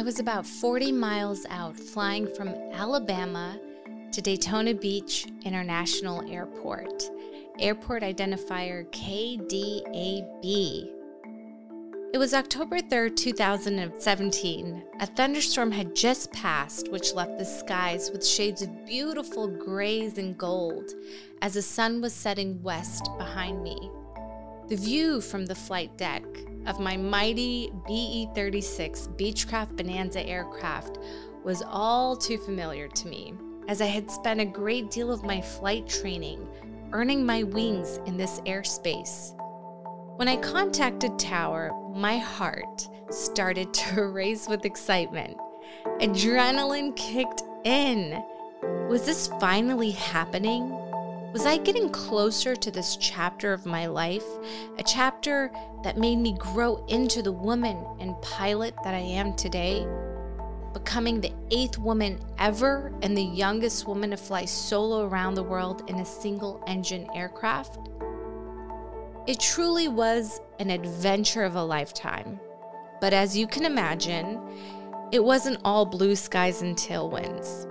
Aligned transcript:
I 0.00 0.02
was 0.02 0.18
about 0.18 0.46
40 0.46 0.92
miles 0.92 1.44
out 1.50 1.76
flying 1.76 2.26
from 2.26 2.48
Alabama 2.72 3.60
to 4.12 4.22
Daytona 4.22 4.72
Beach 4.72 5.26
International 5.44 6.26
Airport, 6.32 7.02
airport 7.58 8.02
identifier 8.02 8.88
KDAB. 8.92 10.90
It 12.14 12.18
was 12.18 12.32
October 12.32 12.78
3rd, 12.78 13.14
2017. 13.14 14.84
A 15.00 15.06
thunderstorm 15.06 15.70
had 15.70 15.94
just 15.94 16.32
passed, 16.32 16.90
which 16.90 17.12
left 17.12 17.36
the 17.36 17.44
skies 17.44 18.10
with 18.10 18.26
shades 18.26 18.62
of 18.62 18.86
beautiful 18.86 19.48
grays 19.48 20.16
and 20.16 20.38
gold 20.38 20.94
as 21.42 21.52
the 21.52 21.62
sun 21.62 22.00
was 22.00 22.14
setting 22.14 22.62
west 22.62 23.10
behind 23.18 23.62
me. 23.62 23.90
The 24.68 24.76
view 24.76 25.20
from 25.20 25.44
the 25.44 25.54
flight 25.54 25.98
deck 25.98 26.24
of 26.66 26.80
my 26.80 26.96
mighty 26.96 27.72
BE 27.86 28.28
36 28.34 29.08
Beechcraft 29.16 29.76
Bonanza 29.76 30.26
aircraft 30.26 30.98
was 31.44 31.62
all 31.66 32.16
too 32.16 32.38
familiar 32.38 32.88
to 32.88 33.08
me, 33.08 33.34
as 33.68 33.80
I 33.80 33.86
had 33.86 34.10
spent 34.10 34.40
a 34.40 34.44
great 34.44 34.90
deal 34.90 35.12
of 35.12 35.24
my 35.24 35.40
flight 35.40 35.88
training 35.88 36.46
earning 36.92 37.24
my 37.24 37.42
wings 37.42 38.00
in 38.06 38.16
this 38.16 38.40
airspace. 38.40 39.34
When 40.16 40.28
I 40.28 40.36
contacted 40.36 41.18
Tower, 41.18 41.72
my 41.94 42.18
heart 42.18 42.88
started 43.10 43.72
to 43.74 44.06
race 44.06 44.48
with 44.48 44.64
excitement. 44.64 45.36
Adrenaline 46.00 46.96
kicked 46.96 47.42
in. 47.64 48.22
Was 48.88 49.06
this 49.06 49.28
finally 49.40 49.92
happening? 49.92 50.79
Was 51.32 51.46
I 51.46 51.58
getting 51.58 51.90
closer 51.90 52.56
to 52.56 52.70
this 52.72 52.96
chapter 52.96 53.52
of 53.52 53.64
my 53.64 53.86
life? 53.86 54.24
A 54.78 54.82
chapter 54.82 55.52
that 55.84 55.96
made 55.96 56.16
me 56.16 56.36
grow 56.36 56.84
into 56.86 57.22
the 57.22 57.30
woman 57.30 57.86
and 58.00 58.20
pilot 58.20 58.74
that 58.82 58.94
I 58.94 58.98
am 58.98 59.36
today? 59.36 59.86
Becoming 60.72 61.20
the 61.20 61.32
eighth 61.52 61.78
woman 61.78 62.18
ever 62.40 62.92
and 63.02 63.16
the 63.16 63.22
youngest 63.22 63.86
woman 63.86 64.10
to 64.10 64.16
fly 64.16 64.44
solo 64.44 65.06
around 65.06 65.34
the 65.34 65.44
world 65.44 65.88
in 65.88 66.00
a 66.00 66.04
single 66.04 66.64
engine 66.66 67.06
aircraft? 67.14 67.78
It 69.28 69.38
truly 69.38 69.86
was 69.86 70.40
an 70.58 70.70
adventure 70.70 71.44
of 71.44 71.54
a 71.54 71.62
lifetime. 71.62 72.40
But 73.00 73.12
as 73.12 73.36
you 73.36 73.46
can 73.46 73.64
imagine, 73.64 74.40
it 75.12 75.22
wasn't 75.22 75.60
all 75.64 75.86
blue 75.86 76.16
skies 76.16 76.62
and 76.62 76.76
tailwinds. 76.76 77.68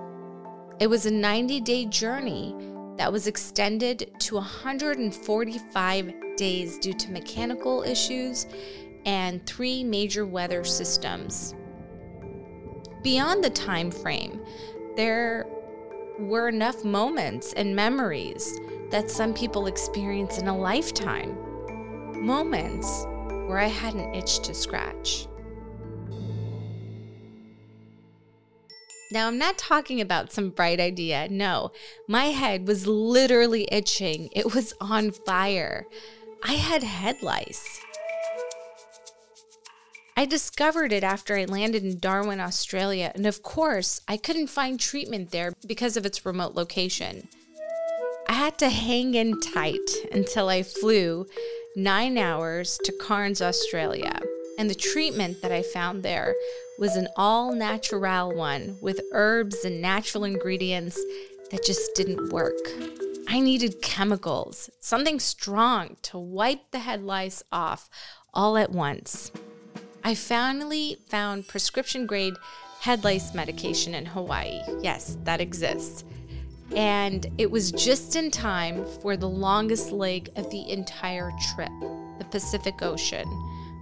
It 0.80 0.89
was 0.89 1.06
a 1.06 1.12
90 1.12 1.59
day 1.59 1.86
journey 1.86 2.56
that 3.00 3.14
was 3.14 3.28
extended 3.28 4.11
to 4.19 4.36
145 4.36 6.14
days 6.36 6.78
due 6.78 6.92
to 6.92 7.11
mechanical 7.11 7.81
issues 7.81 8.45
and 9.06 9.45
three 9.45 9.86
major 9.86 10.25
weather 10.25 10.66
systems. 10.66 11.56
Beyond 13.02 13.41
the 13.41 13.52
time 13.52 13.89
frame, 13.89 14.41
there 14.97 15.47
were 16.19 16.50
enough 16.50 16.83
moments 16.83 17.53
and 17.53 17.73
memories 17.73 18.59
that 18.91 19.09
some 19.09 19.34
people 19.34 19.67
experience 19.67 20.38
in 20.38 20.50
a 20.50 20.58
lifetime 20.58 21.38
moments 22.22 23.06
where 23.47 23.59
I 23.59 23.67
had 23.67 23.94
an 23.94 24.13
itch 24.13 24.39
to 24.41 24.53
scratch. 24.53 25.28
Now, 29.12 29.28
I'm 29.28 29.40
not 29.40 29.58
talking 29.58 30.00
about 30.00 30.32
some 30.32 30.52
bright 30.52 30.80
idea. 30.80 31.28
No, 31.30 31.72
my 32.08 32.26
head 32.26 32.68
was 32.68 32.86
literally 32.86 33.68
itching. 33.72 34.30
It 34.34 34.54
was 34.54 34.74
on 34.80 35.12
fire. 35.12 35.88
I 36.44 36.54
had 36.54 36.84
head 36.84 37.24
lice. 37.24 37.82
I 40.16 40.26
discovered 40.26 40.92
it 40.92 41.04
after 41.04 41.38
I 41.38 41.46
landed 41.46 41.84
in 41.84 41.98
Darwin, 41.98 42.40
Australia, 42.40 43.12
and 43.16 43.25
of 43.25 43.42
course, 43.42 44.02
I 44.08 44.18
couldn't 44.18 44.48
find 44.48 44.80
treatment 44.80 45.31
there 45.31 45.53
because 45.66 45.98
of 45.98 46.06
its 46.06 46.25
remote 46.25 46.56
location. 46.56 47.30
I 48.28 48.34
had 48.34 48.59
to 48.59 48.69
hang 48.69 49.16
in 49.16 49.40
tight 49.40 49.90
until 50.12 50.50
I 50.50 50.62
flew 50.62 51.25
nine 51.75 52.18
hours 52.18 52.78
to 52.84 52.92
Cairns, 52.92 53.42
Australia. 53.42 54.19
And 54.59 54.70
the 54.70 54.75
treatment 54.75 55.42
that 55.42 55.53
I 55.53 55.64
found 55.64 56.03
there 56.03 56.36
was 56.78 56.97
an 56.97 57.08
all 57.16 57.53
natural 57.53 58.36
one 58.36 58.78
with 58.81 59.00
herbs 59.14 59.64
and 59.64 59.81
natural 59.81 60.25
ingredients 60.25 61.02
that 61.50 61.64
just 61.64 61.96
didn't 61.96 62.34
work. 62.34 62.59
I 63.30 63.40
needed 63.40 63.81
chemicals, 63.81 64.69
something 64.81 65.18
strong 65.22 65.96
to 66.02 66.19
wipe 66.19 66.72
the 66.72 66.80
head 66.80 67.02
lice 67.03 67.42
off 67.53 67.90
all 68.34 68.58
at 68.58 68.72
once. 68.72 69.31
I 70.03 70.14
finally 70.14 70.98
found 71.08 71.48
prescription 71.48 72.06
grade 72.06 72.34
head 72.81 73.06
lice 73.06 73.34
medication 73.34 73.96
in 73.96 74.08
Hawaii. 74.08 74.59
Yes, 74.81 75.18
that 75.24 75.40
exists. 75.40 76.03
And 76.75 77.28
it 77.38 77.50
was 77.50 77.72
just 77.72 78.18
in 78.18 78.30
time 78.30 78.86
for 79.02 79.16
the 79.16 79.30
longest 79.30 79.94
leg 79.94 80.30
of 80.36 80.52
the 80.52 80.69
entire 80.69 81.31
trip, 81.56 81.72
the 82.18 82.28
Pacific 82.30 82.81
Ocean, 82.81 83.28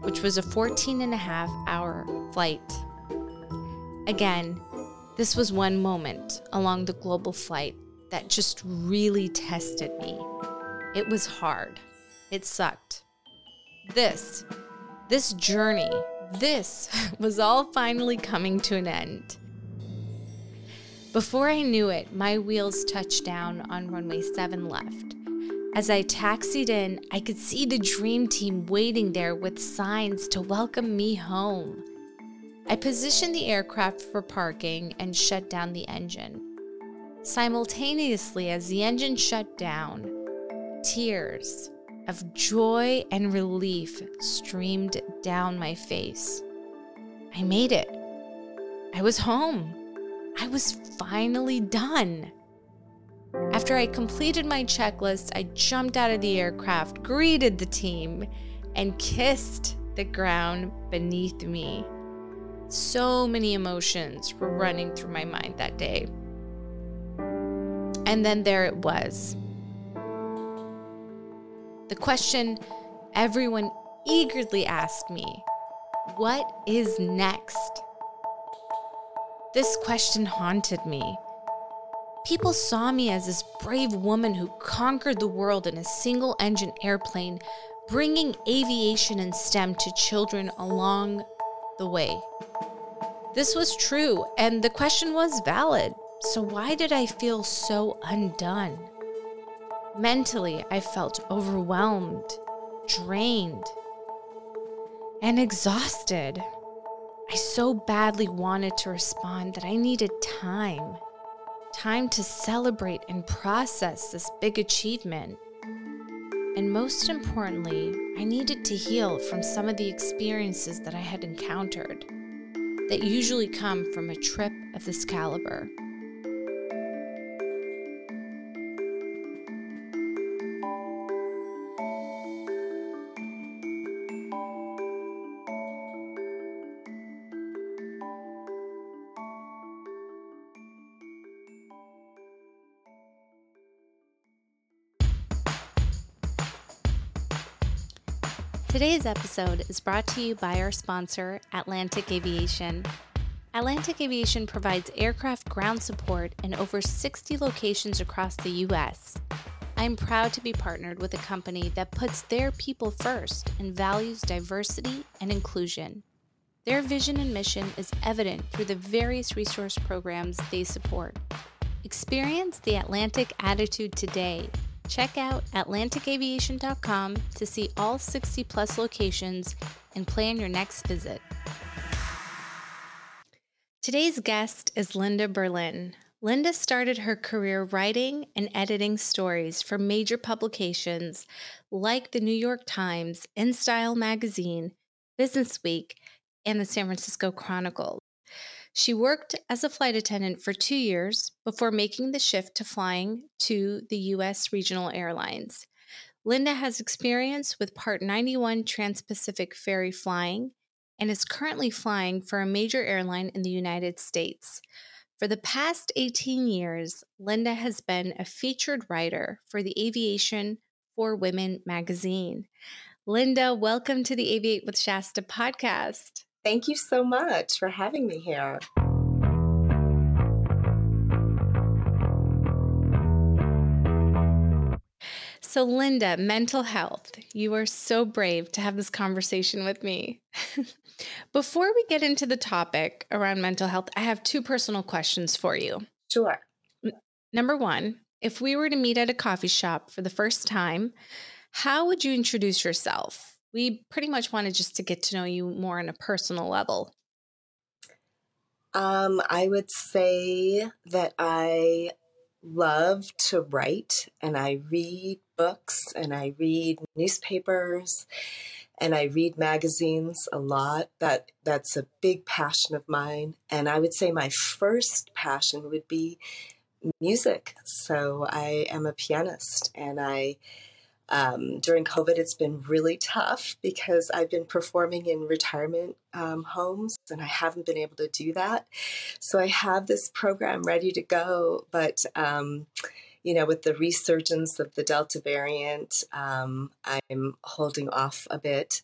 which 0.01 0.21
was 0.21 0.37
a 0.37 0.41
14 0.41 1.01
and 1.01 1.13
a 1.13 1.17
half 1.17 1.49
hour 1.67 2.05
flight. 2.33 2.61
Again, 4.07 4.59
this 5.17 5.35
was 5.35 5.51
one 5.51 5.81
moment 5.81 6.41
along 6.53 6.85
the 6.85 6.93
global 6.93 7.33
flight 7.33 7.75
that 8.09 8.29
just 8.29 8.61
really 8.65 9.27
tested 9.27 9.91
me. 9.99 10.19
It 10.95 11.07
was 11.09 11.25
hard. 11.25 11.79
It 12.31 12.45
sucked. 12.45 13.03
This, 13.93 14.45
this 15.09 15.33
journey, 15.33 15.89
this 16.33 16.89
was 17.19 17.39
all 17.39 17.71
finally 17.73 18.17
coming 18.17 18.59
to 18.61 18.75
an 18.75 18.87
end. 18.87 19.37
Before 21.13 21.49
I 21.49 21.61
knew 21.61 21.89
it, 21.89 22.13
my 22.15 22.37
wheels 22.37 22.83
touched 22.85 23.25
down 23.25 23.61
on 23.71 23.89
runway 23.89 24.21
7 24.21 24.67
left. 24.67 25.15
As 25.75 25.89
I 25.89 26.01
taxied 26.01 26.69
in, 26.69 26.99
I 27.11 27.19
could 27.19 27.37
see 27.37 27.65
the 27.65 27.77
dream 27.77 28.27
team 28.27 28.65
waiting 28.65 29.13
there 29.13 29.35
with 29.35 29.59
signs 29.59 30.27
to 30.29 30.41
welcome 30.41 30.95
me 30.95 31.15
home. 31.15 31.83
I 32.67 32.75
positioned 32.75 33.35
the 33.35 33.45
aircraft 33.45 34.01
for 34.01 34.21
parking 34.21 34.93
and 34.99 35.15
shut 35.15 35.49
down 35.49 35.73
the 35.73 35.87
engine. 35.87 36.41
Simultaneously, 37.21 38.49
as 38.49 38.67
the 38.67 38.83
engine 38.83 39.15
shut 39.15 39.57
down, 39.57 40.09
tears 40.83 41.69
of 42.07 42.33
joy 42.33 43.03
and 43.11 43.33
relief 43.33 44.01
streamed 44.19 45.01
down 45.21 45.59
my 45.59 45.75
face. 45.75 46.41
I 47.35 47.43
made 47.43 47.71
it. 47.71 47.89
I 48.95 49.01
was 49.01 49.19
home. 49.19 49.73
I 50.39 50.47
was 50.47 50.79
finally 50.97 51.59
done. 51.59 52.31
After 53.53 53.75
I 53.75 53.87
completed 53.87 54.45
my 54.45 54.63
checklist, 54.63 55.31
I 55.35 55.43
jumped 55.53 55.97
out 55.97 56.11
of 56.11 56.21
the 56.21 56.39
aircraft, 56.39 57.01
greeted 57.03 57.57
the 57.57 57.65
team, 57.65 58.27
and 58.75 58.97
kissed 58.99 59.77
the 59.95 60.03
ground 60.03 60.71
beneath 60.91 61.43
me. 61.43 61.85
So 62.69 63.27
many 63.27 63.53
emotions 63.53 64.33
were 64.35 64.55
running 64.55 64.93
through 64.93 65.11
my 65.11 65.25
mind 65.25 65.55
that 65.57 65.77
day. 65.77 66.07
And 68.05 68.23
then 68.25 68.43
there 68.43 68.65
it 68.65 68.75
was. 68.75 69.35
The 71.89 71.95
question 71.95 72.57
everyone 73.13 73.71
eagerly 74.05 74.65
asked 74.65 75.09
me 75.09 75.43
what 76.15 76.45
is 76.65 76.99
next? 76.99 77.81
This 79.53 79.77
question 79.83 80.25
haunted 80.25 80.85
me. 80.85 81.17
People 82.27 82.51
saw 82.51 82.91
me 82.91 83.09
as 83.09 83.25
this 83.25 83.41
brave 83.61 83.93
woman 83.93 84.33
who 84.33 84.51
conquered 84.59 85.17
the 85.17 85.29
world 85.29 85.65
in 85.65 85.77
a 85.77 85.83
single 85.85 86.35
engine 86.41 86.73
airplane, 86.83 87.39
bringing 87.87 88.35
aviation 88.45 89.21
and 89.21 89.33
STEM 89.33 89.75
to 89.75 89.93
children 89.95 90.51
along 90.57 91.23
the 91.77 91.87
way. 91.87 92.19
This 93.33 93.55
was 93.55 93.77
true, 93.77 94.25
and 94.37 94.61
the 94.61 94.69
question 94.69 95.13
was 95.13 95.41
valid. 95.45 95.93
So, 96.19 96.41
why 96.41 96.75
did 96.75 96.91
I 96.91 97.05
feel 97.05 97.43
so 97.43 97.97
undone? 98.03 98.77
Mentally, 99.97 100.65
I 100.69 100.81
felt 100.81 101.25
overwhelmed, 101.31 102.29
drained, 102.89 103.63
and 105.21 105.39
exhausted. 105.39 106.43
I 107.31 107.35
so 107.35 107.73
badly 107.73 108.27
wanted 108.27 108.75
to 108.79 108.89
respond 108.89 109.53
that 109.53 109.63
I 109.63 109.77
needed 109.77 110.11
time. 110.41 110.97
Time 111.77 112.09
to 112.09 112.23
celebrate 112.23 113.01
and 113.07 113.25
process 113.27 114.09
this 114.09 114.31
big 114.41 114.57
achievement. 114.57 115.37
And 116.55 116.71
most 116.71 117.07
importantly, 117.07 117.93
I 118.17 118.23
needed 118.23 118.65
to 118.65 118.75
heal 118.75 119.19
from 119.19 119.43
some 119.43 119.69
of 119.69 119.77
the 119.77 119.87
experiences 119.87 120.81
that 120.81 120.95
I 120.95 120.99
had 120.99 121.23
encountered 121.23 122.03
that 122.89 123.03
usually 123.03 123.47
come 123.47 123.93
from 123.93 124.09
a 124.09 124.15
trip 124.15 124.51
of 124.73 124.85
this 124.85 125.05
caliber. 125.05 125.69
Today's 148.77 149.07
episode 149.07 149.65
is 149.69 149.79
brought 149.79 150.05
to 150.05 150.21
you 150.21 150.35
by 150.35 150.61
our 150.61 150.71
sponsor, 150.71 151.41
Atlantic 151.51 152.11
Aviation. 152.11 152.85
Atlantic 153.55 153.99
Aviation 153.99 154.45
provides 154.45 154.91
aircraft 154.95 155.49
ground 155.49 155.81
support 155.81 156.31
in 156.43 156.53
over 156.53 156.79
60 156.79 157.37
locations 157.37 158.01
across 158.01 158.35
the 158.35 158.51
U.S. 158.51 159.15
I 159.77 159.83
am 159.83 159.95
proud 159.95 160.31
to 160.33 160.41
be 160.41 160.53
partnered 160.53 160.99
with 160.99 161.15
a 161.15 161.25
company 161.25 161.69
that 161.73 161.89
puts 161.89 162.21
their 162.21 162.51
people 162.51 162.91
first 162.91 163.49
and 163.57 163.75
values 163.75 164.21
diversity 164.21 165.03
and 165.21 165.31
inclusion. 165.31 166.03
Their 166.65 166.83
vision 166.83 167.19
and 167.19 167.33
mission 167.33 167.73
is 167.77 167.89
evident 168.03 168.43
through 168.51 168.65
the 168.65 168.75
various 168.75 169.35
resource 169.35 169.75
programs 169.87 170.37
they 170.51 170.63
support. 170.63 171.17
Experience 171.83 172.59
the 172.59 172.75
Atlantic 172.75 173.33
attitude 173.39 173.93
today. 173.93 174.51
Check 174.87 175.17
out 175.17 175.45
AtlanticAviation.com 175.51 177.17
to 177.35 177.45
see 177.45 177.69
all 177.77 177.97
60 177.97 178.43
plus 178.45 178.77
locations 178.77 179.55
and 179.95 180.07
plan 180.07 180.37
your 180.37 180.49
next 180.49 180.87
visit. 180.87 181.21
Today's 183.81 184.19
guest 184.19 184.71
is 184.75 184.95
Linda 184.95 185.27
Berlin. 185.27 185.95
Linda 186.21 186.51
started 186.51 186.97
her 186.99 187.15
career 187.15 187.63
writing 187.63 188.25
and 188.35 188.49
editing 188.53 188.97
stories 188.97 189.61
for 189.61 189.77
major 189.77 190.17
publications 190.17 191.27
like 191.71 192.11
the 192.11 192.19
New 192.19 192.33
York 192.33 192.63
Times, 192.65 193.27
InStyle 193.37 193.95
magazine, 193.95 194.71
Business 195.17 195.63
Week, 195.63 195.95
and 196.45 196.59
the 196.59 196.65
San 196.65 196.85
Francisco 196.85 197.31
Chronicle. 197.31 197.99
She 198.77 198.93
worked 198.93 199.33
as 199.49 199.63
a 199.63 199.71
flight 199.71 199.95
attendant 199.95 200.39
for 200.39 200.53
two 200.53 200.75
years 200.75 201.31
before 201.43 201.71
making 201.71 202.11
the 202.11 202.19
shift 202.19 202.53
to 202.57 202.63
flying 202.63 203.23
to 203.39 203.81
the 203.89 203.97
U.S. 204.13 204.53
regional 204.53 204.91
airlines. 204.91 205.65
Linda 206.23 206.53
has 206.53 206.79
experience 206.79 207.57
with 207.57 207.73
Part 207.73 208.03
91 208.03 208.65
Trans 208.65 209.01
Pacific 209.01 209.55
ferry 209.55 209.91
flying 209.91 210.51
and 210.99 211.09
is 211.09 211.25
currently 211.25 211.71
flying 211.71 212.21
for 212.21 212.39
a 212.39 212.45
major 212.45 212.83
airline 212.83 213.31
in 213.33 213.41
the 213.41 213.49
United 213.49 213.99
States. 213.99 214.61
For 215.17 215.27
the 215.27 215.37
past 215.37 215.91
18 215.95 216.45
years, 216.47 217.03
Linda 217.17 217.55
has 217.55 217.81
been 217.81 218.13
a 218.19 218.25
featured 218.25 218.85
writer 218.89 219.39
for 219.49 219.63
the 219.63 219.73
Aviation 219.87 220.59
for 220.95 221.15
Women 221.15 221.63
magazine. 221.65 222.45
Linda, 223.07 223.55
welcome 223.55 224.03
to 224.03 224.15
the 224.15 224.39
Aviate 224.39 224.67
with 224.67 224.75
Shaesta 224.75 225.25
podcast. 225.25 226.25
Thank 226.43 226.67
you 226.67 226.75
so 226.75 227.03
much 227.03 227.57
for 227.59 227.69
having 227.69 228.07
me 228.07 228.19
here. 228.19 228.59
So, 235.41 235.63
Linda, 235.63 236.17
mental 236.17 236.63
health. 236.63 237.13
You 237.33 237.53
are 237.55 237.65
so 237.65 238.05
brave 238.05 238.51
to 238.51 238.61
have 238.61 238.75
this 238.75 238.89
conversation 238.89 239.65
with 239.65 239.81
me. 239.81 240.21
Before 241.33 241.71
we 241.73 241.85
get 241.89 242.03
into 242.03 242.25
the 242.25 242.37
topic 242.37 243.07
around 243.11 243.41
mental 243.41 243.67
health, 243.67 243.89
I 243.95 244.01
have 244.01 244.21
two 244.23 244.41
personal 244.41 244.83
questions 244.83 245.35
for 245.35 245.55
you. 245.55 245.87
Sure. 246.11 246.39
Number 247.33 247.57
one, 247.57 248.01
if 248.21 248.41
we 248.41 248.55
were 248.55 248.69
to 248.69 248.75
meet 248.75 248.97
at 248.97 249.09
a 249.09 249.13
coffee 249.13 249.47
shop 249.47 249.89
for 249.89 250.01
the 250.01 250.09
first 250.09 250.47
time, 250.47 250.93
how 251.51 251.87
would 251.87 252.03
you 252.03 252.13
introduce 252.13 252.63
yourself? 252.63 253.36
We 253.53 253.83
pretty 253.89 254.09
much 254.09 254.31
wanted 254.31 254.53
just 254.53 254.75
to 254.75 254.83
get 254.83 255.03
to 255.03 255.15
know 255.15 255.23
you 255.23 255.49
more 255.49 255.79
on 255.79 255.89
a 255.89 255.93
personal 255.93 256.47
level. 256.47 256.93
Um, 258.73 259.21
I 259.29 259.47
would 259.47 259.71
say 259.71 260.69
that 260.85 261.13
I 261.17 261.91
love 262.43 263.05
to 263.29 263.41
write 263.41 264.07
and 264.21 264.37
I 264.37 264.61
read 264.69 265.19
books 265.37 265.91
and 265.95 266.13
I 266.13 266.35
read 266.37 266.77
newspapers 266.95 268.05
and 268.79 268.93
I 268.93 269.03
read 269.03 269.37
magazines 269.37 270.29
a 270.31 270.39
lot. 270.39 270.89
That 270.99 271.31
that's 271.43 271.75
a 271.75 271.87
big 272.01 272.25
passion 272.25 272.75
of 272.75 272.83
mine. 272.87 273.35
And 273.49 273.67
I 273.67 273.79
would 273.79 273.93
say 273.93 274.11
my 274.11 274.29
first 274.29 275.11
passion 275.15 275.69
would 275.69 275.87
be 275.87 276.19
music. 277.01 277.55
So 277.65 278.25
I 278.29 278.67
am 278.69 278.85
a 278.85 278.93
pianist 278.93 279.71
and 279.73 279.99
I 279.99 280.37
um, 281.09 281.59
during 281.59 281.83
COVID, 281.83 282.17
it's 282.17 282.33
been 282.33 282.61
really 282.63 282.97
tough 282.97 283.55
because 283.61 284.11
I've 284.13 284.29
been 284.29 284.45
performing 284.45 285.05
in 285.05 285.21
retirement 285.21 285.95
um, 286.13 286.43
homes 286.43 286.97
and 287.09 287.21
I 287.21 287.25
haven't 287.25 287.65
been 287.65 287.77
able 287.77 287.95
to 287.97 288.07
do 288.07 288.33
that. 288.33 288.67
So 289.19 289.39
I 289.39 289.47
have 289.47 289.87
this 289.87 290.09
program 290.13 290.63
ready 290.63 290.91
to 290.91 291.01
go, 291.01 291.65
but 291.71 292.05
um, 292.15 292.67
you 293.23 293.33
know, 293.33 293.45
with 293.45 293.63
the 293.63 293.75
resurgence 293.75 294.57
of 294.57 294.73
the 294.75 294.83
Delta 294.83 295.19
variant, 295.19 296.05
um, 296.13 296.71
I'm 296.85 297.35
holding 297.43 297.89
off 297.89 298.25
a 298.31 298.39
bit. 298.39 298.81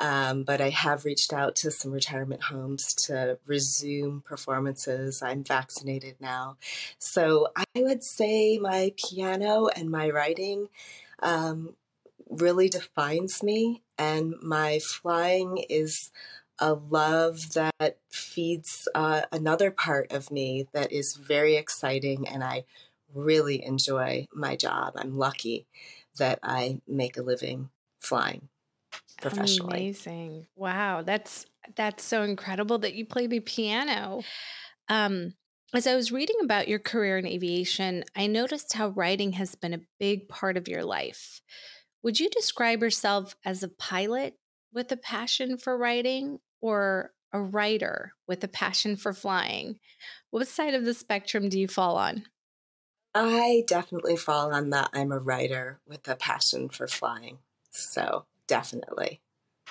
Um, 0.00 0.42
but 0.42 0.60
I 0.60 0.70
have 0.70 1.04
reached 1.04 1.32
out 1.32 1.54
to 1.56 1.70
some 1.70 1.92
retirement 1.92 2.42
homes 2.42 2.92
to 3.06 3.38
resume 3.46 4.22
performances. 4.26 5.22
I'm 5.22 5.44
vaccinated 5.44 6.16
now. 6.20 6.56
So 6.98 7.48
I 7.54 7.64
would 7.76 8.02
say 8.02 8.58
my 8.58 8.92
piano 8.96 9.68
and 9.68 9.88
my 9.88 10.10
writing 10.10 10.68
um, 11.20 11.74
really 12.28 12.68
defines 12.68 13.42
me. 13.42 13.82
And 13.98 14.34
my 14.42 14.78
flying 14.78 15.58
is 15.68 16.10
a 16.58 16.74
love 16.74 17.52
that 17.54 17.98
feeds 18.10 18.88
uh, 18.94 19.22
another 19.30 19.70
part 19.70 20.12
of 20.12 20.30
me 20.30 20.68
that 20.72 20.92
is 20.92 21.16
very 21.16 21.56
exciting. 21.56 22.26
And 22.26 22.42
I 22.42 22.64
really 23.14 23.64
enjoy 23.64 24.26
my 24.32 24.56
job. 24.56 24.94
I'm 24.96 25.16
lucky 25.16 25.66
that 26.18 26.38
I 26.42 26.80
make 26.86 27.16
a 27.16 27.22
living 27.22 27.70
flying 27.98 28.48
professionally. 29.20 29.78
Amazing. 29.78 30.46
Wow. 30.56 31.02
That's 31.02 31.46
that's 31.74 32.04
so 32.04 32.22
incredible 32.22 32.78
that 32.78 32.94
you 32.94 33.04
play 33.04 33.26
the 33.26 33.40
piano. 33.40 34.22
Um, 34.88 35.34
as 35.74 35.86
I 35.86 35.94
was 35.94 36.12
reading 36.12 36.36
about 36.42 36.68
your 36.68 36.78
career 36.78 37.18
in 37.18 37.26
aviation, 37.26 38.04
I 38.14 38.26
noticed 38.26 38.72
how 38.72 38.88
writing 38.88 39.32
has 39.32 39.54
been 39.54 39.74
a 39.74 39.80
big 39.98 40.28
part 40.28 40.56
of 40.56 40.68
your 40.68 40.84
life. 40.84 41.40
Would 42.02 42.20
you 42.20 42.30
describe 42.30 42.82
yourself 42.82 43.34
as 43.44 43.62
a 43.62 43.68
pilot 43.68 44.34
with 44.72 44.92
a 44.92 44.96
passion 44.96 45.58
for 45.58 45.76
writing 45.76 46.38
or 46.60 47.12
a 47.32 47.40
writer 47.40 48.12
with 48.28 48.44
a 48.44 48.48
passion 48.48 48.96
for 48.96 49.12
flying? 49.12 49.80
What 50.30 50.46
side 50.46 50.74
of 50.74 50.84
the 50.84 50.94
spectrum 50.94 51.48
do 51.48 51.58
you 51.58 51.68
fall 51.68 51.96
on? 51.96 52.24
I 53.14 53.64
definitely 53.66 54.16
fall 54.16 54.52
on 54.52 54.70
that 54.70 54.90
I'm 54.92 55.10
a 55.10 55.18
writer 55.18 55.80
with 55.86 56.06
a 56.06 56.16
passion 56.16 56.68
for 56.68 56.86
flying. 56.86 57.38
So, 57.70 58.26
definitely. 58.46 59.20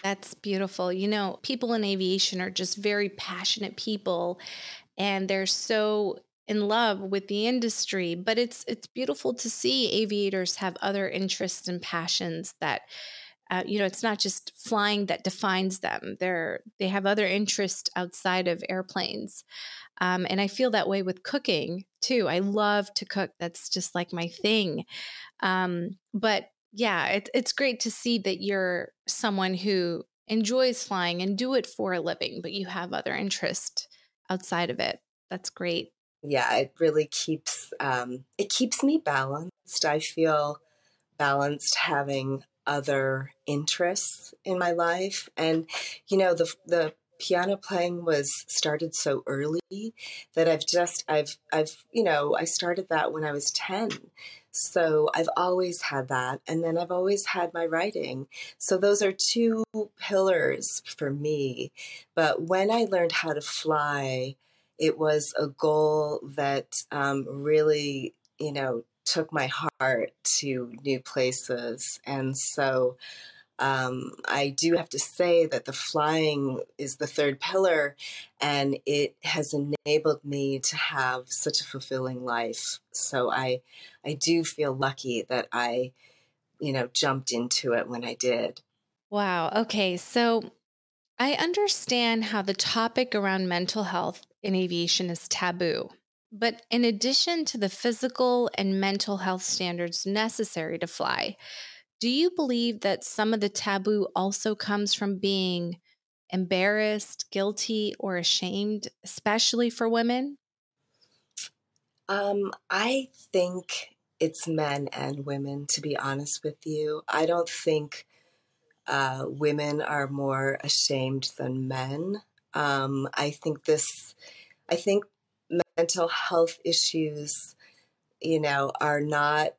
That's 0.03 0.33
beautiful. 0.33 0.91
You 0.91 1.07
know, 1.07 1.39
people 1.41 1.73
in 1.73 1.83
aviation 1.83 2.41
are 2.41 2.49
just 2.49 2.77
very 2.77 3.09
passionate 3.09 3.77
people 3.77 4.39
and 4.97 5.27
they're 5.27 5.45
so 5.45 6.17
in 6.47 6.67
love 6.67 6.99
with 7.01 7.27
the 7.27 7.47
industry 7.47 8.15
but 8.15 8.37
it's 8.37 8.63
it's 8.67 8.87
beautiful 8.87 9.33
to 9.33 9.49
see 9.49 9.91
aviators 9.91 10.55
have 10.57 10.77
other 10.81 11.09
interests 11.09 11.67
and 11.67 11.81
passions 11.81 12.53
that 12.61 12.81
uh, 13.51 13.63
you 13.65 13.79
know 13.79 13.85
it's 13.85 14.03
not 14.03 14.19
just 14.19 14.51
flying 14.55 15.05
that 15.07 15.23
defines 15.23 15.79
them 15.79 16.17
they're 16.19 16.61
they 16.79 16.87
have 16.87 17.05
other 17.05 17.25
interests 17.25 17.89
outside 17.95 18.47
of 18.47 18.63
airplanes 18.69 19.43
um, 20.01 20.25
and 20.29 20.41
i 20.41 20.47
feel 20.47 20.71
that 20.71 20.87
way 20.89 21.01
with 21.01 21.23
cooking 21.23 21.85
too 22.01 22.27
i 22.27 22.39
love 22.39 22.93
to 22.93 23.05
cook 23.05 23.31
that's 23.39 23.69
just 23.69 23.95
like 23.95 24.13
my 24.13 24.27
thing 24.27 24.85
um, 25.41 25.97
but 26.13 26.49
yeah 26.73 27.07
it, 27.07 27.29
it's 27.33 27.53
great 27.53 27.79
to 27.79 27.91
see 27.91 28.19
that 28.19 28.41
you're 28.43 28.89
someone 29.07 29.53
who 29.53 30.03
enjoys 30.27 30.83
flying 30.83 31.21
and 31.21 31.37
do 31.37 31.53
it 31.53 31.67
for 31.67 31.93
a 31.93 32.01
living 32.01 32.39
but 32.41 32.53
you 32.53 32.65
have 32.65 32.93
other 32.93 33.15
interests 33.15 33.87
outside 34.29 34.69
of 34.69 34.79
it. 34.79 34.99
That's 35.29 35.49
great. 35.49 35.91
Yeah, 36.23 36.55
it 36.55 36.73
really 36.79 37.05
keeps 37.05 37.71
um, 37.79 38.25
it 38.37 38.49
keeps 38.49 38.83
me 38.83 38.97
balanced. 38.97 39.85
I 39.85 39.99
feel 39.99 40.59
balanced 41.17 41.75
having 41.75 42.43
other 42.65 43.31
interests 43.45 44.33
in 44.43 44.57
my 44.57 44.71
life, 44.71 45.29
and 45.37 45.67
you 46.07 46.17
know 46.17 46.33
the 46.33 46.51
the 46.65 46.93
piano 47.25 47.57
playing 47.57 48.05
was 48.05 48.31
started 48.47 48.93
so 48.95 49.23
early 49.25 49.93
that 50.33 50.47
I've 50.47 50.65
just 50.65 51.03
I've 51.07 51.37
I've 51.51 51.83
you 51.91 52.03
know 52.03 52.35
I 52.35 52.43
started 52.43 52.87
that 52.89 53.11
when 53.11 53.23
I 53.23 53.31
was 53.31 53.51
10 53.51 53.89
so 54.55 55.09
I've 55.13 55.27
always 55.35 55.81
had 55.81 56.07
that. 56.07 56.39
And 56.47 56.63
then 56.63 56.77
I've 56.77 56.91
always 56.91 57.25
had 57.25 57.53
my 57.53 57.65
writing. 57.65 58.27
So 58.57 58.77
those 58.77 59.01
are 59.01 59.11
two 59.11 59.65
pillars 59.99 60.81
for 60.85 61.11
me. 61.11 61.73
But 62.15 62.43
when 62.43 62.71
I 62.71 62.85
learned 62.89 63.11
how 63.11 63.33
to 63.33 63.41
fly, 63.41 64.37
it 64.79 64.97
was 64.97 65.33
a 65.37 65.47
goal 65.47 66.21
that 66.37 66.83
um, 66.89 67.25
really, 67.27 68.13
you 68.39 68.53
know, 68.53 68.85
took 69.03 69.33
my 69.33 69.51
heart 69.79 70.13
to 70.39 70.71
new 70.83 71.01
places. 71.01 71.99
And 72.05 72.37
so 72.37 72.95
um, 73.59 74.11
I 74.27 74.49
do 74.49 74.75
have 74.75 74.89
to 74.89 74.99
say 74.99 75.45
that 75.45 75.65
the 75.65 75.73
flying 75.73 76.61
is 76.77 76.97
the 76.97 77.07
third 77.07 77.39
pillar, 77.39 77.95
and 78.41 78.77
it 78.85 79.15
has 79.23 79.53
enabled 79.53 80.25
me 80.25 80.59
to 80.59 80.75
have 80.75 81.31
such 81.31 81.61
a 81.61 81.65
fulfilling 81.65 82.25
life. 82.25 82.79
So 82.91 83.31
I, 83.31 83.61
I 84.05 84.13
do 84.13 84.43
feel 84.43 84.73
lucky 84.73 85.25
that 85.29 85.47
I, 85.51 85.93
you 86.59 86.73
know, 86.73 86.89
jumped 86.91 87.31
into 87.31 87.73
it 87.73 87.87
when 87.87 88.03
I 88.03 88.15
did. 88.15 88.61
Wow. 89.09 89.51
Okay. 89.55 89.95
So 89.95 90.51
I 91.17 91.33
understand 91.33 92.25
how 92.25 92.41
the 92.41 92.53
topic 92.53 93.15
around 93.15 93.47
mental 93.47 93.85
health 93.85 94.25
in 94.43 94.53
aviation 94.53 95.09
is 95.09 95.29
taboo. 95.29 95.89
But 96.31 96.63
in 96.69 96.83
addition 96.83 97.45
to 97.45 97.57
the 97.57 97.69
physical 97.69 98.49
and 98.55 98.81
mental 98.81 99.17
health 99.17 99.43
standards 99.43 100.05
necessary 100.05 100.77
to 100.79 100.87
fly, 100.87 101.37
do 101.99 102.09
you 102.09 102.31
believe 102.31 102.81
that 102.81 103.03
some 103.03 103.33
of 103.33 103.39
the 103.39 103.49
taboo 103.49 104.07
also 104.15 104.55
comes 104.55 104.93
from 104.93 105.17
being 105.17 105.79
embarrassed, 106.29 107.25
guilty, 107.31 107.93
or 107.99 108.17
ashamed, 108.17 108.89
especially 109.03 109.69
for 109.69 109.87
women? 109.87 110.37
Um, 112.07 112.51
I 112.69 113.07
think 113.33 113.95
it's 114.19 114.47
men 114.47 114.89
and 114.91 115.25
women, 115.25 115.65
to 115.67 115.81
be 115.81 115.97
honest 115.97 116.43
with 116.43 116.57
you. 116.65 117.01
I 117.07 117.25
don't 117.25 117.49
think 117.49 118.05
uh, 118.87 119.25
women 119.27 119.81
are 119.81 120.07
more 120.07 120.59
ashamed 120.63 121.31
than 121.37 121.67
men. 121.67 122.21
Um, 122.53 123.07
I 123.13 123.31
think 123.31 123.65
this, 123.65 124.15
I 124.69 124.75
think 124.75 125.05
mental 125.77 126.07
health 126.07 126.59
issues, 126.63 127.55
you 128.21 128.39
know, 128.39 128.71
are 128.79 129.01
not 129.01 129.55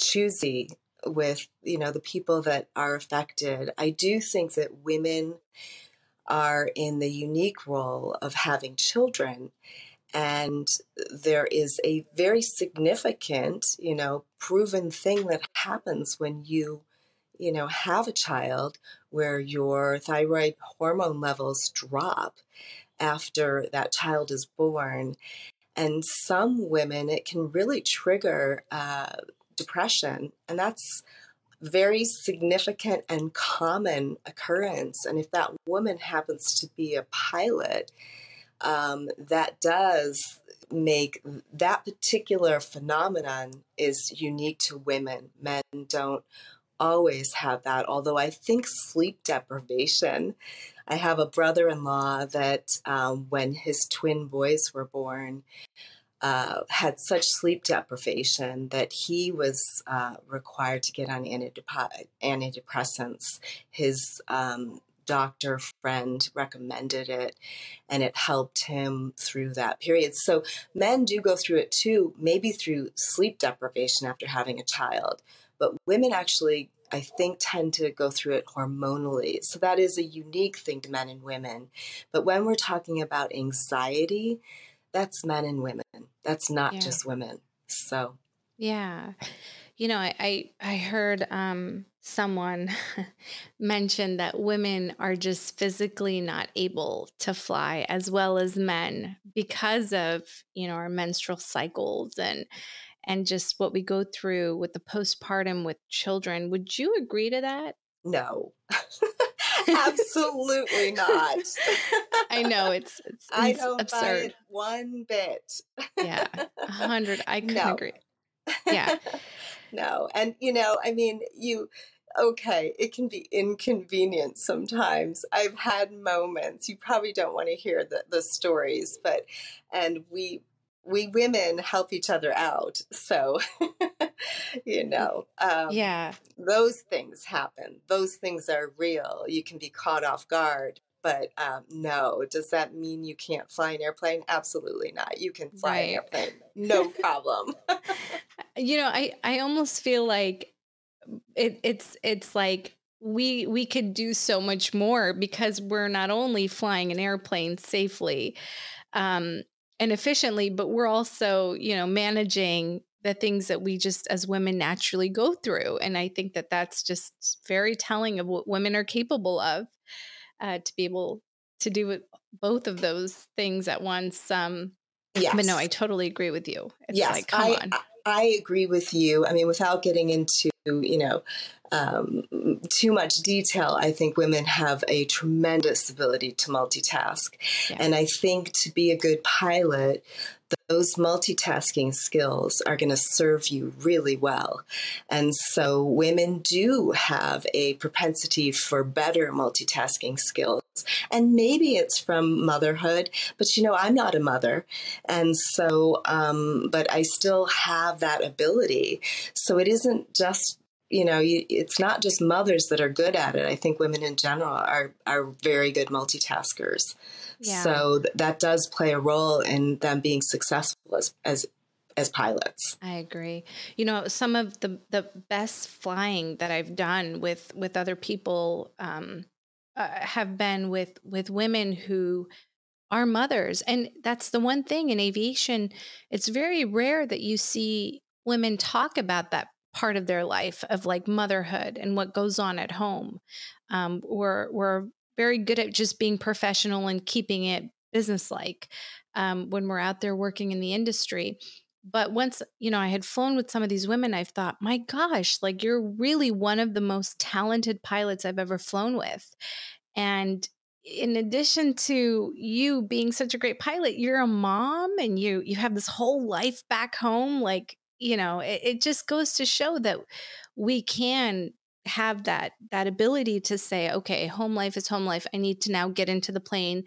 choosy 0.00 0.68
with, 1.06 1.48
you 1.62 1.78
know, 1.78 1.90
the 1.90 2.00
people 2.00 2.42
that 2.42 2.68
are 2.74 2.94
affected. 2.94 3.70
I 3.78 3.90
do 3.90 4.20
think 4.20 4.54
that 4.54 4.84
women 4.84 5.34
are 6.26 6.70
in 6.74 6.98
the 6.98 7.10
unique 7.10 7.66
role 7.66 8.16
of 8.22 8.34
having 8.34 8.76
children. 8.76 9.52
And 10.12 10.68
there 11.10 11.46
is 11.50 11.80
a 11.84 12.04
very 12.16 12.40
significant, 12.40 13.76
you 13.78 13.94
know, 13.94 14.24
proven 14.38 14.90
thing 14.90 15.26
that 15.26 15.42
happens 15.54 16.20
when 16.20 16.44
you, 16.44 16.82
you 17.38 17.52
know, 17.52 17.66
have 17.66 18.06
a 18.06 18.12
child 18.12 18.78
where 19.10 19.40
your 19.40 19.98
thyroid 19.98 20.54
hormone 20.78 21.20
levels 21.20 21.68
drop 21.70 22.36
after 23.00 23.66
that 23.72 23.92
child 23.92 24.30
is 24.30 24.46
born. 24.46 25.16
And 25.76 26.04
some 26.04 26.70
women, 26.70 27.08
it 27.08 27.24
can 27.24 27.50
really 27.50 27.80
trigger 27.80 28.62
uh, 28.70 29.16
depression. 29.56 30.32
And 30.48 30.58
that's 30.58 31.02
very 31.60 32.04
significant 32.04 33.04
and 33.08 33.32
common 33.32 34.16
occurrence. 34.26 35.06
And 35.06 35.18
if 35.18 35.30
that 35.30 35.50
woman 35.66 35.98
happens 35.98 36.54
to 36.60 36.68
be 36.76 36.94
a 36.94 37.06
pilot, 37.10 37.90
um, 38.60 39.08
that 39.18 39.60
does 39.60 40.40
make 40.70 41.22
that 41.52 41.84
particular 41.84 42.60
phenomenon 42.60 43.52
is 43.76 44.20
unique 44.20 44.58
to 44.58 44.78
women. 44.78 45.30
Men 45.40 45.62
don't 45.88 46.24
always 46.80 47.34
have 47.34 47.62
that, 47.62 47.86
although 47.86 48.18
I 48.18 48.30
think 48.30 48.66
sleep 48.66 49.20
deprivation. 49.24 50.34
I 50.86 50.96
have 50.96 51.18
a 51.18 51.26
brother 51.26 51.68
in 51.68 51.84
law 51.84 52.26
that 52.26 52.78
um, 52.84 53.26
when 53.28 53.54
his 53.54 53.86
twin 53.86 54.26
boys 54.26 54.72
were 54.74 54.84
born, 54.84 55.44
uh, 56.20 56.60
had 56.70 56.98
such 56.98 57.28
sleep 57.28 57.64
deprivation 57.64 58.68
that 58.68 58.92
he 58.92 59.30
was 59.30 59.82
uh, 59.86 60.14
required 60.26 60.82
to 60.84 60.92
get 60.92 61.10
on 61.10 61.24
antidep- 61.24 62.06
antidepressants. 62.22 63.40
His 63.70 64.22
um, 64.28 64.80
doctor 65.06 65.58
friend 65.82 66.28
recommended 66.34 67.08
it 67.08 67.36
and 67.88 68.02
it 68.02 68.16
helped 68.16 68.64
him 68.64 69.12
through 69.16 69.52
that 69.54 69.80
period. 69.80 70.14
So 70.14 70.42
men 70.74 71.04
do 71.04 71.20
go 71.20 71.36
through 71.36 71.58
it 71.58 71.70
too, 71.70 72.14
maybe 72.18 72.52
through 72.52 72.90
sleep 72.94 73.38
deprivation 73.38 74.06
after 74.06 74.26
having 74.26 74.58
a 74.58 74.64
child, 74.64 75.22
but 75.58 75.74
women 75.86 76.12
actually 76.12 76.70
I 76.92 77.00
think 77.00 77.38
tend 77.40 77.72
to 77.74 77.90
go 77.90 78.10
through 78.10 78.34
it 78.34 78.46
hormonally. 78.46 79.42
So 79.42 79.58
that 79.58 79.80
is 79.80 79.98
a 79.98 80.04
unique 80.04 80.56
thing 80.56 80.80
to 80.82 80.90
men 80.90 81.08
and 81.08 81.22
women. 81.22 81.70
But 82.12 82.24
when 82.24 82.44
we're 82.44 82.54
talking 82.54 83.02
about 83.02 83.34
anxiety, 83.34 84.38
that's 84.94 85.24
men 85.24 85.44
and 85.44 85.60
women. 85.60 85.84
That's 86.22 86.50
not 86.50 86.72
yeah. 86.72 86.80
just 86.80 87.04
women. 87.04 87.40
So 87.66 88.16
yeah. 88.56 89.12
You 89.76 89.88
know, 89.88 89.98
I 89.98 90.14
I, 90.18 90.50
I 90.60 90.76
heard 90.76 91.26
um, 91.30 91.84
someone 92.00 92.70
mention 93.58 94.18
that 94.18 94.38
women 94.38 94.94
are 94.98 95.16
just 95.16 95.58
physically 95.58 96.20
not 96.20 96.48
able 96.54 97.10
to 97.18 97.34
fly 97.34 97.84
as 97.88 98.10
well 98.10 98.38
as 98.38 98.56
men 98.56 99.16
because 99.34 99.92
of 99.92 100.22
you 100.54 100.68
know 100.68 100.74
our 100.74 100.88
menstrual 100.88 101.38
cycles 101.38 102.16
and 102.16 102.46
and 103.06 103.26
just 103.26 103.56
what 103.58 103.72
we 103.72 103.82
go 103.82 104.04
through 104.04 104.56
with 104.56 104.72
the 104.72 104.80
postpartum 104.80 105.64
with 105.64 105.76
children. 105.88 106.50
Would 106.50 106.78
you 106.78 106.94
agree 106.94 107.30
to 107.30 107.40
that? 107.40 107.74
No. 108.04 108.52
Absolutely 109.68 110.92
not. 110.92 111.38
I 112.30 112.42
know 112.42 112.70
it's, 112.70 113.00
it's, 113.04 113.28
it's 113.28 113.30
I 113.32 113.52
don't 113.52 113.80
absurd. 113.80 114.26
It 114.26 114.34
one 114.48 115.04
bit. 115.08 115.60
yeah, 116.02 116.26
a 116.58 116.72
hundred. 116.72 117.22
I 117.26 117.40
couldn't 117.40 117.56
no. 117.56 117.74
agree. 117.74 117.92
Yeah, 118.66 118.96
no, 119.72 120.08
and 120.14 120.34
you 120.40 120.52
know, 120.52 120.78
I 120.84 120.92
mean, 120.92 121.20
you. 121.36 121.68
Okay, 122.16 122.74
it 122.78 122.94
can 122.94 123.08
be 123.08 123.26
inconvenient 123.32 124.38
sometimes. 124.38 125.24
I've 125.32 125.58
had 125.58 125.90
moments. 125.90 126.68
You 126.68 126.76
probably 126.76 127.12
don't 127.12 127.34
want 127.34 127.48
to 127.48 127.56
hear 127.56 127.84
the, 127.84 128.04
the 128.08 128.22
stories, 128.22 129.00
but 129.02 129.26
and 129.72 130.04
we 130.12 130.42
we 130.86 131.08
women 131.08 131.58
help 131.58 131.92
each 131.92 132.10
other 132.10 132.32
out. 132.36 132.82
So, 132.92 133.38
you 134.64 134.84
know, 134.84 135.26
um, 135.38 135.68
yeah, 135.70 136.12
those 136.38 136.80
things 136.80 137.24
happen. 137.24 137.80
Those 137.88 138.16
things 138.16 138.48
are 138.48 138.72
real. 138.76 139.24
You 139.28 139.42
can 139.42 139.58
be 139.58 139.70
caught 139.70 140.04
off 140.04 140.28
guard. 140.28 140.80
But 141.02 141.32
um, 141.36 141.64
no, 141.70 142.24
does 142.30 142.48
that 142.50 142.74
mean 142.74 143.04
you 143.04 143.14
can't 143.14 143.50
fly 143.50 143.72
an 143.72 143.82
airplane? 143.82 144.22
Absolutely 144.26 144.90
not. 144.92 145.20
You 145.20 145.32
can 145.32 145.50
fly 145.50 145.70
right. 145.70 145.78
an 145.80 145.94
airplane, 145.94 146.32
no 146.54 146.88
problem. 147.00 147.54
you 148.56 148.78
know, 148.78 148.86
I 148.86 149.12
I 149.22 149.40
almost 149.40 149.82
feel 149.82 150.06
like 150.06 150.54
it, 151.36 151.60
it's 151.62 151.98
it's 152.02 152.34
like 152.34 152.76
we 153.00 153.46
we 153.46 153.66
could 153.66 153.92
do 153.92 154.14
so 154.14 154.40
much 154.40 154.72
more 154.72 155.12
because 155.12 155.60
we're 155.60 155.88
not 155.88 156.08
only 156.08 156.46
flying 156.46 156.90
an 156.90 156.98
airplane 156.98 157.58
safely 157.58 158.34
um, 158.94 159.42
and 159.80 159.92
efficiently, 159.92 160.50
but 160.50 160.68
we're 160.68 160.86
also, 160.86 161.54
you 161.54 161.74
know, 161.74 161.86
managing 161.86 162.80
the 163.02 163.14
things 163.14 163.48
that 163.48 163.60
we 163.60 163.76
just 163.76 164.06
as 164.08 164.26
women 164.26 164.56
naturally 164.56 165.08
go 165.08 165.34
through. 165.34 165.76
And 165.78 165.96
I 165.96 166.08
think 166.08 166.32
that 166.34 166.50
that's 166.50 166.82
just 166.82 167.38
very 167.46 167.76
telling 167.76 168.18
of 168.18 168.26
what 168.26 168.48
women 168.48 168.74
are 168.74 168.84
capable 168.84 169.38
of 169.38 169.66
uh, 170.40 170.58
to 170.58 170.72
be 170.76 170.84
able 170.84 171.20
to 171.60 171.70
do 171.70 172.00
both 172.40 172.66
of 172.66 172.80
those 172.80 173.26
things 173.36 173.68
at 173.68 173.82
once. 173.82 174.30
Um, 174.30 174.72
yes. 175.14 175.34
But 175.34 175.44
no, 175.44 175.56
I 175.56 175.66
totally 175.66 176.06
agree 176.06 176.30
with 176.30 176.48
you. 176.48 176.70
It's 176.88 176.98
yes, 176.98 177.12
like, 177.12 177.26
come 177.26 177.42
I, 177.42 177.54
on. 177.56 177.70
I 178.06 178.36
agree 178.38 178.66
with 178.66 178.92
you. 178.92 179.26
I 179.26 179.32
mean, 179.32 179.46
without 179.46 179.82
getting 179.82 180.10
into, 180.10 180.50
you 180.66 180.98
know, 180.98 181.22
um, 181.72 182.24
too 182.68 182.92
much 182.92 183.16
detail, 183.16 183.76
I 183.80 183.90
think 183.90 184.16
women 184.16 184.44
have 184.44 184.84
a 184.86 185.04
tremendous 185.06 185.90
ability 185.90 186.32
to 186.32 186.50
multitask. 186.50 187.34
Yeah. 187.70 187.76
And 187.80 187.94
I 187.94 188.06
think 188.06 188.52
to 188.62 188.72
be 188.72 188.90
a 188.90 188.96
good 188.96 189.24
pilot, 189.24 190.04
those 190.68 190.94
multitasking 190.94 191.94
skills 191.94 192.62
are 192.66 192.76
going 192.76 192.90
to 192.90 192.96
serve 192.96 193.48
you 193.48 193.74
really 193.80 194.16
well. 194.16 194.62
And 195.10 195.34
so 195.34 195.82
women 195.82 196.38
do 196.38 196.92
have 196.92 197.46
a 197.52 197.74
propensity 197.74 198.50
for 198.50 198.82
better 198.82 199.30
multitasking 199.32 200.18
skills. 200.18 200.62
And 201.10 201.34
maybe 201.34 201.76
it's 201.76 201.98
from 201.98 202.44
motherhood, 202.44 203.10
but 203.38 203.56
you 203.56 203.62
know, 203.62 203.74
I'm 203.74 203.94
not 203.94 204.14
a 204.14 204.20
mother. 204.20 204.66
And 205.04 205.36
so, 205.36 206.00
um, 206.06 206.68
but 206.70 206.90
I 206.90 207.02
still 207.02 207.46
have 207.46 208.00
that 208.00 208.24
ability. 208.24 209.00
So 209.34 209.58
it 209.58 209.68
isn't 209.68 210.14
just 210.14 210.58
you 210.90 211.04
know, 211.04 211.18
you, 211.18 211.44
it's 211.48 211.80
not 211.80 212.02
just 212.02 212.20
mothers 212.20 212.66
that 212.70 212.80
are 212.80 212.88
good 212.88 213.16
at 213.16 213.34
it. 213.34 213.46
I 213.46 213.56
think 213.56 213.80
women 213.80 214.02
in 214.04 214.14
general 214.14 214.52
are 214.52 214.92
are 215.06 215.24
very 215.42 215.72
good 215.72 215.88
multitaskers. 215.88 216.94
Yeah. 217.44 217.62
So 217.62 218.00
th- 218.00 218.14
that 218.16 218.38
does 218.38 218.66
play 218.66 218.92
a 218.92 218.98
role 218.98 219.40
in 219.40 219.78
them 219.78 220.00
being 220.00 220.22
successful 220.22 220.96
as 220.96 221.14
as 221.24 221.46
as 221.96 222.08
pilots. 222.08 222.76
I 222.82 222.94
agree. 222.94 223.44
You 223.76 223.84
know, 223.84 224.08
some 224.08 224.36
of 224.36 224.60
the 224.60 224.80
the 224.90 225.08
best 225.28 225.68
flying 225.68 226.36
that 226.36 226.50
I've 226.50 226.76
done 226.76 227.20
with 227.20 227.52
with 227.54 227.76
other 227.76 227.96
people 227.96 228.72
um, 228.78 229.24
uh, 229.76 229.88
have 229.88 230.36
been 230.36 230.70
with 230.70 230.98
with 231.04 231.30
women 231.30 231.72
who 231.72 232.28
are 232.90 233.06
mothers, 233.06 233.62
and 233.62 233.90
that's 234.02 234.30
the 234.30 234.40
one 234.40 234.62
thing 234.62 234.90
in 234.90 235.00
aviation. 235.00 235.70
It's 236.10 236.28
very 236.28 236.64
rare 236.64 237.06
that 237.06 237.20
you 237.20 237.36
see 237.36 238.02
women 238.24 238.56
talk 238.56 238.96
about 238.98 239.30
that 239.30 239.48
part 239.74 239.96
of 239.96 240.06
their 240.06 240.24
life 240.24 240.64
of 240.70 240.86
like 240.86 241.08
motherhood 241.08 241.78
and 241.80 241.96
what 241.96 242.14
goes 242.14 242.38
on 242.38 242.58
at 242.58 242.72
home. 242.72 243.20
Um, 243.70 244.00
we're 244.04 244.50
we're 244.52 244.86
very 245.16 245.38
good 245.38 245.58
at 245.58 245.72
just 245.72 245.98
being 245.98 246.18
professional 246.18 246.88
and 246.88 247.04
keeping 247.06 247.44
it 247.44 247.64
businesslike 247.92 248.68
um, 249.14 249.50
when 249.50 249.68
we're 249.68 249.78
out 249.78 250.00
there 250.00 250.16
working 250.16 250.52
in 250.52 250.60
the 250.60 250.74
industry. 250.74 251.38
but 251.84 252.12
once, 252.12 252.42
you 252.58 252.70
know, 252.70 252.78
I 252.78 252.88
had 252.88 253.04
flown 253.04 253.36
with 253.36 253.50
some 253.50 253.62
of 253.62 253.68
these 253.68 253.86
women, 253.86 254.14
I've 254.14 254.28
thought, 254.28 254.56
my 254.60 254.78
gosh, 254.78 255.38
like 255.42 255.62
you're 255.62 255.82
really 255.82 256.30
one 256.30 256.58
of 256.58 256.72
the 256.74 256.80
most 256.80 257.18
talented 257.18 257.82
pilots 257.82 258.24
I've 258.24 258.38
ever 258.38 258.58
flown 258.58 258.96
with. 258.96 259.34
And 259.94 260.48
in 260.84 261.16
addition 261.16 261.74
to 261.74 262.32
you 262.34 262.82
being 262.82 263.12
such 263.12 263.34
a 263.34 263.38
great 263.38 263.58
pilot, 263.58 263.98
you're 263.98 264.20
a 264.20 264.26
mom 264.26 264.92
and 264.98 265.18
you 265.18 265.42
you 265.44 265.56
have 265.56 265.74
this 265.74 265.86
whole 265.86 266.26
life 266.26 266.62
back 266.68 266.94
home. 266.94 267.40
Like, 267.42 267.76
you 267.98 268.16
know, 268.16 268.40
it, 268.40 268.60
it 268.62 268.82
just 268.82 269.06
goes 269.06 269.34
to 269.34 269.46
show 269.46 269.78
that 269.80 269.98
we 270.56 270.82
can 270.82 271.52
have 271.86 272.24
that 272.24 272.52
that 272.70 272.86
ability 272.86 273.40
to 273.40 273.58
say, 273.58 273.90
okay, 273.90 274.26
home 274.26 274.54
life 274.54 274.76
is 274.76 274.88
home 274.88 275.04
life. 275.04 275.26
I 275.34 275.38
need 275.38 275.60
to 275.62 275.72
now 275.72 275.88
get 275.88 276.08
into 276.08 276.32
the 276.32 276.40
plane 276.40 276.84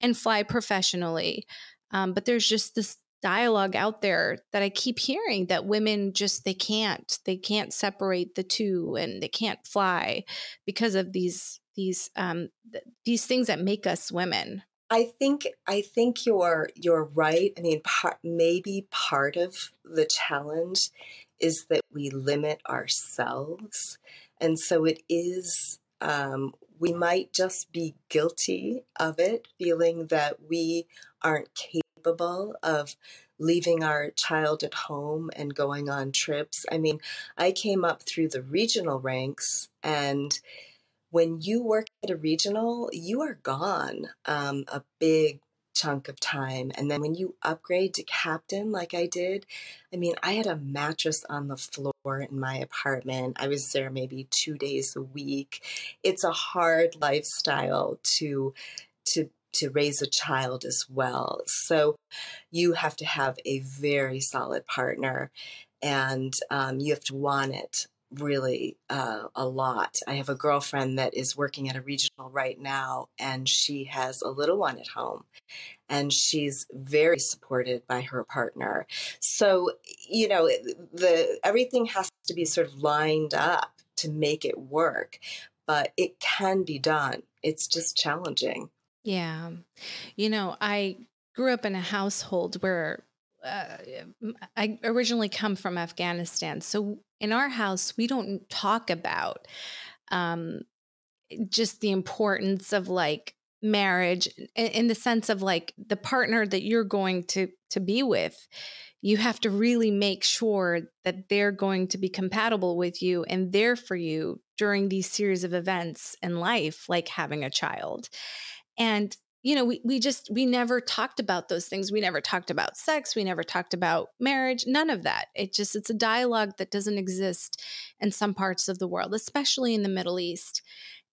and 0.00 0.16
fly 0.16 0.42
professionally. 0.42 1.46
Um, 1.92 2.12
but 2.12 2.24
there's 2.24 2.48
just 2.48 2.74
this 2.74 2.96
dialogue 3.22 3.76
out 3.76 4.02
there 4.02 4.38
that 4.52 4.62
I 4.62 4.68
keep 4.68 4.98
hearing 4.98 5.46
that 5.46 5.64
women 5.64 6.12
just 6.12 6.44
they 6.44 6.54
can't 6.54 7.18
they 7.24 7.36
can't 7.36 7.72
separate 7.72 8.34
the 8.34 8.42
two 8.42 8.96
and 8.98 9.22
they 9.22 9.28
can't 9.28 9.64
fly 9.64 10.24
because 10.66 10.96
of 10.96 11.12
these 11.12 11.60
these 11.76 12.10
um 12.16 12.48
th- 12.72 12.84
these 13.04 13.26
things 13.26 13.46
that 13.46 13.60
make 13.60 13.86
us 13.86 14.10
women. 14.10 14.62
I 14.90 15.04
think 15.18 15.46
I 15.66 15.80
think 15.80 16.26
you're 16.26 16.68
you're 16.74 17.04
right. 17.04 17.52
I 17.56 17.60
mean, 17.62 17.80
part, 17.82 18.18
maybe 18.22 18.88
part 18.90 19.36
of 19.36 19.70
the 19.84 20.04
challenge 20.04 20.90
is 21.40 21.66
that 21.70 21.80
we 21.92 22.10
limit 22.10 22.60
ourselves, 22.68 23.98
and 24.42 24.58
so 24.58 24.84
it 24.84 25.02
is. 25.08 25.78
Um, 26.02 26.52
we 26.78 26.92
might 26.92 27.32
just 27.32 27.72
be 27.72 27.94
guilty 28.08 28.82
of 28.98 29.20
it, 29.20 29.46
feeling 29.56 30.08
that 30.08 30.38
we 30.50 30.88
aren't 31.22 31.54
capable 31.54 32.56
of 32.60 32.96
leaving 33.38 33.84
our 33.84 34.10
child 34.10 34.64
at 34.64 34.74
home 34.74 35.30
and 35.36 35.54
going 35.54 35.88
on 35.88 36.10
trips. 36.10 36.66
I 36.72 36.78
mean, 36.78 36.98
I 37.38 37.52
came 37.52 37.84
up 37.84 38.02
through 38.02 38.30
the 38.30 38.42
regional 38.42 38.98
ranks, 38.98 39.68
and 39.80 40.38
when 41.10 41.40
you 41.40 41.62
work 41.62 41.86
at 42.02 42.10
a 42.10 42.16
regional, 42.16 42.90
you 42.92 43.20
are 43.22 43.38
gone 43.44 44.08
um, 44.26 44.64
a 44.66 44.82
big 44.98 45.40
chunk 45.74 46.08
of 46.08 46.20
time. 46.20 46.72
And 46.76 46.90
then 46.90 47.00
when 47.00 47.14
you 47.14 47.34
upgrade 47.42 47.94
to 47.94 48.02
captain, 48.02 48.72
like 48.72 48.94
I 48.94 49.06
did, 49.06 49.46
I 49.92 49.96
mean, 49.96 50.14
I 50.22 50.32
had 50.32 50.46
a 50.46 50.56
mattress 50.56 51.24
on 51.28 51.48
the 51.48 51.56
floor 51.56 52.20
in 52.20 52.38
my 52.38 52.56
apartment. 52.56 53.36
I 53.40 53.48
was 53.48 53.72
there 53.72 53.90
maybe 53.90 54.26
two 54.30 54.56
days 54.56 54.96
a 54.96 55.02
week. 55.02 55.62
It's 56.02 56.24
a 56.24 56.32
hard 56.32 56.96
lifestyle 57.00 57.98
to 58.18 58.54
to 59.06 59.30
to 59.54 59.70
raise 59.70 60.00
a 60.00 60.06
child 60.06 60.64
as 60.64 60.86
well. 60.88 61.42
So 61.46 61.96
you 62.50 62.72
have 62.72 62.96
to 62.96 63.04
have 63.04 63.38
a 63.44 63.60
very 63.60 64.20
solid 64.20 64.66
partner 64.66 65.30
and 65.82 66.34
um, 66.50 66.80
you 66.80 66.92
have 66.92 67.04
to 67.04 67.14
want 67.14 67.54
it 67.54 67.86
really 68.18 68.76
uh, 68.90 69.24
a 69.34 69.46
lot. 69.46 69.98
I 70.06 70.14
have 70.14 70.28
a 70.28 70.34
girlfriend 70.34 70.98
that 70.98 71.14
is 71.14 71.36
working 71.36 71.68
at 71.68 71.76
a 71.76 71.82
regional 71.82 72.30
right 72.30 72.58
now, 72.58 73.08
and 73.18 73.48
she 73.48 73.84
has 73.84 74.22
a 74.22 74.30
little 74.30 74.58
one 74.58 74.78
at 74.78 74.88
home, 74.88 75.24
and 75.88 76.12
she's 76.12 76.66
very 76.72 77.18
supported 77.18 77.86
by 77.86 78.02
her 78.02 78.24
partner. 78.24 78.86
So 79.20 79.72
you 80.08 80.28
know, 80.28 80.48
the 80.92 81.38
everything 81.44 81.86
has 81.86 82.10
to 82.26 82.34
be 82.34 82.44
sort 82.44 82.66
of 82.66 82.82
lined 82.82 83.34
up 83.34 83.72
to 83.98 84.10
make 84.10 84.44
it 84.44 84.58
work, 84.58 85.18
but 85.66 85.92
it 85.96 86.18
can 86.20 86.64
be 86.64 86.78
done. 86.78 87.22
It's 87.42 87.66
just 87.66 87.96
challenging. 87.96 88.70
Yeah. 89.04 89.50
You 90.16 90.28
know, 90.28 90.56
I 90.60 90.98
grew 91.34 91.52
up 91.52 91.64
in 91.64 91.74
a 91.74 91.80
household 91.80 92.62
where 92.62 93.02
uh, 93.44 93.76
I 94.56 94.78
originally 94.84 95.28
come 95.28 95.56
from 95.56 95.76
Afghanistan. 95.76 96.60
So 96.60 96.98
in 97.22 97.32
our 97.32 97.48
house, 97.48 97.96
we 97.96 98.06
don't 98.06 98.46
talk 98.50 98.90
about 98.90 99.46
um, 100.10 100.62
just 101.48 101.80
the 101.80 101.92
importance 101.92 102.72
of 102.72 102.88
like 102.88 103.36
marriage 103.62 104.28
in, 104.56 104.66
in 104.66 104.86
the 104.88 104.94
sense 104.94 105.28
of 105.28 105.40
like 105.40 105.72
the 105.78 105.96
partner 105.96 106.44
that 106.44 106.64
you're 106.64 106.84
going 106.84 107.22
to 107.24 107.48
to 107.70 107.80
be 107.80 108.02
with. 108.02 108.48
You 109.00 109.16
have 109.16 109.40
to 109.40 109.50
really 109.50 109.90
make 109.90 110.24
sure 110.24 110.80
that 111.04 111.28
they're 111.28 111.52
going 111.52 111.88
to 111.88 111.98
be 111.98 112.08
compatible 112.08 112.76
with 112.76 113.02
you 113.02 113.24
and 113.24 113.52
there 113.52 113.76
for 113.76 113.96
you 113.96 114.40
during 114.58 114.88
these 114.88 115.10
series 115.10 115.44
of 115.44 115.54
events 115.54 116.16
in 116.22 116.38
life 116.38 116.88
like 116.88 117.08
having 117.08 117.44
a 117.44 117.50
child. 117.50 118.08
And 118.78 119.16
you 119.42 119.54
know 119.54 119.64
we, 119.64 119.80
we 119.84 119.98
just 119.98 120.28
we 120.32 120.46
never 120.46 120.80
talked 120.80 121.20
about 121.20 121.48
those 121.48 121.66
things. 121.66 121.92
We 121.92 122.00
never 122.00 122.20
talked 122.20 122.50
about 122.50 122.76
sex. 122.76 123.14
We 123.14 123.24
never 123.24 123.42
talked 123.42 123.74
about 123.74 124.08
marriage 124.20 124.64
none 124.66 124.90
of 124.90 125.02
that. 125.02 125.26
It 125.34 125.52
just 125.52 125.76
it's 125.76 125.90
a 125.90 125.94
dialogue 125.94 126.56
that 126.58 126.70
doesn't 126.70 126.98
exist 126.98 127.62
in 128.00 128.12
some 128.12 128.34
parts 128.34 128.68
of 128.68 128.78
the 128.78 128.88
world 128.88 129.14
especially 129.14 129.74
in 129.74 129.82
the 129.82 129.88
middle 129.88 130.20
east. 130.20 130.62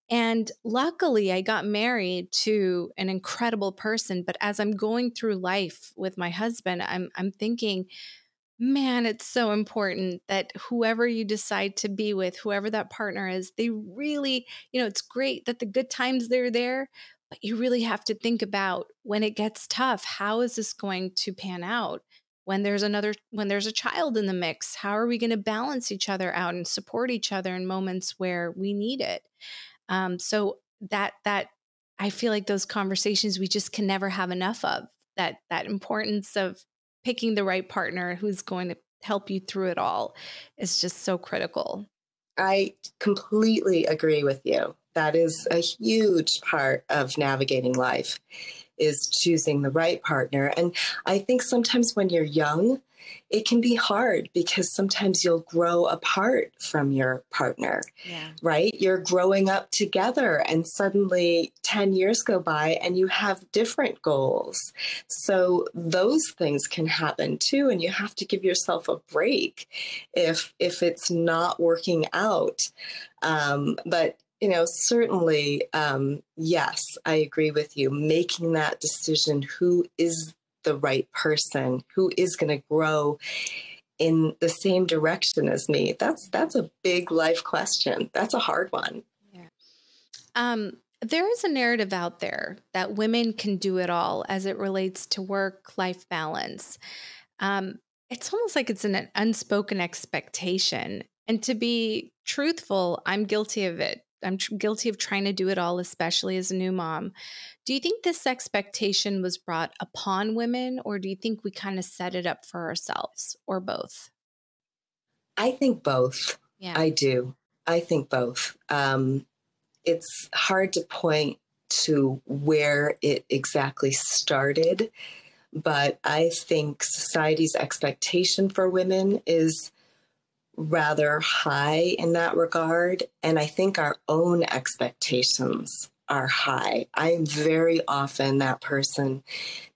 And 0.08 0.50
luckily 0.64 1.32
i 1.32 1.40
got 1.40 1.64
married 1.64 2.32
to 2.32 2.90
an 2.96 3.08
incredible 3.08 3.72
person 3.72 4.24
but 4.26 4.36
as 4.40 4.58
i'm 4.58 4.72
going 4.72 5.12
through 5.12 5.36
life 5.36 5.92
with 5.96 6.18
my 6.18 6.30
husband 6.30 6.82
i'm 6.82 7.10
i'm 7.14 7.30
thinking 7.30 7.86
man, 8.60 9.06
it's 9.06 9.26
so 9.26 9.52
important 9.52 10.20
that 10.28 10.52
whoever 10.68 11.06
you 11.06 11.24
decide 11.24 11.78
to 11.78 11.88
be 11.88 12.12
with, 12.12 12.36
whoever 12.36 12.68
that 12.68 12.90
partner 12.90 13.26
is, 13.26 13.52
they 13.56 13.70
really, 13.70 14.46
you 14.70 14.80
know, 14.80 14.86
it's 14.86 15.00
great 15.00 15.46
that 15.46 15.60
the 15.60 15.66
good 15.66 15.88
times 15.88 16.28
they're 16.28 16.50
there, 16.50 16.90
but 17.30 17.42
you 17.42 17.56
really 17.56 17.82
have 17.82 18.04
to 18.04 18.14
think 18.14 18.42
about 18.42 18.88
when 19.04 19.22
it 19.22 19.36
gets 19.36 19.66
tough, 19.66 20.04
how 20.04 20.40
is 20.40 20.56
this 20.56 20.72
going 20.72 21.12
to 21.16 21.32
pan 21.32 21.62
out? 21.62 22.02
When 22.44 22.64
there's 22.64 22.82
another, 22.82 23.14
when 23.30 23.48
there's 23.48 23.66
a 23.66 23.72
child 23.72 24.16
in 24.16 24.26
the 24.26 24.32
mix, 24.32 24.74
how 24.74 24.90
are 24.90 25.06
we 25.06 25.18
going 25.18 25.30
to 25.30 25.36
balance 25.36 25.92
each 25.92 26.08
other 26.08 26.34
out 26.34 26.54
and 26.54 26.66
support 26.66 27.10
each 27.10 27.30
other 27.30 27.54
in 27.54 27.66
moments 27.66 28.16
where 28.18 28.52
we 28.56 28.72
need 28.72 29.00
it? 29.00 29.22
Um, 29.88 30.18
so 30.18 30.58
that, 30.90 31.12
that, 31.24 31.48
I 31.98 32.10
feel 32.10 32.32
like 32.32 32.46
those 32.46 32.64
conversations 32.64 33.38
we 33.38 33.46
just 33.46 33.72
can 33.72 33.86
never 33.86 34.08
have 34.08 34.30
enough 34.30 34.64
of 34.64 34.84
that, 35.16 35.36
that 35.50 35.66
importance 35.66 36.36
of 36.36 36.58
picking 37.04 37.34
the 37.34 37.44
right 37.44 37.68
partner 37.68 38.14
who's 38.14 38.42
going 38.42 38.70
to 38.70 38.76
help 39.02 39.30
you 39.30 39.38
through 39.38 39.68
it 39.68 39.78
all 39.78 40.16
is 40.58 40.80
just 40.80 41.02
so 41.02 41.18
critical. 41.18 41.86
I 42.36 42.74
completely 42.98 43.84
agree 43.84 44.24
with 44.24 44.40
you. 44.44 44.74
That 44.94 45.14
is 45.14 45.46
a 45.50 45.58
huge 45.58 46.40
part 46.40 46.84
of 46.88 47.16
navigating 47.18 47.74
life 47.74 48.18
is 48.78 49.08
choosing 49.12 49.62
the 49.62 49.70
right 49.70 50.02
partner. 50.02 50.52
And 50.56 50.74
I 51.06 51.18
think 51.18 51.42
sometimes 51.42 51.94
when 51.94 52.08
you're 52.08 52.24
young, 52.24 52.80
it 53.28 53.46
can 53.46 53.60
be 53.60 53.76
hard 53.76 54.28
because 54.34 54.74
sometimes 54.74 55.24
you'll 55.24 55.40
grow 55.40 55.86
apart 55.86 56.52
from 56.58 56.90
your 56.90 57.22
partner, 57.30 57.82
yeah. 58.04 58.30
right? 58.42 58.74
You're 58.74 58.98
growing 58.98 59.48
up 59.48 59.70
together, 59.70 60.42
and 60.48 60.66
suddenly 60.66 61.52
10 61.62 61.92
years 61.92 62.22
go 62.22 62.40
by 62.40 62.78
and 62.82 62.96
you 62.96 63.06
have 63.06 63.50
different 63.52 64.02
goals. 64.02 64.72
So, 65.08 65.66
those 65.74 66.30
things 66.36 66.66
can 66.66 66.86
happen 66.86 67.38
too, 67.38 67.68
and 67.68 67.82
you 67.82 67.90
have 67.90 68.14
to 68.16 68.24
give 68.24 68.44
yourself 68.44 68.88
a 68.88 68.96
break 69.12 69.68
if, 70.12 70.52
if 70.58 70.82
it's 70.82 71.10
not 71.10 71.60
working 71.60 72.06
out. 72.12 72.60
Um, 73.22 73.76
but 73.86 74.18
you 74.40 74.48
know, 74.48 74.64
certainly, 74.66 75.64
um, 75.72 76.22
yes, 76.36 76.80
I 77.04 77.14
agree 77.16 77.50
with 77.50 77.76
you. 77.76 77.90
Making 77.90 78.52
that 78.52 78.80
decision 78.80 79.42
who 79.42 79.84
is 79.98 80.34
the 80.64 80.76
right 80.76 81.10
person, 81.12 81.84
who 81.94 82.10
is 82.16 82.36
going 82.36 82.56
to 82.58 82.64
grow 82.70 83.18
in 83.98 84.34
the 84.40 84.48
same 84.48 84.86
direction 84.86 85.48
as 85.48 85.68
me, 85.68 85.94
that's 85.98 86.28
that's 86.30 86.54
a 86.54 86.70
big 86.82 87.10
life 87.10 87.44
question. 87.44 88.10
That's 88.14 88.34
a 88.34 88.38
hard 88.38 88.72
one. 88.72 89.02
Yeah. 89.30 89.48
Um, 90.34 90.72
there 91.02 91.30
is 91.30 91.44
a 91.44 91.48
narrative 91.48 91.92
out 91.92 92.20
there 92.20 92.58
that 92.72 92.94
women 92.94 93.34
can 93.34 93.56
do 93.56 93.78
it 93.78 93.90
all 93.90 94.24
as 94.28 94.46
it 94.46 94.58
relates 94.58 95.06
to 95.06 95.22
work 95.22 95.76
life 95.76 96.08
balance. 96.08 96.78
Um, 97.40 97.78
it's 98.08 98.32
almost 98.32 98.56
like 98.56 98.70
it's 98.70 98.84
an 98.84 99.08
unspoken 99.14 99.80
expectation. 99.80 101.04
And 101.28 101.42
to 101.44 101.54
be 101.54 102.12
truthful, 102.24 103.02
I'm 103.06 103.24
guilty 103.24 103.66
of 103.66 103.80
it 103.80 104.02
I'm 104.22 104.36
tr- 104.36 104.54
guilty 104.54 104.88
of 104.88 104.98
trying 104.98 105.24
to 105.24 105.32
do 105.32 105.48
it 105.48 105.58
all, 105.58 105.78
especially 105.78 106.36
as 106.36 106.50
a 106.50 106.56
new 106.56 106.72
mom. 106.72 107.12
Do 107.66 107.74
you 107.74 107.80
think 107.80 108.02
this 108.02 108.26
expectation 108.26 109.22
was 109.22 109.38
brought 109.38 109.72
upon 109.80 110.34
women, 110.34 110.80
or 110.84 110.98
do 110.98 111.08
you 111.08 111.16
think 111.16 111.44
we 111.44 111.50
kind 111.50 111.78
of 111.78 111.84
set 111.84 112.14
it 112.14 112.26
up 112.26 112.44
for 112.44 112.68
ourselves, 112.68 113.36
or 113.46 113.60
both? 113.60 114.10
I 115.36 115.52
think 115.52 115.82
both. 115.82 116.38
Yeah. 116.58 116.74
I 116.76 116.90
do. 116.90 117.34
I 117.66 117.80
think 117.80 118.10
both. 118.10 118.56
Um, 118.68 119.26
it's 119.84 120.28
hard 120.34 120.72
to 120.74 120.82
point 120.82 121.38
to 121.84 122.20
where 122.26 122.96
it 123.00 123.24
exactly 123.30 123.92
started, 123.92 124.90
but 125.52 125.98
I 126.04 126.30
think 126.34 126.82
society's 126.82 127.54
expectation 127.54 128.50
for 128.50 128.68
women 128.68 129.22
is 129.26 129.70
rather 130.60 131.20
high 131.20 131.94
in 131.98 132.12
that 132.12 132.36
regard. 132.36 133.04
And 133.22 133.38
I 133.38 133.46
think 133.46 133.78
our 133.78 133.96
own 134.08 134.42
expectations 134.44 135.90
are 136.08 136.26
high. 136.26 136.86
I 136.94 137.12
am 137.12 137.24
very 137.24 137.80
often 137.86 138.38
that 138.38 138.60
person 138.60 139.22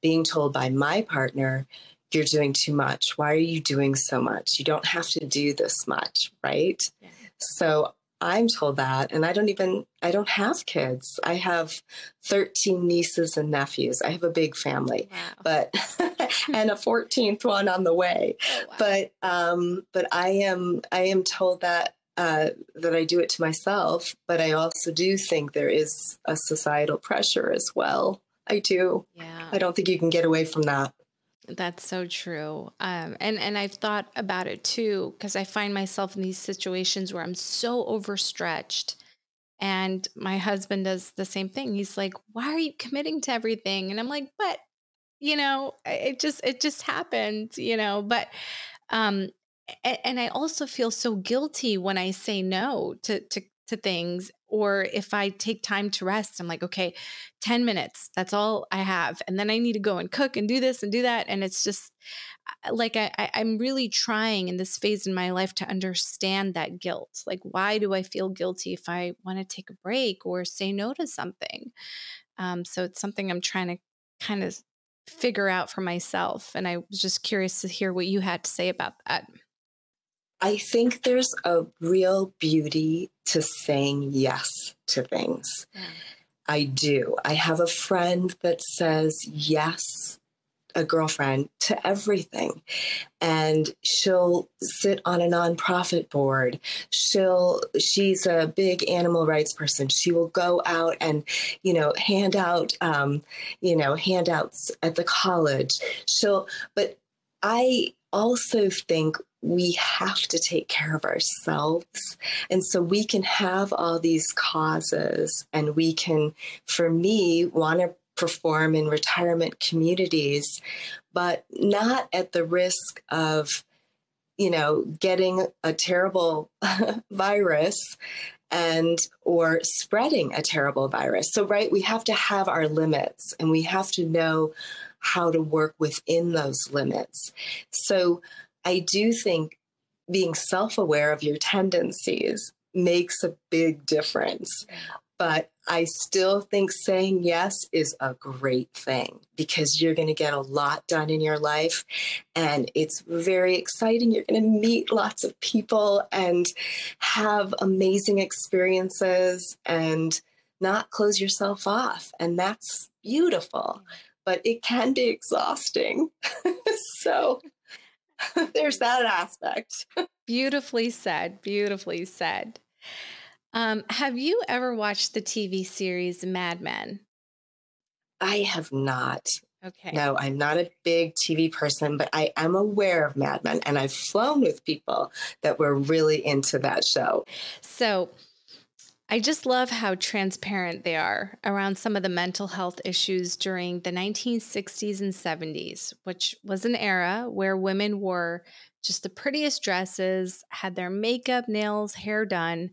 being 0.02 0.24
told 0.24 0.52
by 0.52 0.68
my 0.68 1.02
partner, 1.02 1.66
you're 2.12 2.24
doing 2.24 2.52
too 2.52 2.74
much. 2.74 3.16
Why 3.16 3.32
are 3.32 3.36
you 3.36 3.60
doing 3.60 3.94
so 3.94 4.20
much? 4.20 4.58
You 4.58 4.64
don't 4.64 4.86
have 4.86 5.08
to 5.08 5.26
do 5.26 5.54
this 5.54 5.86
much, 5.86 6.32
right? 6.42 6.82
Yeah. 7.00 7.08
So 7.38 7.94
I'm 8.24 8.48
told 8.48 8.76
that. 8.76 9.12
And 9.12 9.24
I 9.26 9.34
don't 9.34 9.50
even, 9.50 9.84
I 10.00 10.10
don't 10.10 10.30
have 10.30 10.64
kids. 10.64 11.20
I 11.22 11.34
have 11.34 11.82
13 12.24 12.88
nieces 12.88 13.36
and 13.36 13.50
nephews. 13.50 14.00
I 14.00 14.12
have 14.12 14.22
a 14.22 14.30
big 14.30 14.56
family, 14.56 15.08
wow. 15.12 15.18
but, 15.42 15.74
and 16.52 16.70
a 16.70 16.74
14th 16.74 17.44
one 17.44 17.68
on 17.68 17.84
the 17.84 17.94
way. 17.94 18.36
Oh, 18.54 18.64
wow. 18.68 18.76
But, 18.78 19.12
um, 19.22 19.82
but 19.92 20.06
I 20.12 20.28
am, 20.30 20.80
I 20.92 21.02
am 21.02 21.22
told 21.22 21.62
that, 21.62 21.94
uh, 22.16 22.50
that 22.76 22.94
I 22.94 23.04
do 23.04 23.18
it 23.18 23.28
to 23.30 23.42
myself, 23.42 24.14
but 24.28 24.40
I 24.40 24.52
also 24.52 24.92
do 24.92 25.16
think 25.16 25.52
there 25.52 25.68
is 25.68 26.18
a 26.24 26.36
societal 26.36 26.98
pressure 26.98 27.50
as 27.50 27.72
well. 27.74 28.22
I 28.46 28.60
do. 28.60 29.06
Yeah. 29.14 29.48
I 29.50 29.58
don't 29.58 29.74
think 29.74 29.88
you 29.88 29.98
can 29.98 30.10
get 30.10 30.24
away 30.24 30.44
from 30.44 30.62
that. 30.62 30.94
That's 31.48 31.86
so 31.86 32.06
true. 32.06 32.70
Um, 32.80 33.16
and 33.20 33.38
and 33.38 33.58
I've 33.58 33.72
thought 33.74 34.06
about 34.16 34.46
it 34.46 34.64
too 34.64 35.14
because 35.18 35.36
I 35.36 35.44
find 35.44 35.74
myself 35.74 36.16
in 36.16 36.22
these 36.22 36.38
situations 36.38 37.12
where 37.12 37.22
I'm 37.22 37.34
so 37.34 37.84
overstretched, 37.86 38.96
and 39.60 40.06
my 40.16 40.38
husband 40.38 40.84
does 40.86 41.12
the 41.12 41.24
same 41.26 41.48
thing. 41.50 41.74
He's 41.74 41.96
like, 41.98 42.14
"Why 42.32 42.46
are 42.54 42.58
you 42.60 42.72
committing 42.78 43.20
to 43.22 43.32
everything?" 43.32 43.90
And 43.90 44.00
I'm 44.00 44.08
like, 44.08 44.30
"But, 44.38 44.58
you 45.20 45.36
know, 45.36 45.74
it 45.86 46.20
just 46.20 46.40
it 46.44 46.60
just 46.60 46.82
happened, 46.82 47.56
you 47.58 47.76
know." 47.76 48.02
But, 48.02 48.28
um, 48.90 49.30
and, 49.84 50.20
I 50.20 50.28
also 50.28 50.66
feel 50.66 50.90
so 50.92 51.16
guilty 51.16 51.78
when 51.78 51.98
I 51.98 52.12
say 52.12 52.42
no 52.42 52.96
to 53.04 53.20
to 53.20 53.42
to 53.68 53.76
things 53.76 54.30
or 54.54 54.86
if 54.92 55.12
I 55.12 55.30
take 55.30 55.64
time 55.64 55.90
to 55.90 56.04
rest, 56.04 56.38
I'm 56.38 56.46
like, 56.46 56.62
okay, 56.62 56.94
10 57.40 57.64
minutes, 57.64 58.10
that's 58.14 58.32
all 58.32 58.68
I 58.70 58.82
have. 58.82 59.20
And 59.26 59.36
then 59.36 59.50
I 59.50 59.58
need 59.58 59.72
to 59.72 59.80
go 59.80 59.98
and 59.98 60.08
cook 60.08 60.36
and 60.36 60.46
do 60.46 60.60
this 60.60 60.82
and 60.82 60.92
do 60.92 61.02
that. 61.02 61.26
And 61.28 61.42
it's 61.42 61.64
just 61.64 61.90
like 62.70 62.94
I, 62.94 63.10
I, 63.18 63.40
am 63.40 63.58
really 63.58 63.88
trying 63.88 64.46
in 64.46 64.56
this 64.56 64.78
phase 64.78 65.08
in 65.08 65.14
my 65.14 65.30
life 65.30 65.54
to 65.56 65.68
understand 65.68 66.54
that 66.54 66.78
guilt. 66.78 67.24
Like, 67.26 67.40
why 67.42 67.78
do 67.78 67.94
I 67.94 68.04
feel 68.04 68.28
guilty 68.28 68.74
if 68.74 68.88
I 68.88 69.14
want 69.24 69.38
to 69.38 69.44
take 69.44 69.70
a 69.70 69.76
break 69.82 70.24
or 70.24 70.44
say 70.44 70.70
no 70.70 70.94
to 70.94 71.06
something? 71.06 71.72
Um, 72.38 72.64
so 72.64 72.84
it's 72.84 73.00
something 73.00 73.30
I'm 73.30 73.40
trying 73.40 73.68
to 73.68 73.78
kind 74.20 74.44
of 74.44 74.56
figure 75.08 75.48
out 75.48 75.70
for 75.70 75.80
myself. 75.80 76.52
And 76.54 76.68
I 76.68 76.78
was 76.78 77.00
just 77.00 77.24
curious 77.24 77.60
to 77.62 77.68
hear 77.68 77.92
what 77.92 78.06
you 78.06 78.20
had 78.20 78.44
to 78.44 78.50
say 78.50 78.68
about 78.68 78.94
that. 79.08 79.26
I 80.44 80.58
think 80.58 81.04
there's 81.04 81.34
a 81.44 81.64
real 81.80 82.34
beauty 82.38 83.10
to 83.28 83.40
saying 83.40 84.10
yes 84.12 84.74
to 84.88 85.02
things. 85.02 85.66
I 86.46 86.64
do. 86.64 87.16
I 87.24 87.32
have 87.32 87.60
a 87.60 87.66
friend 87.66 88.36
that 88.42 88.60
says 88.60 89.26
yes, 89.26 90.20
a 90.74 90.84
girlfriend, 90.84 91.48
to 91.60 91.86
everything. 91.86 92.60
And 93.22 93.74
she'll 93.82 94.50
sit 94.60 95.00
on 95.06 95.22
a 95.22 95.28
nonprofit 95.28 96.10
board. 96.10 96.60
She'll, 96.90 97.62
she's 97.80 98.26
a 98.26 98.52
big 98.54 98.86
animal 98.86 99.24
rights 99.24 99.54
person. 99.54 99.88
She 99.88 100.12
will 100.12 100.28
go 100.28 100.60
out 100.66 100.98
and, 101.00 101.24
you 101.62 101.72
know, 101.72 101.94
hand 101.96 102.36
out, 102.36 102.76
um, 102.82 103.22
you 103.62 103.76
know, 103.76 103.94
handouts 103.94 104.70
at 104.82 104.96
the 104.96 105.04
college. 105.04 105.80
She'll, 106.06 106.46
but 106.74 106.98
I 107.42 107.94
also 108.12 108.68
think 108.68 109.16
we 109.44 109.72
have 109.72 110.20
to 110.22 110.38
take 110.38 110.68
care 110.68 110.96
of 110.96 111.04
ourselves. 111.04 112.16
And 112.50 112.64
so 112.64 112.80
we 112.80 113.04
can 113.04 113.22
have 113.22 113.72
all 113.72 113.98
these 113.98 114.26
causes, 114.34 115.46
and 115.52 115.76
we 115.76 115.92
can, 115.92 116.34
for 116.66 116.88
me, 116.88 117.44
want 117.44 117.80
to 117.80 117.94
perform 118.16 118.74
in 118.74 118.88
retirement 118.88 119.60
communities, 119.60 120.60
but 121.12 121.44
not 121.52 122.08
at 122.12 122.32
the 122.32 122.44
risk 122.44 123.02
of, 123.10 123.64
you 124.38 124.50
know, 124.50 124.82
getting 124.98 125.46
a 125.62 125.72
terrible 125.72 126.50
virus 127.10 127.76
and 128.50 128.98
or 129.22 129.60
spreading 129.62 130.32
a 130.32 130.42
terrible 130.42 130.88
virus. 130.88 131.26
So 131.32 131.44
right, 131.44 131.70
we 131.70 131.82
have 131.82 132.04
to 132.04 132.14
have 132.14 132.48
our 132.48 132.68
limits 132.68 133.34
and 133.38 133.50
we 133.50 133.62
have 133.62 133.90
to 133.92 134.06
know 134.06 134.54
how 135.00 135.30
to 135.30 135.40
work 135.42 135.74
within 135.78 136.32
those 136.32 136.72
limits. 136.72 137.32
So 137.70 138.22
I 138.64 138.80
do 138.80 139.12
think 139.12 139.58
being 140.10 140.34
self 140.34 140.78
aware 140.78 141.12
of 141.12 141.22
your 141.22 141.36
tendencies 141.36 142.52
makes 142.74 143.22
a 143.22 143.36
big 143.50 143.86
difference. 143.86 144.66
But 145.16 145.50
I 145.68 145.84
still 145.84 146.40
think 146.40 146.72
saying 146.72 147.22
yes 147.22 147.54
is 147.72 147.96
a 148.00 148.14
great 148.14 148.70
thing 148.74 149.20
because 149.36 149.80
you're 149.80 149.94
going 149.94 150.08
to 150.08 150.14
get 150.14 150.34
a 150.34 150.40
lot 150.40 150.86
done 150.88 151.08
in 151.08 151.20
your 151.20 151.38
life 151.38 151.84
and 152.34 152.70
it's 152.74 153.00
very 153.02 153.56
exciting. 153.56 154.10
You're 154.10 154.24
going 154.28 154.42
to 154.42 154.48
meet 154.48 154.92
lots 154.92 155.22
of 155.22 155.38
people 155.40 156.06
and 156.10 156.46
have 156.98 157.54
amazing 157.60 158.18
experiences 158.18 159.56
and 159.64 160.20
not 160.60 160.90
close 160.90 161.20
yourself 161.20 161.66
off. 161.66 162.10
And 162.18 162.36
that's 162.38 162.90
beautiful, 163.02 163.76
mm-hmm. 163.78 163.94
but 164.26 164.40
it 164.44 164.62
can 164.62 164.94
be 164.94 165.08
exhausting. 165.08 166.10
so 167.00 167.40
there's 168.54 168.78
that 168.78 169.04
aspect. 169.04 169.86
beautifully 170.26 170.90
said. 170.90 171.40
Beautifully 171.42 172.04
said. 172.04 172.60
Um, 173.52 173.84
have 173.90 174.18
you 174.18 174.40
ever 174.48 174.74
watched 174.74 175.14
the 175.14 175.22
TV 175.22 175.64
series 175.64 176.24
Mad 176.24 176.60
Men? 176.60 177.00
I 178.20 178.38
have 178.38 178.72
not. 178.72 179.26
Okay. 179.64 179.92
No, 179.92 180.16
I'm 180.18 180.36
not 180.36 180.58
a 180.58 180.70
big 180.84 181.14
TV 181.14 181.50
person, 181.50 181.96
but 181.96 182.10
I 182.12 182.32
am 182.36 182.54
aware 182.54 183.06
of 183.06 183.16
Mad 183.16 183.42
Men 183.44 183.60
and 183.64 183.78
I've 183.78 183.92
flown 183.92 184.42
with 184.42 184.64
people 184.64 185.10
that 185.42 185.58
were 185.58 185.74
really 185.74 186.24
into 186.24 186.58
that 186.58 186.84
show. 186.84 187.24
So 187.62 188.10
I 189.10 189.20
just 189.20 189.44
love 189.44 189.68
how 189.70 189.94
transparent 189.96 190.82
they 190.82 190.96
are 190.96 191.38
around 191.44 191.76
some 191.76 191.94
of 191.94 192.02
the 192.02 192.08
mental 192.08 192.48
health 192.48 192.80
issues 192.84 193.36
during 193.36 193.80
the 193.80 193.92
1960s 193.92 195.00
and 195.00 195.12
70s, 195.12 195.92
which 196.04 196.34
was 196.42 196.64
an 196.64 196.74
era 196.74 197.26
where 197.28 197.56
women 197.56 198.00
wore 198.00 198.44
just 198.82 199.02
the 199.02 199.10
prettiest 199.10 199.62
dresses, 199.62 200.42
had 200.50 200.74
their 200.74 200.90
makeup, 200.90 201.48
nails, 201.48 201.94
hair 201.94 202.24
done. 202.24 202.70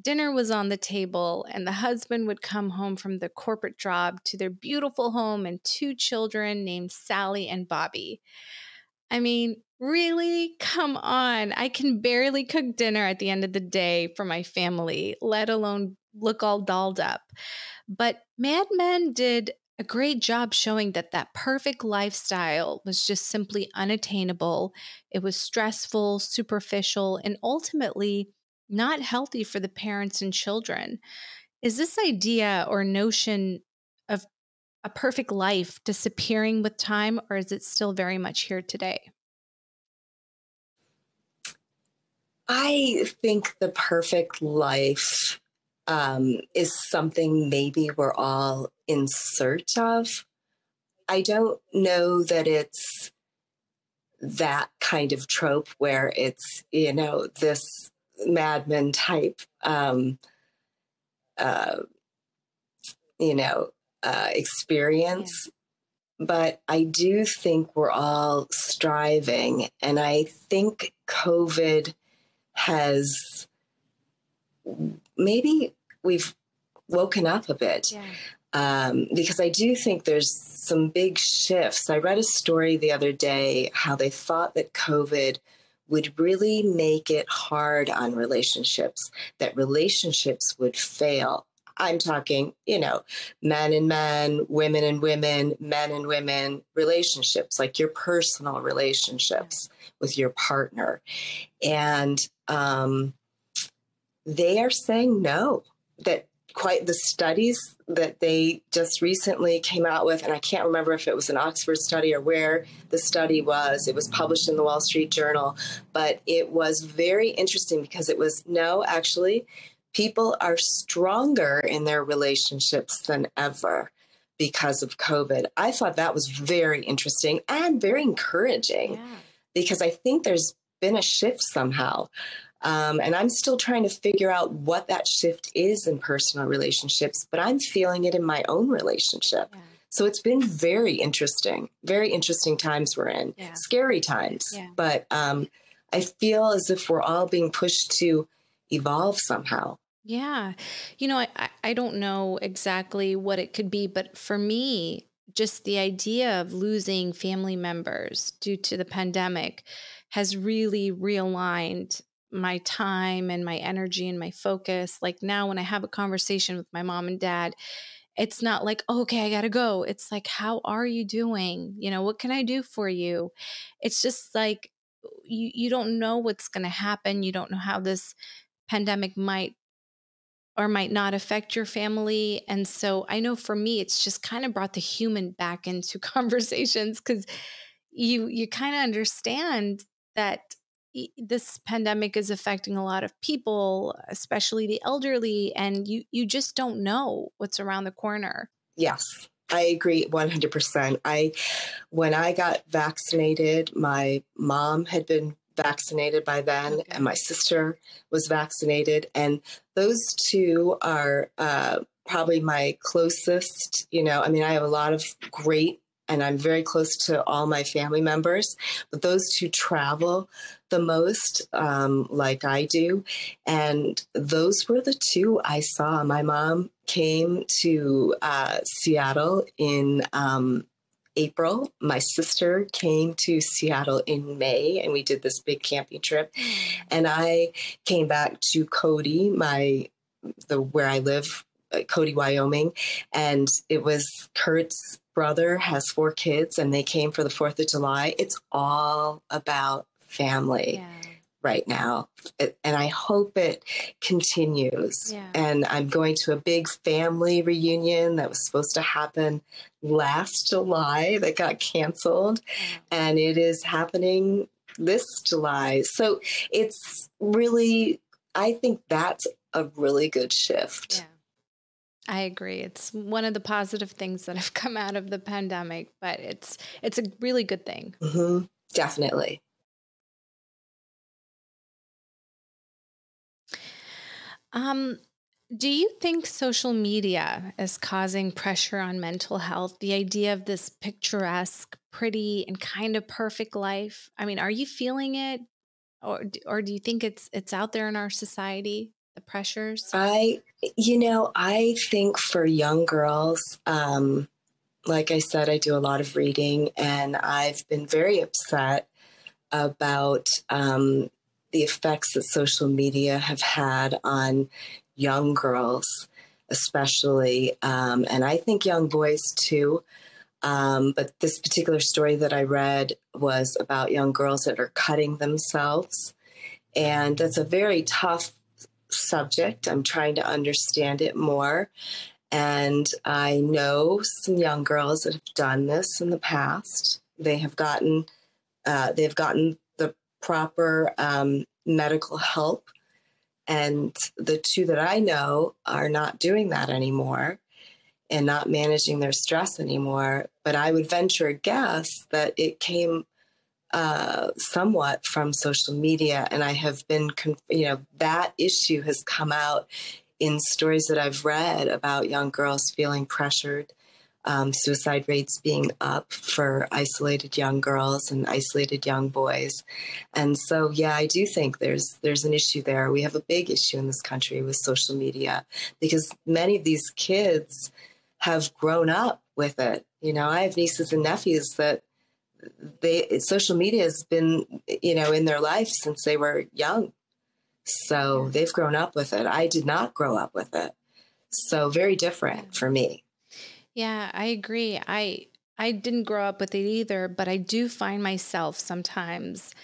Dinner 0.00 0.32
was 0.32 0.50
on 0.50 0.68
the 0.68 0.76
table, 0.76 1.46
and 1.50 1.66
the 1.66 1.72
husband 1.72 2.26
would 2.26 2.40
come 2.40 2.70
home 2.70 2.96
from 2.96 3.18
the 3.18 3.28
corporate 3.28 3.78
job 3.78 4.22
to 4.24 4.36
their 4.36 4.50
beautiful 4.50 5.10
home 5.10 5.44
and 5.44 5.62
two 5.64 5.94
children 5.94 6.64
named 6.64 6.92
Sally 6.92 7.48
and 7.48 7.68
Bobby. 7.68 8.20
I 9.10 9.20
mean, 9.20 9.62
really? 9.80 10.54
Come 10.60 10.96
on. 10.98 11.52
I 11.52 11.68
can 11.68 12.00
barely 12.00 12.44
cook 12.44 12.76
dinner 12.76 13.04
at 13.06 13.18
the 13.18 13.30
end 13.30 13.44
of 13.44 13.52
the 13.52 13.60
day 13.60 14.12
for 14.16 14.24
my 14.24 14.42
family, 14.42 15.16
let 15.20 15.48
alone 15.48 15.96
look 16.14 16.42
all 16.42 16.60
dolled 16.60 17.00
up. 17.00 17.22
But 17.88 18.22
Mad 18.38 18.66
Men 18.72 19.12
did 19.12 19.52
a 19.78 19.84
great 19.84 20.20
job 20.20 20.52
showing 20.52 20.92
that 20.92 21.12
that 21.12 21.32
perfect 21.34 21.82
lifestyle 21.82 22.82
was 22.84 23.06
just 23.06 23.28
simply 23.28 23.70
unattainable. 23.74 24.74
It 25.10 25.22
was 25.22 25.36
stressful, 25.36 26.18
superficial, 26.18 27.18
and 27.24 27.38
ultimately 27.42 28.28
not 28.68 29.00
healthy 29.00 29.42
for 29.42 29.58
the 29.58 29.68
parents 29.68 30.20
and 30.20 30.32
children. 30.32 30.98
Is 31.62 31.76
this 31.78 31.98
idea 31.98 32.66
or 32.68 32.84
notion 32.84 33.62
of 34.08 34.26
a 34.84 34.90
perfect 34.90 35.32
life 35.32 35.80
disappearing 35.84 36.62
with 36.62 36.76
time, 36.76 37.20
or 37.30 37.36
is 37.36 37.52
it 37.52 37.62
still 37.62 37.92
very 37.92 38.18
much 38.18 38.42
here 38.42 38.62
today? 38.62 39.00
I 42.52 43.04
think 43.22 43.54
the 43.60 43.68
perfect 43.68 44.42
life 44.42 45.40
um, 45.86 46.38
is 46.52 46.74
something 46.90 47.48
maybe 47.48 47.90
we're 47.96 48.12
all 48.12 48.72
in 48.88 49.06
search 49.06 49.78
of. 49.78 50.26
I 51.08 51.22
don't 51.22 51.60
know 51.72 52.24
that 52.24 52.48
it's 52.48 53.12
that 54.20 54.70
kind 54.80 55.12
of 55.12 55.28
trope 55.28 55.68
where 55.78 56.12
it's, 56.16 56.64
you 56.72 56.92
know, 56.92 57.28
this 57.38 57.62
madman 58.26 58.90
type, 58.90 59.42
um, 59.62 60.18
uh, 61.38 61.76
you 63.20 63.36
know, 63.36 63.68
uh, 64.02 64.30
experience. 64.32 65.30
Yeah. 66.18 66.26
But 66.26 66.62
I 66.66 66.82
do 66.82 67.24
think 67.24 67.76
we're 67.76 67.92
all 67.92 68.48
striving. 68.50 69.68
And 69.80 70.00
I 70.00 70.24
think 70.24 70.92
COVID 71.06 71.94
has 72.66 73.46
maybe 75.16 75.74
we've 76.02 76.34
woken 76.88 77.26
up 77.26 77.48
a 77.48 77.54
bit. 77.54 77.92
Yeah. 77.92 78.02
Um, 78.52 79.06
because 79.14 79.38
I 79.38 79.48
do 79.48 79.76
think 79.76 80.04
there's 80.04 80.34
some 80.66 80.88
big 80.88 81.18
shifts. 81.18 81.88
I 81.88 81.98
read 81.98 82.18
a 82.18 82.24
story 82.24 82.76
the 82.76 82.90
other 82.90 83.12
day 83.12 83.70
how 83.72 83.94
they 83.94 84.10
thought 84.10 84.54
that 84.54 84.72
COVID 84.72 85.38
would 85.88 86.18
really 86.18 86.62
make 86.62 87.10
it 87.10 87.26
hard 87.28 87.88
on 87.88 88.14
relationships, 88.14 89.10
that 89.38 89.56
relationships 89.56 90.56
would 90.58 90.76
fail. 90.76 91.46
I'm 91.76 91.98
talking, 91.98 92.52
you 92.66 92.78
know, 92.78 93.02
men 93.42 93.72
and 93.72 93.88
men, 93.88 94.44
women 94.48 94.84
and 94.84 95.00
women, 95.00 95.54
men 95.60 95.90
and 95.92 96.06
women 96.06 96.62
relationships, 96.74 97.58
like 97.58 97.78
your 97.78 97.88
personal 97.88 98.60
relationships 98.60 99.68
with 100.00 100.18
your 100.18 100.30
partner. 100.30 101.00
And 101.64 102.28
um, 102.50 103.14
they 104.26 104.58
are 104.60 104.70
saying 104.70 105.22
no, 105.22 105.62
that 106.04 106.26
quite 106.52 106.86
the 106.86 106.94
studies 106.94 107.58
that 107.86 108.18
they 108.20 108.60
just 108.72 109.00
recently 109.00 109.60
came 109.60 109.86
out 109.86 110.04
with, 110.04 110.24
and 110.24 110.32
I 110.32 110.40
can't 110.40 110.66
remember 110.66 110.92
if 110.92 111.06
it 111.06 111.16
was 111.16 111.30
an 111.30 111.36
Oxford 111.36 111.78
study 111.78 112.14
or 112.14 112.20
where 112.20 112.66
the 112.90 112.98
study 112.98 113.40
was. 113.40 113.86
It 113.86 113.94
was 113.94 114.08
published 114.08 114.48
in 114.48 114.56
the 114.56 114.64
Wall 114.64 114.80
Street 114.80 115.10
Journal, 115.10 115.56
but 115.92 116.20
it 116.26 116.50
was 116.50 116.80
very 116.80 117.30
interesting 117.30 117.80
because 117.80 118.08
it 118.08 118.18
was 118.18 118.44
no, 118.46 118.84
actually, 118.84 119.46
people 119.94 120.36
are 120.40 120.56
stronger 120.56 121.60
in 121.60 121.84
their 121.84 122.04
relationships 122.04 123.00
than 123.06 123.28
ever 123.36 123.90
because 124.38 124.82
of 124.82 124.98
COVID. 124.98 125.46
I 125.56 125.70
thought 125.70 125.96
that 125.96 126.14
was 126.14 126.28
very 126.28 126.82
interesting 126.82 127.40
and 127.48 127.80
very 127.80 128.02
encouraging 128.02 128.94
yeah. 128.94 129.16
because 129.54 129.82
I 129.82 129.90
think 129.90 130.24
there's 130.24 130.54
been 130.80 130.96
a 130.96 131.02
shift 131.02 131.42
somehow. 131.42 132.08
Um, 132.62 133.00
and 133.00 133.14
I'm 133.14 133.30
still 133.30 133.56
trying 133.56 133.84
to 133.84 133.88
figure 133.88 134.30
out 134.30 134.52
what 134.52 134.88
that 134.88 135.06
shift 135.06 135.50
is 135.54 135.86
in 135.86 135.98
personal 135.98 136.46
relationships, 136.46 137.26
but 137.30 137.40
I'm 137.40 137.58
feeling 137.58 138.04
it 138.04 138.14
in 138.14 138.24
my 138.24 138.44
own 138.48 138.68
relationship. 138.68 139.48
Yeah. 139.52 139.60
So 139.88 140.04
it's 140.04 140.20
been 140.20 140.42
very 140.42 140.94
interesting, 140.94 141.68
very 141.84 142.10
interesting 142.10 142.56
times 142.56 142.96
we're 142.96 143.08
in, 143.08 143.34
yeah. 143.36 143.54
scary 143.54 144.00
times. 144.00 144.44
Yeah. 144.52 144.68
But 144.76 145.06
um, 145.10 145.48
I 145.92 146.02
feel 146.02 146.48
as 146.48 146.70
if 146.70 146.88
we're 146.88 147.02
all 147.02 147.26
being 147.26 147.50
pushed 147.50 147.90
to 147.98 148.28
evolve 148.70 149.18
somehow. 149.18 149.78
Yeah. 150.04 150.52
You 150.98 151.08
know, 151.08 151.18
I, 151.18 151.48
I 151.64 151.72
don't 151.72 151.96
know 151.96 152.38
exactly 152.40 153.16
what 153.16 153.38
it 153.38 153.52
could 153.52 153.70
be, 153.70 153.86
but 153.86 154.16
for 154.16 154.38
me, 154.38 155.06
just 155.34 155.64
the 155.64 155.78
idea 155.78 156.40
of 156.40 156.52
losing 156.52 157.12
family 157.12 157.56
members 157.56 158.32
due 158.40 158.56
to 158.56 158.76
the 158.76 158.84
pandemic 158.84 159.64
has 160.10 160.36
really 160.36 160.92
realigned 160.92 162.00
my 162.32 162.58
time 162.58 163.30
and 163.30 163.44
my 163.44 163.56
energy 163.56 164.08
and 164.08 164.18
my 164.18 164.30
focus. 164.30 164.98
Like 165.02 165.18
now, 165.22 165.48
when 165.48 165.58
I 165.58 165.62
have 165.62 165.84
a 165.84 165.88
conversation 165.88 166.56
with 166.56 166.66
my 166.72 166.82
mom 166.82 167.08
and 167.08 167.18
dad, 167.18 167.54
it's 168.16 168.42
not 168.42 168.64
like, 168.64 168.82
oh, 168.88 169.02
okay, 169.02 169.26
I 169.26 169.30
got 169.30 169.42
to 169.42 169.48
go. 169.48 169.82
It's 169.82 170.12
like, 170.12 170.26
how 170.26 170.60
are 170.64 170.86
you 170.86 171.04
doing? 171.04 171.74
You 171.78 171.90
know, 171.90 172.02
what 172.02 172.18
can 172.18 172.30
I 172.30 172.42
do 172.42 172.62
for 172.62 172.88
you? 172.88 173.30
It's 173.80 174.02
just 174.02 174.34
like, 174.34 174.70
you, 175.24 175.50
you 175.54 175.70
don't 175.70 175.98
know 175.98 176.18
what's 176.18 176.48
to 176.48 176.68
happen. 176.68 177.22
You 177.22 177.32
don't 177.32 177.50
know 177.50 177.58
how 177.58 177.80
this 177.80 178.14
pandemic 178.68 179.16
might 179.16 179.54
or 180.58 180.68
might 180.68 180.92
not 180.92 181.14
affect 181.14 181.56
your 181.56 181.64
family. 181.64 182.42
And 182.46 182.68
so 182.68 183.06
I 183.08 183.20
know 183.20 183.36
for 183.36 183.56
me, 183.56 183.80
it's 183.80 184.04
just 184.04 184.22
kind 184.22 184.44
of 184.44 184.52
brought 184.52 184.74
the 184.74 184.80
human 184.80 185.30
back 185.30 185.66
into 185.66 185.98
conversations 185.98 187.00
because 187.00 187.26
you 187.92 188.26
you 188.28 188.46
kind 188.46 188.74
of 188.74 188.82
understand 188.82 189.84
that 190.16 190.54
this 191.16 191.58
pandemic 191.58 192.16
is 192.16 192.30
affecting 192.30 192.76
a 192.76 192.84
lot 192.84 193.04
of 193.04 193.18
people, 193.20 193.96
especially 194.08 194.66
the 194.66 194.80
elderly, 194.84 195.52
and 195.54 195.86
you 195.86 196.04
you 196.10 196.26
just 196.26 196.56
don't 196.56 196.82
know 196.82 197.32
what's 197.38 197.60
around 197.60 197.84
the 197.84 197.90
corner. 197.90 198.50
Yes. 198.76 199.04
I 199.52 199.62
agree 199.62 200.06
100%. 200.06 201.00
I 201.04 201.32
when 201.90 202.14
I 202.14 202.32
got 202.32 202.62
vaccinated, 202.68 203.74
my 203.74 204.22
mom 204.36 204.84
had 204.86 205.06
been 205.06 205.36
vaccinated 205.56 206.24
by 206.24 206.40
then 206.40 206.74
okay. 206.74 206.84
and 206.90 207.04
my 207.04 207.14
sister 207.14 207.78
was 208.10 208.26
vaccinated 208.28 209.06
and 209.14 209.40
those 209.74 210.00
two 210.28 210.76
are 210.80 211.30
uh, 211.38 211.80
probably 212.06 212.40
my 212.40 212.76
closest 212.80 213.86
you 213.90 214.02
know 214.02 214.22
i 214.22 214.28
mean 214.28 214.42
i 214.42 214.52
have 214.52 214.62
a 214.62 214.68
lot 214.68 214.92
of 214.92 215.04
great 215.30 215.79
and 216.10 216.22
I'm 216.22 216.36
very 216.36 216.62
close 216.62 216.96
to 217.06 217.22
all 217.24 217.46
my 217.46 217.62
family 217.62 218.00
members. 218.00 218.56
But 218.90 219.00
those 219.00 219.32
two 219.32 219.48
travel 219.48 220.28
the 220.68 220.80
most, 220.80 221.46
um, 221.52 222.06
like 222.10 222.44
I 222.44 222.66
do. 222.66 223.04
And 223.46 224.04
those 224.12 224.68
were 224.68 224.80
the 224.80 224.98
two 225.12 225.40
I 225.44 225.60
saw. 225.60 226.04
My 226.04 226.22
mom 226.22 226.70
came 226.86 227.44
to 227.62 228.14
uh, 228.20 228.58
Seattle 228.64 229.44
in 229.56 230.02
um, 230.12 230.66
April. 231.16 231.72
My 231.80 231.98
sister 231.98 232.66
came 232.72 233.14
to 233.24 233.40
Seattle 233.40 234.02
in 234.06 234.38
May, 234.38 234.80
and 234.80 234.92
we 234.92 235.02
did 235.02 235.22
this 235.22 235.40
big 235.40 235.62
camping 235.62 236.00
trip. 236.00 236.34
And 236.90 237.06
I 237.06 237.52
came 237.84 238.08
back 238.08 238.40
to 238.52 238.64
Cody, 238.64 239.30
my 239.30 239.88
the 240.48 240.60
where 240.60 240.88
I 240.88 240.98
live, 240.98 241.44
uh, 241.72 241.80
Cody, 241.88 242.14
Wyoming, 242.14 242.72
and 243.12 243.48
it 243.68 243.82
was 243.82 244.28
Kurt's 244.34 244.98
brother 245.20 245.58
has 245.58 245.86
four 245.90 246.12
kids 246.12 246.58
and 246.58 246.72
they 246.72 246.82
came 246.82 247.12
for 247.12 247.22
the 247.22 247.28
4th 247.28 247.60
of 247.60 247.68
July. 247.68 248.14
It's 248.18 248.40
all 248.50 249.22
about 249.28 249.86
family 250.06 250.76
yeah. 250.76 251.10
right 251.42 251.68
now. 251.68 252.08
And 252.38 252.74
I 252.74 252.86
hope 252.86 253.36
it 253.36 253.62
continues. 254.00 255.12
Yeah. 255.12 255.26
And 255.34 255.66
I'm 255.66 255.88
going 255.88 256.16
to 256.24 256.32
a 256.32 256.36
big 256.36 256.70
family 256.86 257.42
reunion 257.42 258.16
that 258.16 258.30
was 258.30 258.46
supposed 258.46 258.74
to 258.76 258.80
happen 258.80 259.42
last 259.82 260.48
July 260.48 261.18
that 261.18 261.36
got 261.36 261.60
canceled. 261.60 262.40
And 262.90 263.18
it 263.18 263.36
is 263.36 263.62
happening 263.62 264.48
this 264.78 265.04
July. 265.20 265.82
So 265.82 266.20
it's 266.50 267.10
really, 267.20 268.00
I 268.34 268.54
think 268.54 268.80
that's 268.88 269.26
a 269.52 269.64
really 269.76 270.08
good 270.08 270.32
shift. 270.32 271.00
Yeah. 271.00 271.04
I 272.08 272.22
agree. 272.22 272.60
It's 272.60 272.92
one 272.92 273.24
of 273.24 273.34
the 273.34 273.40
positive 273.40 273.90
things 273.92 274.26
that 274.26 274.36
have 274.36 274.54
come 274.54 274.76
out 274.76 274.96
of 274.96 275.10
the 275.10 275.18
pandemic, 275.18 275.88
but 276.00 276.20
it's 276.20 276.58
it's 276.82 276.98
a 276.98 277.04
really 277.20 277.44
good 277.44 277.64
thing. 277.66 277.94
Mm-hmm. 278.02 278.46
Definitely. 278.74 279.40
Um, 284.52 284.98
do 285.56 285.68
you 285.68 285.90
think 286.00 286.26
social 286.26 286.72
media 286.72 287.52
is 287.58 287.76
causing 287.76 288.30
pressure 288.32 288.78
on 288.78 289.00
mental 289.00 289.38
health? 289.38 289.78
The 289.80 289.94
idea 289.94 290.32
of 290.32 290.44
this 290.44 290.68
picturesque, 290.68 291.76
pretty, 291.92 292.44
and 292.46 292.60
kind 292.60 292.96
of 292.96 293.08
perfect 293.08 293.56
life. 293.56 294.10
I 294.16 294.26
mean, 294.26 294.38
are 294.38 294.50
you 294.50 294.66
feeling 294.66 295.16
it, 295.16 295.40
or 296.02 296.24
or 296.46 296.62
do 296.62 296.72
you 296.72 296.78
think 296.78 297.04
it's 297.04 297.28
it's 297.32 297.52
out 297.52 297.72
there 297.72 297.88
in 297.88 297.96
our 297.96 298.10
society? 298.10 298.92
The 299.14 299.20
pressures? 299.20 299.84
I, 299.92 300.42
you 300.76 300.98
know, 300.98 301.32
I 301.34 301.76
think 301.88 302.18
for 302.18 302.44
young 302.44 302.84
girls, 302.84 303.40
um, 303.66 304.28
like 304.86 305.10
I 305.10 305.18
said, 305.18 305.48
I 305.48 305.58
do 305.58 305.76
a 305.76 305.78
lot 305.78 306.00
of 306.00 306.16
reading, 306.16 306.70
and 306.76 307.16
I've 307.16 307.68
been 307.68 307.86
very 307.86 308.20
upset 308.20 308.88
about 309.52 310.26
um, 310.48 311.10
the 311.52 311.62
effects 311.62 312.14
that 312.14 312.22
social 312.22 312.68
media 312.68 313.18
have 313.18 313.42
had 313.42 313.98
on 314.04 314.48
young 314.94 315.34
girls, 315.34 316.08
especially, 316.48 317.56
um, 317.62 318.06
and 318.10 318.24
I 318.24 318.36
think 318.36 318.64
young 318.64 318.88
boys 318.88 319.22
too. 319.42 319.82
Um, 320.42 320.92
but 320.96 321.12
this 321.20 321.38
particular 321.38 321.80
story 321.80 322.16
that 322.16 322.32
I 322.32 322.44
read 322.44 322.94
was 323.14 323.56
about 323.60 323.92
young 323.92 324.12
girls 324.12 324.42
that 324.42 324.58
are 324.58 324.72
cutting 324.74 325.18
themselves. 325.18 326.14
And 326.74 327.18
that's 327.18 327.36
a 327.36 327.44
very 327.44 327.82
tough 327.82 328.32
subject. 328.92 329.68
I'm 329.68 329.82
trying 329.82 330.14
to 330.16 330.26
understand 330.26 331.00
it 331.00 331.16
more. 331.16 331.70
And 332.32 332.86
I 333.04 333.40
know 333.40 334.00
some 334.02 334.36
young 334.36 334.62
girls 334.62 335.00
that 335.00 335.14
have 335.14 335.34
done 335.34 335.66
this 335.66 336.00
in 336.00 336.10
the 336.10 336.18
past. 336.18 337.00
They 337.18 337.38
have 337.38 337.56
gotten 337.56 338.06
uh, 338.66 338.92
they've 338.92 339.14
gotten 339.14 339.58
the 339.78 339.94
proper 340.20 340.92
um, 340.98 341.44
medical 341.64 342.18
help, 342.18 342.68
and 343.46 343.96
the 344.16 344.38
two 344.38 344.66
that 344.66 344.78
I 344.78 344.98
know 344.98 345.54
are 345.66 345.88
not 345.88 346.18
doing 346.18 346.50
that 346.50 346.68
anymore 346.68 347.38
and 348.10 348.26
not 348.26 348.50
managing 348.50 349.00
their 349.00 349.12
stress 349.12 349.58
anymore. 349.58 350.28
But 350.44 350.56
I 350.56 350.72
would 350.72 350.90
venture 350.90 351.28
a 351.28 351.34
guess 351.34 351.88
that 352.10 352.34
it 352.36 352.60
came 352.60 353.06
uh, 353.72 354.28
somewhat 354.36 355.04
from 355.04 355.32
social 355.32 355.74
media, 355.74 356.26
and 356.30 356.42
I 356.42 356.52
have 356.52 356.86
been, 356.88 357.10
you 357.48 357.66
know, 357.66 357.80
that 357.98 358.32
issue 358.38 358.82
has 358.82 359.02
come 359.02 359.32
out 359.32 359.68
in 360.18 360.40
stories 360.40 360.86
that 360.88 360.98
I've 360.98 361.24
read 361.24 361.68
about 361.68 362.10
young 362.10 362.30
girls 362.30 362.72
feeling 362.76 363.06
pressured, 363.06 363.72
um, 364.24 364.52
suicide 364.52 365.04
rates 365.08 365.40
being 365.40 365.70
up 365.80 366.12
for 366.12 366.68
isolated 366.70 367.38
young 367.38 367.60
girls 367.60 368.10
and 368.10 368.26
isolated 368.26 368.84
young 368.84 369.08
boys, 369.08 369.52
and 370.12 370.36
so 370.36 370.70
yeah, 370.70 370.94
I 370.94 371.06
do 371.06 371.24
think 371.24 371.58
there's 371.58 371.98
there's 372.02 372.24
an 372.24 372.34
issue 372.34 372.62
there. 372.62 372.90
We 372.90 373.02
have 373.02 373.14
a 373.14 373.20
big 373.20 373.50
issue 373.50 373.78
in 373.78 373.86
this 373.86 374.02
country 374.02 374.42
with 374.42 374.56
social 374.56 374.94
media 374.94 375.46
because 375.80 376.12
many 376.26 376.56
of 376.56 376.64
these 376.64 376.90
kids 376.96 377.70
have 378.18 378.52
grown 378.54 378.90
up 378.90 379.22
with 379.36 379.58
it. 379.58 379.86
You 380.02 380.12
know, 380.12 380.28
I 380.28 380.42
have 380.42 380.56
nieces 380.56 380.92
and 380.92 381.02
nephews 381.02 381.54
that 381.56 381.82
they 382.80 383.18
social 383.18 383.56
media 383.56 383.84
has 383.84 384.04
been 384.08 384.44
you 384.82 384.94
know 384.94 385.12
in 385.12 385.24
their 385.24 385.40
life 385.40 385.68
since 385.68 386.04
they 386.04 386.16
were 386.16 386.44
young 386.52 386.92
so 387.64 388.28
they've 388.30 388.52
grown 388.52 388.74
up 388.74 388.94
with 388.94 389.12
it 389.12 389.26
i 389.26 389.46
did 389.46 389.66
not 389.66 389.94
grow 389.94 390.16
up 390.16 390.34
with 390.34 390.54
it 390.54 390.72
So 391.30 391.70
very 391.70 391.96
different 391.96 392.54
for 392.54 392.70
me. 392.70 393.04
Yeah, 393.74 394.10
I 394.12 394.26
agree. 394.26 394.80
I 394.86 395.26
I 395.56 395.72
didn't 395.72 396.04
grow 396.04 396.24
up 396.24 396.40
with 396.40 396.54
it 396.54 396.66
either, 396.66 397.06
but 397.08 397.28
I 397.28 397.36
do 397.36 397.68
find 397.68 398.02
myself 398.02 398.58
sometimes 398.58 399.54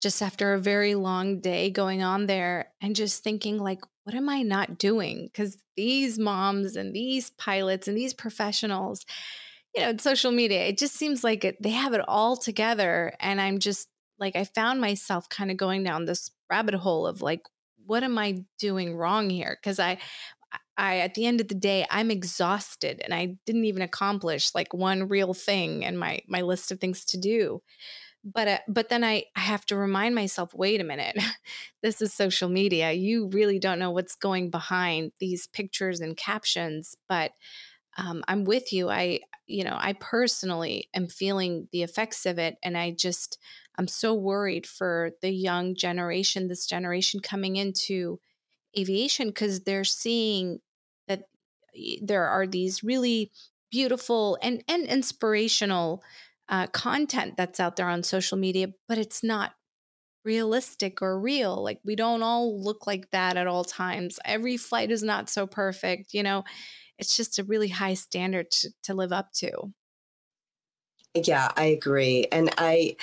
just 0.00 0.20
after 0.20 0.52
a 0.52 0.58
very 0.58 0.94
long 0.96 1.40
day 1.40 1.70
going 1.70 2.02
on 2.02 2.26
there 2.26 2.72
and 2.80 2.96
just 2.96 3.22
thinking 3.22 3.58
like 3.58 3.82
what 4.04 4.16
am 4.16 4.28
I 4.28 4.42
not 4.42 4.78
doing? 4.78 5.30
Cuz 5.32 5.58
these 5.76 6.18
moms 6.18 6.74
and 6.74 6.92
these 6.92 7.30
pilots 7.30 7.86
and 7.86 7.96
these 7.96 8.14
professionals, 8.14 9.06
you 9.74 9.82
know, 9.82 9.96
social 9.98 10.32
media, 10.32 10.66
it 10.66 10.78
just 10.78 10.94
seems 10.94 11.24
like 11.24 11.56
they 11.60 11.70
have 11.70 11.94
it 11.94 12.02
all 12.06 12.36
together 12.36 13.14
and 13.20 13.40
I'm 13.40 13.58
just 13.58 13.88
like 14.18 14.36
I 14.36 14.44
found 14.44 14.80
myself 14.80 15.28
kind 15.28 15.50
of 15.50 15.56
going 15.56 15.82
down 15.82 16.04
this 16.04 16.30
rabbit 16.50 16.74
hole 16.74 17.06
of 17.06 17.22
like 17.22 17.42
what 17.84 18.04
am 18.04 18.16
I 18.18 18.44
doing 18.58 18.96
wrong 18.96 19.30
here? 19.30 19.58
Cuz 19.62 19.80
I 19.80 19.98
I 20.76 20.98
at 20.98 21.14
the 21.14 21.26
end 21.26 21.40
of 21.40 21.48
the 21.48 21.54
day 21.54 21.86
I'm 21.90 22.10
exhausted 22.10 23.00
and 23.02 23.14
I 23.14 23.36
didn't 23.46 23.64
even 23.64 23.82
accomplish 23.82 24.54
like 24.54 24.74
one 24.74 25.08
real 25.08 25.34
thing 25.34 25.82
in 25.82 25.96
my 25.96 26.20
my 26.26 26.42
list 26.42 26.70
of 26.72 26.80
things 26.80 27.04
to 27.06 27.18
do 27.18 27.62
but 28.24 28.48
uh, 28.48 28.58
but 28.68 28.88
then 28.88 29.04
I, 29.04 29.24
I 29.36 29.40
have 29.40 29.66
to 29.66 29.76
remind 29.76 30.14
myself 30.14 30.54
wait 30.54 30.80
a 30.80 30.84
minute 30.84 31.16
this 31.82 32.00
is 32.00 32.12
social 32.12 32.48
media 32.48 32.92
you 32.92 33.28
really 33.28 33.58
don't 33.58 33.78
know 33.78 33.90
what's 33.90 34.16
going 34.16 34.50
behind 34.50 35.12
these 35.20 35.46
pictures 35.46 36.00
and 36.00 36.16
captions 36.16 36.96
but 37.08 37.32
um, 37.96 38.22
i'm 38.28 38.44
with 38.44 38.72
you 38.72 38.88
i 38.88 39.20
you 39.46 39.64
know 39.64 39.76
i 39.78 39.92
personally 39.94 40.88
am 40.94 41.08
feeling 41.08 41.68
the 41.72 41.82
effects 41.82 42.26
of 42.26 42.38
it 42.38 42.56
and 42.62 42.76
i 42.76 42.90
just 42.90 43.38
i'm 43.78 43.88
so 43.88 44.14
worried 44.14 44.66
for 44.66 45.10
the 45.20 45.30
young 45.30 45.74
generation 45.74 46.48
this 46.48 46.66
generation 46.66 47.20
coming 47.20 47.56
into 47.56 48.18
aviation 48.78 49.28
because 49.28 49.60
they're 49.60 49.84
seeing 49.84 50.60
that 51.08 51.24
there 52.00 52.26
are 52.26 52.46
these 52.46 52.82
really 52.82 53.30
beautiful 53.70 54.38
and 54.42 54.62
and 54.68 54.86
inspirational 54.86 56.02
uh, 56.48 56.66
content 56.68 57.34
that's 57.36 57.60
out 57.60 57.76
there 57.76 57.88
on 57.88 58.02
social 58.02 58.36
media, 58.36 58.68
but 58.86 58.98
it's 58.98 59.22
not 59.22 59.54
realistic 60.24 61.02
or 61.02 61.18
real. 61.18 61.62
Like 61.62 61.80
we 61.84 61.96
don't 61.96 62.22
all 62.22 62.62
look 62.62 62.86
like 62.86 63.10
that 63.10 63.36
at 63.36 63.46
all 63.46 63.64
times. 63.64 64.18
Every 64.24 64.56
flight 64.56 64.90
is 64.90 65.02
not 65.02 65.30
so 65.30 65.46
perfect. 65.46 66.14
You 66.14 66.22
know, 66.22 66.44
it's 66.98 67.16
just 67.16 67.38
a 67.38 67.44
really 67.44 67.68
high 67.68 67.94
standard 67.94 68.50
to, 68.50 68.70
to 68.84 68.94
live 68.94 69.12
up 69.12 69.32
to. 69.34 69.72
Yeah, 71.14 71.50
I 71.56 71.64
agree. 71.64 72.26
And 72.32 72.50
I, 72.58 72.96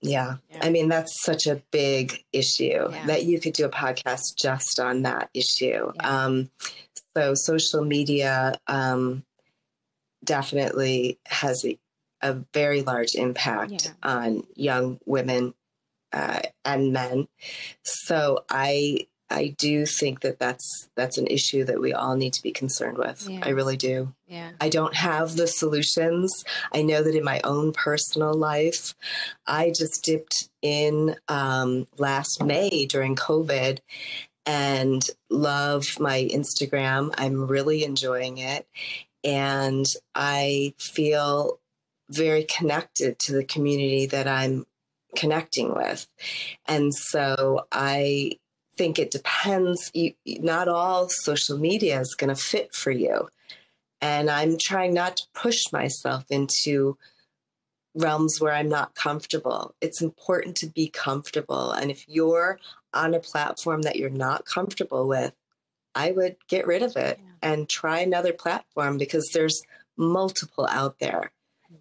yeah. 0.00 0.36
yeah. 0.50 0.58
I 0.62 0.70
mean, 0.70 0.88
that's 0.88 1.22
such 1.22 1.46
a 1.46 1.62
big 1.70 2.24
issue 2.32 2.88
yeah. 2.90 3.06
that 3.06 3.24
you 3.24 3.40
could 3.40 3.54
do 3.54 3.64
a 3.64 3.70
podcast 3.70 4.36
just 4.36 4.78
on 4.78 5.02
that 5.02 5.30
issue. 5.34 5.92
Yeah. 5.94 6.24
Um, 6.24 6.50
so, 7.16 7.34
social 7.34 7.84
media 7.84 8.54
um, 8.66 9.24
definitely 10.24 11.18
has 11.26 11.64
a, 11.64 11.78
a 12.20 12.34
very 12.54 12.82
large 12.82 13.14
impact 13.14 13.92
on 14.02 14.44
young 14.54 14.98
women 15.04 15.54
uh, 16.12 16.40
and 16.64 16.92
men. 16.92 17.28
So 17.82 18.44
I 18.48 19.06
I 19.32 19.54
do 19.58 19.86
think 19.86 20.20
that 20.20 20.38
that's 20.38 20.88
that's 20.94 21.18
an 21.18 21.26
issue 21.26 21.64
that 21.64 21.80
we 21.80 21.92
all 21.92 22.16
need 22.16 22.32
to 22.34 22.42
be 22.42 22.52
concerned 22.52 22.98
with. 22.98 23.26
Yeah. 23.28 23.40
I 23.42 23.50
really 23.50 23.76
do. 23.76 24.14
Yeah. 24.28 24.50
I 24.60 24.68
don't 24.68 24.94
have 24.94 25.36
the 25.36 25.46
solutions. 25.46 26.44
I 26.72 26.82
know 26.82 27.02
that 27.02 27.16
in 27.16 27.24
my 27.24 27.40
own 27.42 27.72
personal 27.72 28.34
life, 28.34 28.94
I 29.46 29.72
just 29.74 30.04
dipped 30.04 30.48
in 30.60 31.16
um, 31.28 31.86
last 31.98 32.42
May 32.42 32.86
during 32.86 33.16
COVID 33.16 33.78
and 34.46 35.02
love 35.30 35.84
my 35.98 36.28
Instagram. 36.32 37.14
I'm 37.16 37.46
really 37.46 37.84
enjoying 37.84 38.38
it. 38.38 38.66
And 39.24 39.86
I 40.14 40.74
feel 40.78 41.60
very 42.10 42.44
connected 42.44 43.18
to 43.20 43.32
the 43.32 43.44
community 43.44 44.06
that 44.06 44.26
I'm 44.26 44.66
connecting 45.16 45.74
with. 45.74 46.06
And 46.66 46.94
so 46.94 47.66
I 47.70 48.32
think 48.76 48.98
it 48.98 49.10
depends. 49.10 49.90
You, 49.94 50.14
not 50.26 50.68
all 50.68 51.08
social 51.08 51.58
media 51.58 52.00
is 52.00 52.14
going 52.14 52.34
to 52.34 52.40
fit 52.40 52.74
for 52.74 52.90
you. 52.90 53.28
And 54.00 54.28
I'm 54.28 54.58
trying 54.58 54.94
not 54.94 55.16
to 55.18 55.24
push 55.34 55.72
myself 55.72 56.24
into 56.30 56.98
realms 57.94 58.40
where 58.40 58.52
I'm 58.52 58.68
not 58.68 58.94
comfortable. 58.94 59.74
It's 59.80 60.02
important 60.02 60.56
to 60.56 60.66
be 60.66 60.88
comfortable. 60.88 61.72
And 61.72 61.90
if 61.90 62.08
you're 62.08 62.58
on 62.94 63.14
a 63.14 63.20
platform 63.20 63.82
that 63.82 63.96
you're 63.96 64.10
not 64.10 64.44
comfortable 64.44 65.06
with, 65.06 65.34
I 65.94 66.10
would 66.10 66.36
get 66.48 66.66
rid 66.66 66.82
of 66.82 66.96
it 66.96 67.20
yeah. 67.22 67.32
and 67.42 67.68
try 67.68 68.00
another 68.00 68.32
platform 68.32 68.98
because 68.98 69.30
there's 69.32 69.62
multiple 69.96 70.66
out 70.70 70.98
there 70.98 71.30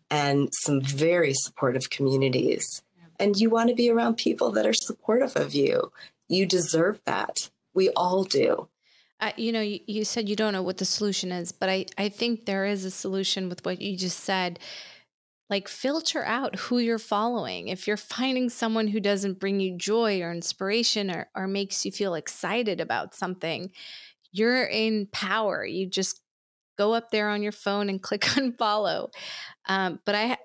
and 0.10 0.49
some 0.51 0.82
very 0.82 1.34
supportive 1.34 1.89
communities. 1.89 2.84
And 3.19 3.38
you 3.38 3.49
want 3.49 3.69
to 3.69 3.75
be 3.75 3.89
around 3.89 4.17
people 4.17 4.51
that 4.51 4.65
are 4.65 4.73
supportive 4.73 5.36
of 5.36 5.54
you. 5.54 5.91
You 6.32 6.46
deserve 6.46 7.02
that. 7.06 7.50
We 7.74 7.89
all 7.89 8.24
do. 8.24 8.70
Uh, 9.20 9.34
you 9.36 9.52
know, 9.52 9.60
you, 9.60 9.80
you, 9.86 10.06
said 10.06 10.30
you 10.30 10.36
don't 10.38 10.54
know 10.54 10.63
what 10.63 10.78
the 10.78 10.86
solution 10.86 11.30
is, 11.30 11.52
but 11.52 11.70
I, 11.70 11.86
I 11.98 12.08
think 12.08 12.46
there 12.46 12.65
is 12.65 12.86
a 12.86 12.91
solution 12.91 13.50
with 13.50 13.65
what 13.65 13.82
you 13.82 13.98
just 13.98 14.22
said. 14.22 14.58
Like, 15.50 15.67
filter 15.67 16.24
out 16.24 16.56
who 16.56 16.78
you're 16.78 16.98
following. 16.98 17.67
If 17.67 17.86
you're 17.86 17.98
finding 17.98 18.50
someone 18.50 18.88
who 18.88 19.02
doesn't 19.02 19.41
bring 19.41 19.60
you 19.60 19.76
joy 19.76 20.22
or 20.22 20.32
inspiration 20.32 21.12
or, 21.12 21.30
or 21.36 21.48
makes 21.48 21.86
you 21.86 21.91
feel 21.91 22.15
excited 22.15 22.80
about 22.80 23.13
something, 23.13 23.70
you're 24.32 24.63
in 24.63 25.10
power. 25.12 25.65
You 25.65 25.86
just 25.86 26.22
go 26.78 26.94
up 26.94 27.12
there 27.12 27.28
on 27.28 27.44
your 27.44 27.52
phone 27.52 27.89
and 27.89 28.02
click 28.02 28.38
on 28.38 28.54
follow. 28.54 29.12
Um, 29.67 30.00
but 30.06 30.15
I 30.15 30.38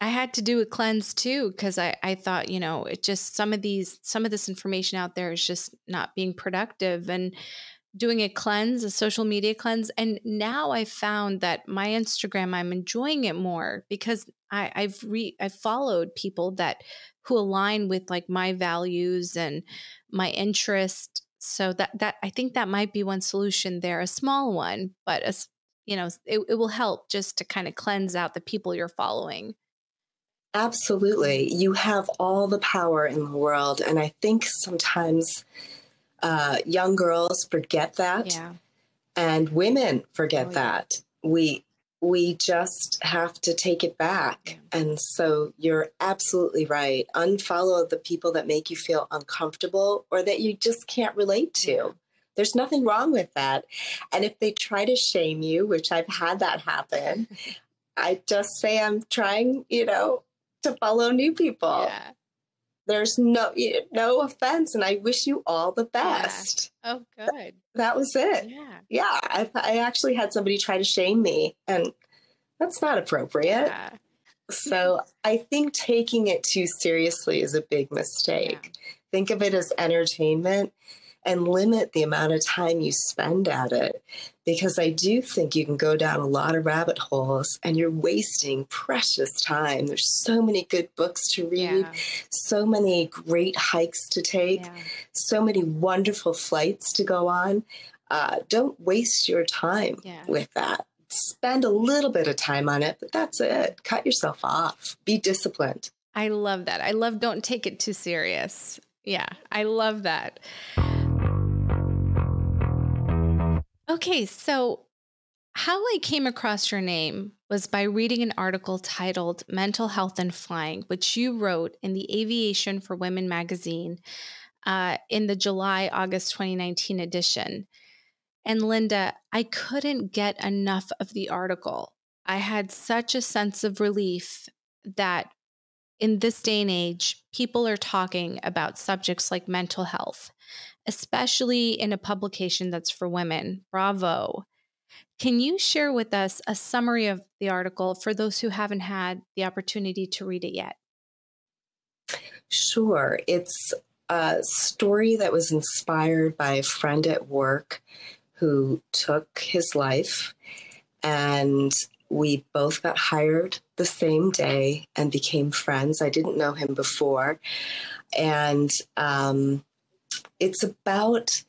I 0.00 0.08
had 0.08 0.32
to 0.34 0.42
do 0.42 0.60
a 0.60 0.66
cleanse 0.66 1.12
too 1.12 1.50
because 1.50 1.76
I, 1.76 1.96
I 2.02 2.14
thought, 2.14 2.48
you 2.48 2.60
know, 2.60 2.84
it 2.84 3.02
just 3.02 3.34
some 3.34 3.52
of 3.52 3.62
these 3.62 3.98
some 4.02 4.24
of 4.24 4.30
this 4.30 4.48
information 4.48 4.98
out 4.98 5.14
there 5.14 5.32
is 5.32 5.44
just 5.44 5.74
not 5.88 6.14
being 6.14 6.34
productive 6.34 7.10
and 7.10 7.34
doing 7.96 8.20
a 8.20 8.28
cleanse, 8.28 8.84
a 8.84 8.90
social 8.90 9.24
media 9.24 9.54
cleanse. 9.54 9.90
And 9.90 10.20
now 10.24 10.70
I 10.70 10.84
found 10.84 11.40
that 11.40 11.66
my 11.66 11.88
Instagram, 11.88 12.54
I'm 12.54 12.72
enjoying 12.72 13.24
it 13.24 13.34
more 13.34 13.84
because 13.88 14.26
I, 14.52 14.70
I've 14.74 15.02
re 15.04 15.34
I've 15.40 15.54
followed 15.54 16.14
people 16.14 16.52
that 16.56 16.82
who 17.22 17.36
align 17.36 17.88
with 17.88 18.08
like 18.08 18.28
my 18.28 18.52
values 18.52 19.36
and 19.36 19.62
my 20.10 20.30
interest. 20.30 21.22
So 21.40 21.72
that 21.72 21.90
that 21.98 22.16
I 22.22 22.30
think 22.30 22.54
that 22.54 22.68
might 22.68 22.92
be 22.92 23.02
one 23.02 23.20
solution 23.20 23.80
there, 23.80 24.00
a 24.00 24.06
small 24.06 24.52
one, 24.52 24.90
but 25.04 25.22
a, 25.22 25.34
you 25.86 25.96
know, 25.96 26.08
it, 26.26 26.40
it 26.48 26.54
will 26.54 26.68
help 26.68 27.10
just 27.10 27.38
to 27.38 27.44
kind 27.44 27.66
of 27.66 27.74
cleanse 27.74 28.14
out 28.14 28.34
the 28.34 28.40
people 28.40 28.74
you're 28.74 28.88
following. 28.88 29.54
Absolutely. 30.54 31.52
You 31.52 31.74
have 31.74 32.08
all 32.18 32.46
the 32.46 32.58
power 32.58 33.06
in 33.06 33.24
the 33.24 33.36
world. 33.36 33.80
And 33.80 33.98
I 33.98 34.12
think 34.22 34.44
sometimes 34.46 35.44
uh, 36.22 36.58
young 36.64 36.96
girls 36.96 37.46
forget 37.50 37.96
that. 37.96 38.34
Yeah. 38.34 38.52
And 39.14 39.50
women 39.50 40.04
forget 40.12 40.48
oh, 40.48 40.52
that. 40.52 41.02
We 41.22 41.64
we 42.00 42.34
just 42.34 42.98
have 43.02 43.34
to 43.40 43.52
take 43.52 43.82
it 43.82 43.98
back. 43.98 44.38
Yeah. 44.72 44.80
And 44.80 45.00
so 45.00 45.52
you're 45.58 45.88
absolutely 46.00 46.64
right. 46.64 47.06
Unfollow 47.14 47.88
the 47.88 47.96
people 47.96 48.32
that 48.32 48.46
make 48.46 48.70
you 48.70 48.76
feel 48.76 49.08
uncomfortable 49.10 50.06
or 50.10 50.22
that 50.22 50.38
you 50.38 50.54
just 50.54 50.86
can't 50.86 51.16
relate 51.16 51.54
to. 51.54 51.96
There's 52.36 52.54
nothing 52.54 52.84
wrong 52.84 53.10
with 53.10 53.34
that. 53.34 53.64
And 54.12 54.24
if 54.24 54.38
they 54.38 54.52
try 54.52 54.84
to 54.84 54.94
shame 54.94 55.42
you, 55.42 55.66
which 55.66 55.90
I've 55.90 56.06
had 56.06 56.38
that 56.38 56.60
happen, 56.60 57.26
I 57.96 58.20
just 58.28 58.60
say 58.60 58.80
I'm 58.80 59.02
trying, 59.10 59.64
you 59.68 59.84
know, 59.84 60.22
to 60.72 60.76
follow 60.78 61.10
new 61.10 61.32
people. 61.32 61.84
Yeah. 61.88 62.10
There's 62.86 63.18
no 63.18 63.52
no 63.92 64.22
offense, 64.22 64.74
and 64.74 64.82
I 64.82 64.98
wish 65.02 65.26
you 65.26 65.42
all 65.46 65.72
the 65.72 65.84
best. 65.84 66.72
Yeah. 66.82 66.94
Oh, 66.94 67.04
good. 67.18 67.28
That, 67.28 67.52
that, 67.74 67.96
was 67.96 68.16
it. 68.16 68.48
Yeah, 68.48 68.78
yeah. 68.88 69.20
I, 69.24 69.50
I 69.54 69.76
actually 69.78 70.14
had 70.14 70.32
somebody 70.32 70.56
try 70.56 70.78
to 70.78 70.84
shame 70.84 71.20
me, 71.20 71.54
and 71.66 71.92
that's 72.58 72.80
not 72.80 72.96
appropriate. 72.96 73.66
Yeah. 73.66 73.90
so 74.50 75.00
I 75.22 75.36
think 75.36 75.74
taking 75.74 76.28
it 76.28 76.42
too 76.42 76.66
seriously 76.66 77.42
is 77.42 77.54
a 77.54 77.60
big 77.60 77.92
mistake. 77.92 78.72
Think 79.12 79.28
of 79.28 79.42
it 79.42 79.52
as 79.52 79.70
entertainment 79.76 80.72
and 81.28 81.46
limit 81.46 81.92
the 81.92 82.02
amount 82.02 82.32
of 82.32 82.44
time 82.44 82.80
you 82.80 82.90
spend 82.90 83.48
at 83.48 83.70
it. 83.70 84.02
Because 84.46 84.78
I 84.78 84.88
do 84.88 85.20
think 85.20 85.54
you 85.54 85.66
can 85.66 85.76
go 85.76 85.94
down 85.94 86.20
a 86.20 86.26
lot 86.26 86.56
of 86.56 86.64
rabbit 86.64 86.98
holes 86.98 87.58
and 87.62 87.76
you're 87.76 87.90
wasting 87.90 88.64
precious 88.64 89.30
time. 89.42 89.86
There's 89.86 90.10
so 90.24 90.40
many 90.40 90.64
good 90.64 90.88
books 90.96 91.30
to 91.34 91.46
read, 91.46 91.80
yeah. 91.80 91.92
so 92.30 92.64
many 92.64 93.06
great 93.06 93.56
hikes 93.56 94.08
to 94.08 94.22
take, 94.22 94.64
yeah. 94.64 94.74
so 95.12 95.44
many 95.44 95.62
wonderful 95.62 96.32
flights 96.32 96.94
to 96.94 97.04
go 97.04 97.28
on. 97.28 97.64
Uh, 98.10 98.38
don't 98.48 98.80
waste 98.80 99.28
your 99.28 99.44
time 99.44 99.98
yeah. 100.02 100.24
with 100.26 100.50
that. 100.54 100.86
Spend 101.10 101.62
a 101.62 101.70
little 101.70 102.10
bit 102.10 102.26
of 102.26 102.36
time 102.36 102.70
on 102.70 102.82
it, 102.82 102.96
but 103.00 103.12
that's 103.12 103.38
it. 103.42 103.84
Cut 103.84 104.06
yourself 104.06 104.40
off. 104.42 104.96
Be 105.04 105.18
disciplined. 105.18 105.90
I 106.14 106.28
love 106.28 106.64
that. 106.64 106.80
I 106.80 106.92
love 106.92 107.20
don't 107.20 107.44
take 107.44 107.66
it 107.66 107.78
too 107.78 107.92
serious. 107.92 108.80
Yeah, 109.04 109.28
I 109.52 109.64
love 109.64 110.04
that. 110.04 110.40
Okay, 113.90 114.26
so 114.26 114.86
how 115.54 115.76
I 115.76 115.98
came 116.00 116.26
across 116.26 116.70
your 116.70 116.80
name 116.80 117.32
was 117.50 117.66
by 117.66 117.82
reading 117.82 118.22
an 118.22 118.32
article 118.36 118.78
titled 118.78 119.42
Mental 119.48 119.88
Health 119.88 120.18
and 120.18 120.32
Flying, 120.32 120.84
which 120.86 121.16
you 121.16 121.36
wrote 121.36 121.76
in 121.82 121.94
the 121.94 122.08
Aviation 122.20 122.80
for 122.80 122.94
Women 122.94 123.28
magazine 123.28 123.98
uh, 124.66 124.98
in 125.10 125.26
the 125.26 125.34
July 125.34 125.90
August 125.92 126.32
2019 126.32 127.00
edition. 127.00 127.66
And 128.44 128.62
Linda, 128.62 129.14
I 129.32 129.42
couldn't 129.42 130.12
get 130.12 130.42
enough 130.44 130.90
of 131.00 131.12
the 131.12 131.28
article. 131.28 131.92
I 132.24 132.36
had 132.36 132.70
such 132.70 133.14
a 133.14 133.22
sense 133.22 133.64
of 133.64 133.80
relief 133.80 134.48
that 134.96 135.32
in 135.98 136.20
this 136.20 136.40
day 136.40 136.60
and 136.60 136.70
age, 136.70 137.24
people 137.34 137.66
are 137.66 137.76
talking 137.76 138.38
about 138.42 138.78
subjects 138.78 139.30
like 139.30 139.48
mental 139.48 139.84
health, 139.84 140.30
especially 140.88 141.72
in 141.72 141.92
a 141.92 141.98
publication 141.98 142.70
that's 142.70 142.90
for 142.90 143.08
women. 143.08 143.64
Bravo. 143.70 144.46
Can 145.20 145.38
you 145.38 145.58
share 145.58 145.92
with 145.92 146.14
us 146.14 146.40
a 146.46 146.54
summary 146.54 147.06
of 147.06 147.20
the 147.38 147.50
article 147.50 147.94
for 147.94 148.14
those 148.14 148.40
who 148.40 148.48
haven't 148.48 148.80
had 148.80 149.20
the 149.36 149.44
opportunity 149.44 150.06
to 150.06 150.24
read 150.24 150.44
it 150.44 150.54
yet? 150.54 150.76
Sure. 152.48 153.20
It's 153.26 153.74
a 154.08 154.38
story 154.40 155.16
that 155.16 155.32
was 155.32 155.52
inspired 155.52 156.36
by 156.38 156.54
a 156.54 156.62
friend 156.62 157.06
at 157.06 157.28
work 157.28 157.82
who 158.34 158.80
took 158.92 159.40
his 159.40 159.74
life 159.74 160.34
and 161.02 161.72
we 162.08 162.46
both 162.54 162.82
got 162.82 162.96
hired 162.96 163.58
the 163.76 163.84
same 163.84 164.30
day 164.30 164.86
and 164.96 165.12
became 165.12 165.50
friends. 165.50 166.00
I 166.00 166.08
didn't 166.08 166.38
know 166.38 166.52
him 166.52 166.72
before. 166.72 167.38
And 168.16 168.70
um, 168.96 169.64
it's 170.40 170.62
about 170.62 171.42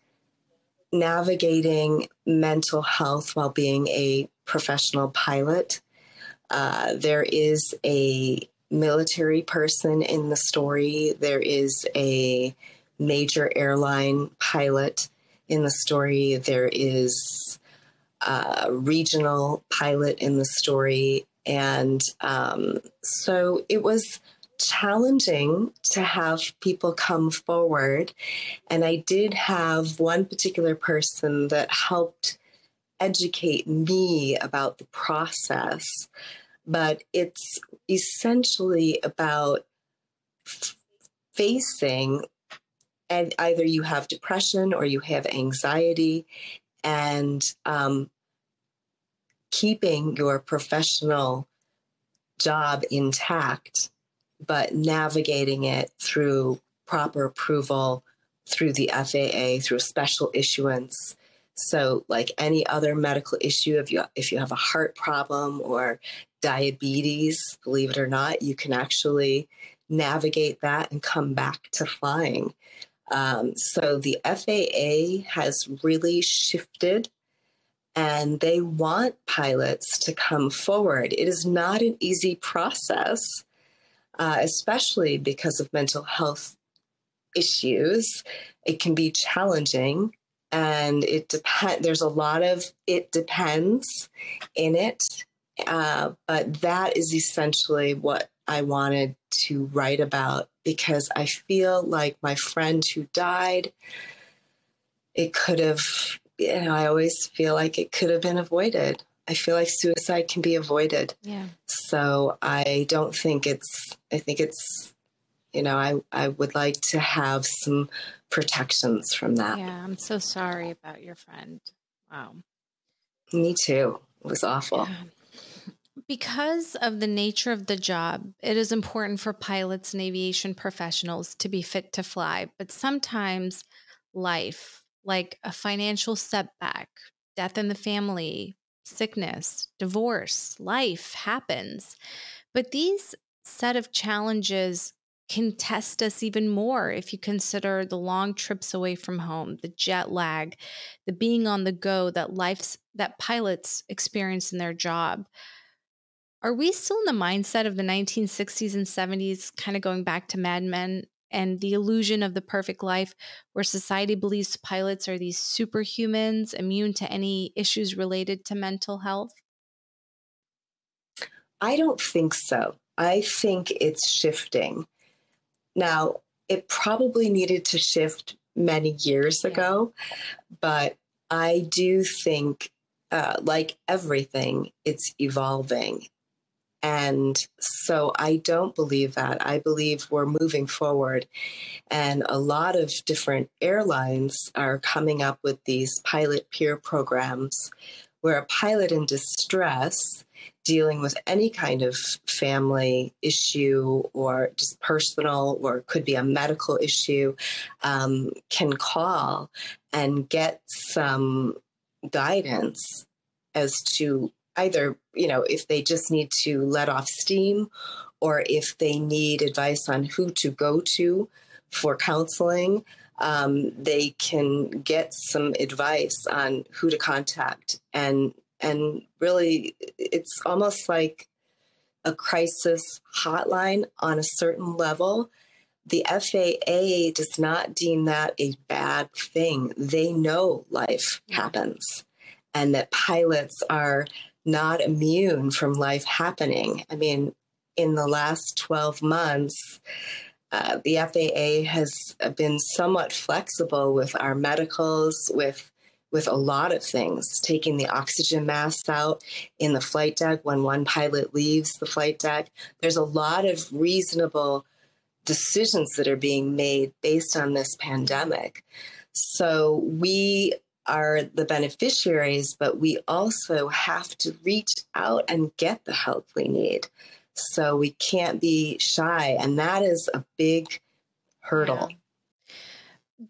navigating 0.92 2.08
mental 2.26 2.82
health 2.82 3.36
while 3.36 3.50
being 3.50 3.88
a 3.90 4.28
professional 4.46 5.10
pilot. 5.10 5.82
Uh, 6.50 6.96
there 6.96 7.24
is 7.24 7.76
a 7.86 8.40
military 8.72 9.42
person 9.42 10.02
in 10.02 10.30
the 10.30 10.36
story, 10.36 11.14
there 11.20 11.40
is 11.40 11.86
a 11.96 12.56
major 12.98 13.52
airline 13.56 14.30
pilot 14.40 15.10
in 15.48 15.64
the 15.64 15.72
story, 15.72 16.36
there 16.38 16.68
is 16.72 17.60
a 18.28 18.72
regional 18.72 19.64
pilot 19.70 20.20
in 20.20 20.38
the 20.38 20.46
story. 20.46 21.26
And 21.46 22.02
um, 22.22 22.80
so 23.02 23.66
it 23.70 23.82
was 23.82 24.20
challenging 24.60 25.74
to 25.84 26.02
have 26.02 26.42
people 26.60 26.94
come 26.94 27.32
forward. 27.32 28.14
And 28.70 28.86
I 28.86 28.98
did 28.98 29.34
have 29.34 30.00
one 30.00 30.26
particular 30.26 30.76
person 30.76 31.48
that 31.48 31.72
helped 31.72 32.38
educate 33.00 33.68
me 33.68 34.38
about 34.38 34.78
the 34.78 34.86
process. 34.86 36.08
But 36.68 37.04
it's 37.14 37.60
essentially 37.90 39.00
about 39.02 39.66
f- 40.46 40.76
facing, 41.34 42.26
and 43.10 43.34
either 43.40 43.64
you 43.64 43.82
have 43.84 44.08
depression 44.08 44.74
or 44.74 44.86
you 44.86 45.00
have 45.00 45.26
anxiety, 45.26 46.28
and 46.84 47.44
um, 47.66 48.12
keeping 49.52 50.16
your 50.16 50.38
professional 50.40 51.48
job 52.38 52.84
intact 52.92 53.90
but 54.46 54.74
navigating 54.74 55.64
it 55.64 55.92
through 56.02 56.60
proper 56.86 57.26
approval 57.26 58.04
through 58.50 58.74
the 58.74 58.90
FAA 58.94 59.62
through 59.62 59.80
special 59.80 60.32
issuance. 60.34 61.16
So, 61.56 62.06
like 62.08 62.32
any 62.38 62.66
other 62.66 62.96
medical 62.96 63.38
issue, 63.42 63.78
if 63.78 63.92
you 63.92 64.04
if 64.16 64.32
you 64.32 64.40
have 64.40 64.52
a 64.52 64.56
heart 64.56 64.96
problem 64.96 65.62
or 65.64 66.00
diabetes, 66.42 67.58
believe 67.64 67.92
it 67.92 67.98
or 67.98 68.08
not, 68.08 68.42
you 68.42 68.56
can 68.56 68.74
actually 68.74 69.50
navigate 69.90 70.62
that 70.62 70.92
and 70.92 71.02
come 71.02 71.34
back 71.34 71.70
to 71.74 71.86
flying. 71.86 72.54
Um, 73.12 73.54
so 73.56 73.98
the 73.98 74.18
FAA 74.24 75.28
has 75.34 75.68
really 75.84 76.22
shifted 76.22 77.10
and 77.96 78.40
they 78.40 78.62
want 78.62 79.16
pilots 79.26 79.98
to 80.00 80.14
come 80.14 80.50
forward. 80.52 81.14
It 81.14 81.28
is 81.28 81.46
not 81.46 81.82
an 81.82 81.98
easy 82.00 82.36
process 82.36 83.44
uh, 84.20 84.38
especially 84.42 85.18
because 85.18 85.60
of 85.60 85.74
mental 85.74 86.04
health 86.04 86.56
issues. 87.36 88.24
It 88.66 88.80
can 88.80 88.94
be 88.94 89.12
challenging 89.12 90.14
and 90.52 91.04
it 91.04 91.28
depend 91.28 91.84
there's 91.84 92.02
a 92.02 92.08
lot 92.08 92.44
of 92.44 92.64
it 92.88 93.12
depends 93.12 94.10
in 94.56 94.76
it 94.76 95.04
uh, 95.68 96.12
but 96.28 96.62
that 96.62 96.98
is 96.98 97.14
essentially 97.14 97.94
what 97.94 98.30
i 98.48 98.62
wanted 98.62 99.16
to 99.30 99.66
write 99.66 100.00
about 100.00 100.50
because 100.64 101.10
i 101.16 101.26
feel 101.26 101.84
like 101.84 102.18
my 102.22 102.36
friend 102.36 102.84
who 102.96 103.08
died 103.14 103.72
it 105.14 105.34
could 105.34 105.60
have 105.60 105.82
you 106.38 106.62
know 106.62 106.74
i 106.74 106.88
always 106.88 107.30
feel 107.34 107.54
like 107.54 107.78
it 107.78 107.92
could 107.92 108.10
have 108.10 108.22
been 108.22 108.38
avoided 108.38 109.04
I 109.30 109.36
feel 109.36 109.56
like 109.56 109.68
suicide 109.70 110.28
can 110.28 110.42
be 110.42 110.56
avoided. 110.56 111.14
Yeah. 111.22 111.46
So 111.68 112.40
I 112.42 112.88
don't 112.90 113.16
think 113.16 113.46
it's, 113.46 113.94
I 114.12 114.18
think 114.18 114.40
it's, 114.40 114.94
you 115.54 115.62
know, 115.62 115.78
I, 115.78 116.02
I 116.12 116.30
would 116.30 116.56
like 116.56 116.82
to 116.90 117.00
have 117.00 117.46
some 117.46 117.90
protections 118.32 119.14
from 119.14 119.36
that. 119.36 119.60
Yeah. 119.60 119.84
I'm 119.84 120.00
so 120.00 120.18
sorry 120.18 120.72
about 120.72 121.04
your 121.04 121.14
friend. 121.14 121.62
Wow. 122.12 122.38
Me 123.32 123.54
too. 123.64 124.00
It 124.26 124.28
was 124.28 124.44
awful. 124.44 124.88
Yeah. 124.90 124.96
Because 126.08 126.74
of 126.82 127.00
the 127.00 127.08
nature 127.08 127.52
of 127.52 127.68
the 127.68 127.76
job, 127.76 128.34
it 128.42 128.58
is 128.58 128.72
important 128.72 129.20
for 129.20 129.32
pilots 129.32 129.94
and 129.94 130.02
aviation 130.02 130.56
professionals 130.56 131.36
to 131.36 131.50
be 131.50 131.62
fit 131.62 131.94
to 131.94 132.02
fly. 132.02 132.48
But 132.58 132.72
sometimes 132.72 133.64
life, 134.12 134.84
like 135.06 135.38
a 135.44 135.52
financial 135.52 136.16
setback, 136.16 136.90
death 137.36 137.60
in 137.60 137.68
the 137.68 137.76
family, 137.76 138.56
sickness, 138.90 139.68
divorce, 139.78 140.56
life 140.60 141.14
happens. 141.14 141.96
But 142.54 142.72
these 142.72 143.16
set 143.44 143.76
of 143.76 143.92
challenges 143.92 144.94
can 145.30 145.56
test 145.56 146.02
us 146.02 146.24
even 146.24 146.50
more 146.50 146.92
if 146.92 147.14
you 147.14 147.20
consider 147.20 147.86
the 147.86 147.98
long 147.98 148.34
trips 148.34 148.74
away 148.74 148.96
from 148.96 149.20
home, 149.20 149.58
the 149.62 149.68
jet 149.68 150.12
lag, 150.12 150.58
the 151.06 151.14
being 151.14 151.48
on 151.48 151.64
the 151.64 151.72
go 151.72 152.10
that 152.10 152.34
life's 152.34 152.78
that 152.96 153.20
pilots 153.20 153.84
experience 153.88 154.52
in 154.52 154.58
their 154.58 154.74
job. 154.74 155.28
Are 156.42 156.54
we 156.54 156.72
still 156.72 156.98
in 157.00 157.16
the 157.16 157.24
mindset 157.24 157.68
of 157.68 157.76
the 157.76 157.84
1960s 157.84 158.74
and 158.74 158.86
70s, 158.86 159.56
kind 159.56 159.78
of 159.78 159.84
going 159.84 160.04
back 160.04 160.28
to 160.30 160.40
Mad 160.40 160.64
Men 160.64 161.04
and 161.32 161.60
the 161.60 161.74
illusion 161.74 162.24
of 162.24 162.34
the 162.34 162.42
perfect 162.42 162.84
life, 162.84 163.14
where 163.54 163.64
society 163.64 164.16
believes 164.16 164.58
pilots 164.58 165.08
are 165.08 165.18
these 165.18 165.40
superhumans 165.40 166.54
immune 166.54 166.94
to 166.94 167.12
any 167.12 167.54
issues 167.56 167.98
related 167.98 168.46
to 168.46 168.56
mental 168.56 169.00
health? 169.00 169.34
I 171.62 171.76
don't 171.76 172.00
think 172.00 172.34
so. 172.34 172.76
I 172.98 173.22
think 173.22 173.72
it's 173.72 174.10
shifting. 174.10 174.86
Now, 175.76 176.22
it 176.48 176.68
probably 176.68 177.30
needed 177.30 177.66
to 177.66 177.78
shift 177.78 178.36
many 178.56 178.96
years 179.00 179.42
yeah. 179.44 179.52
ago, 179.52 179.94
but 180.62 180.98
I 181.30 181.68
do 181.70 182.04
think, 182.04 182.72
uh, 183.12 183.38
like 183.42 183.78
everything, 183.88 184.72
it's 184.84 185.14
evolving. 185.20 186.08
And 186.82 187.46
so 187.60 188.14
I 188.18 188.38
don't 188.38 188.76
believe 188.76 189.16
that. 189.16 189.46
I 189.46 189.60
believe 189.60 190.08
we're 190.10 190.26
moving 190.26 190.68
forward. 190.68 191.28
And 191.92 192.24
a 192.30 192.40
lot 192.40 192.78
of 192.78 192.94
different 193.06 193.50
airlines 193.62 194.52
are 194.56 194.80
coming 194.80 195.22
up 195.22 195.40
with 195.44 195.64
these 195.66 196.00
pilot 196.06 196.50
peer 196.52 196.78
programs 196.78 197.72
where 198.22 198.38
a 198.38 198.46
pilot 198.46 198.92
in 198.92 199.06
distress 199.06 200.26
dealing 200.66 201.02
with 201.02 201.16
any 201.26 201.50
kind 201.50 201.82
of 201.82 201.96
family 202.28 203.14
issue 203.22 204.04
or 204.14 204.52
just 204.56 204.80
personal 204.82 205.58
or 205.62 205.82
could 205.88 206.06
be 206.06 206.16
a 206.16 206.24
medical 206.24 206.78
issue 206.82 207.36
um, 207.82 208.30
can 208.50 208.74
call 208.74 209.50
and 209.94 210.30
get 210.30 210.62
some 210.66 211.56
guidance 212.12 213.06
as 213.56 213.74
to 213.96 214.32
either, 214.60 214.98
you 215.14 215.28
know, 215.28 215.42
if 215.44 215.68
they 215.68 215.82
just 215.82 216.12
need 216.12 216.30
to 216.44 216.62
let 216.64 216.90
off 216.90 217.08
steam 217.08 217.70
or 218.20 218.44
if 218.48 218.78
they 218.78 219.00
need 219.00 219.42
advice 219.42 219.88
on 219.88 220.04
who 220.04 220.32
to 220.42 220.52
go 220.52 220.82
to 220.98 221.30
for 221.72 221.96
counseling, 221.96 222.84
um, 223.20 223.72
they 223.72 224.12
can 224.12 224.70
get 224.70 225.14
some 225.14 225.54
advice 225.60 226.26
on 226.32 226.66
who 226.72 226.90
to 226.90 226.98
contact. 226.98 227.80
And 227.94 228.34
and 228.62 229.04
really, 229.20 229.76
it's 229.98 230.42
almost 230.46 230.90
like 230.90 231.28
a 232.04 232.14
crisis 232.14 232.84
hotline 233.24 233.86
on 234.00 234.20
a 234.20 234.24
certain 234.24 234.76
level. 234.76 235.30
The 235.86 236.06
FAA 236.08 237.12
does 237.16 237.40
not 237.40 237.74
deem 237.74 238.06
that 238.06 238.34
a 238.40 238.56
bad 238.68 239.12
thing. 239.14 239.74
They 239.78 240.12
know 240.12 240.66
life 240.70 241.22
happens 241.32 242.04
and 242.54 242.76
that 242.76 242.92
pilots 242.92 243.62
are 243.70 244.06
not 244.50 244.82
immune 244.82 245.52
from 245.52 245.74
life 245.74 246.06
happening. 246.06 246.84
I 246.90 246.96
mean, 246.96 247.34
in 247.76 247.96
the 247.96 248.08
last 248.08 248.58
12 248.58 249.02
months, 249.02 249.80
uh, 250.52 250.80
the 250.84 250.96
FAA 250.96 251.70
has 251.70 252.16
been 252.36 252.60
somewhat 252.60 253.14
flexible 253.14 253.94
with 253.94 254.20
our 254.20 254.36
medicals, 254.36 255.32
with 255.34 255.72
with 256.12 256.28
a 256.28 256.36
lot 256.36 256.74
of 256.74 256.84
things, 256.84 257.40
taking 257.42 257.78
the 257.78 257.88
oxygen 257.88 258.44
masks 258.46 258.90
out 258.90 259.24
in 259.60 259.74
the 259.74 259.82
flight 259.82 260.16
deck 260.16 260.40
when 260.44 260.64
one 260.64 260.84
pilot 260.84 261.36
leaves 261.36 261.74
the 261.74 261.86
flight 261.86 262.18
deck. 262.18 262.50
There's 262.82 262.98
a 262.98 263.04
lot 263.04 263.46
of 263.46 263.72
reasonable 263.72 264.66
decisions 265.26 265.92
that 265.98 266.08
are 266.08 266.16
being 266.16 266.56
made 266.56 266.94
based 267.04 267.38
on 267.38 267.54
this 267.54 267.76
pandemic. 267.80 268.64
So 269.12 269.84
we 269.86 270.54
are 270.90 271.24
the 271.24 271.46
beneficiaries, 271.46 272.56
but 272.60 272.80
we 272.80 273.00
also 273.08 273.68
have 273.70 274.18
to 274.18 274.36
reach 274.44 274.74
out 274.96 275.24
and 275.30 275.56
get 275.58 275.86
the 275.86 275.94
help 275.94 276.28
we 276.36 276.48
need. 276.48 276.88
So 277.36 277.76
we 277.76 277.92
can't 277.92 278.42
be 278.42 278.78
shy. 278.80 279.38
And 279.40 279.58
that 279.60 279.84
is 279.84 280.10
a 280.14 280.26
big 280.38 280.80
hurdle. 281.42 281.88
Yeah. 281.90 281.96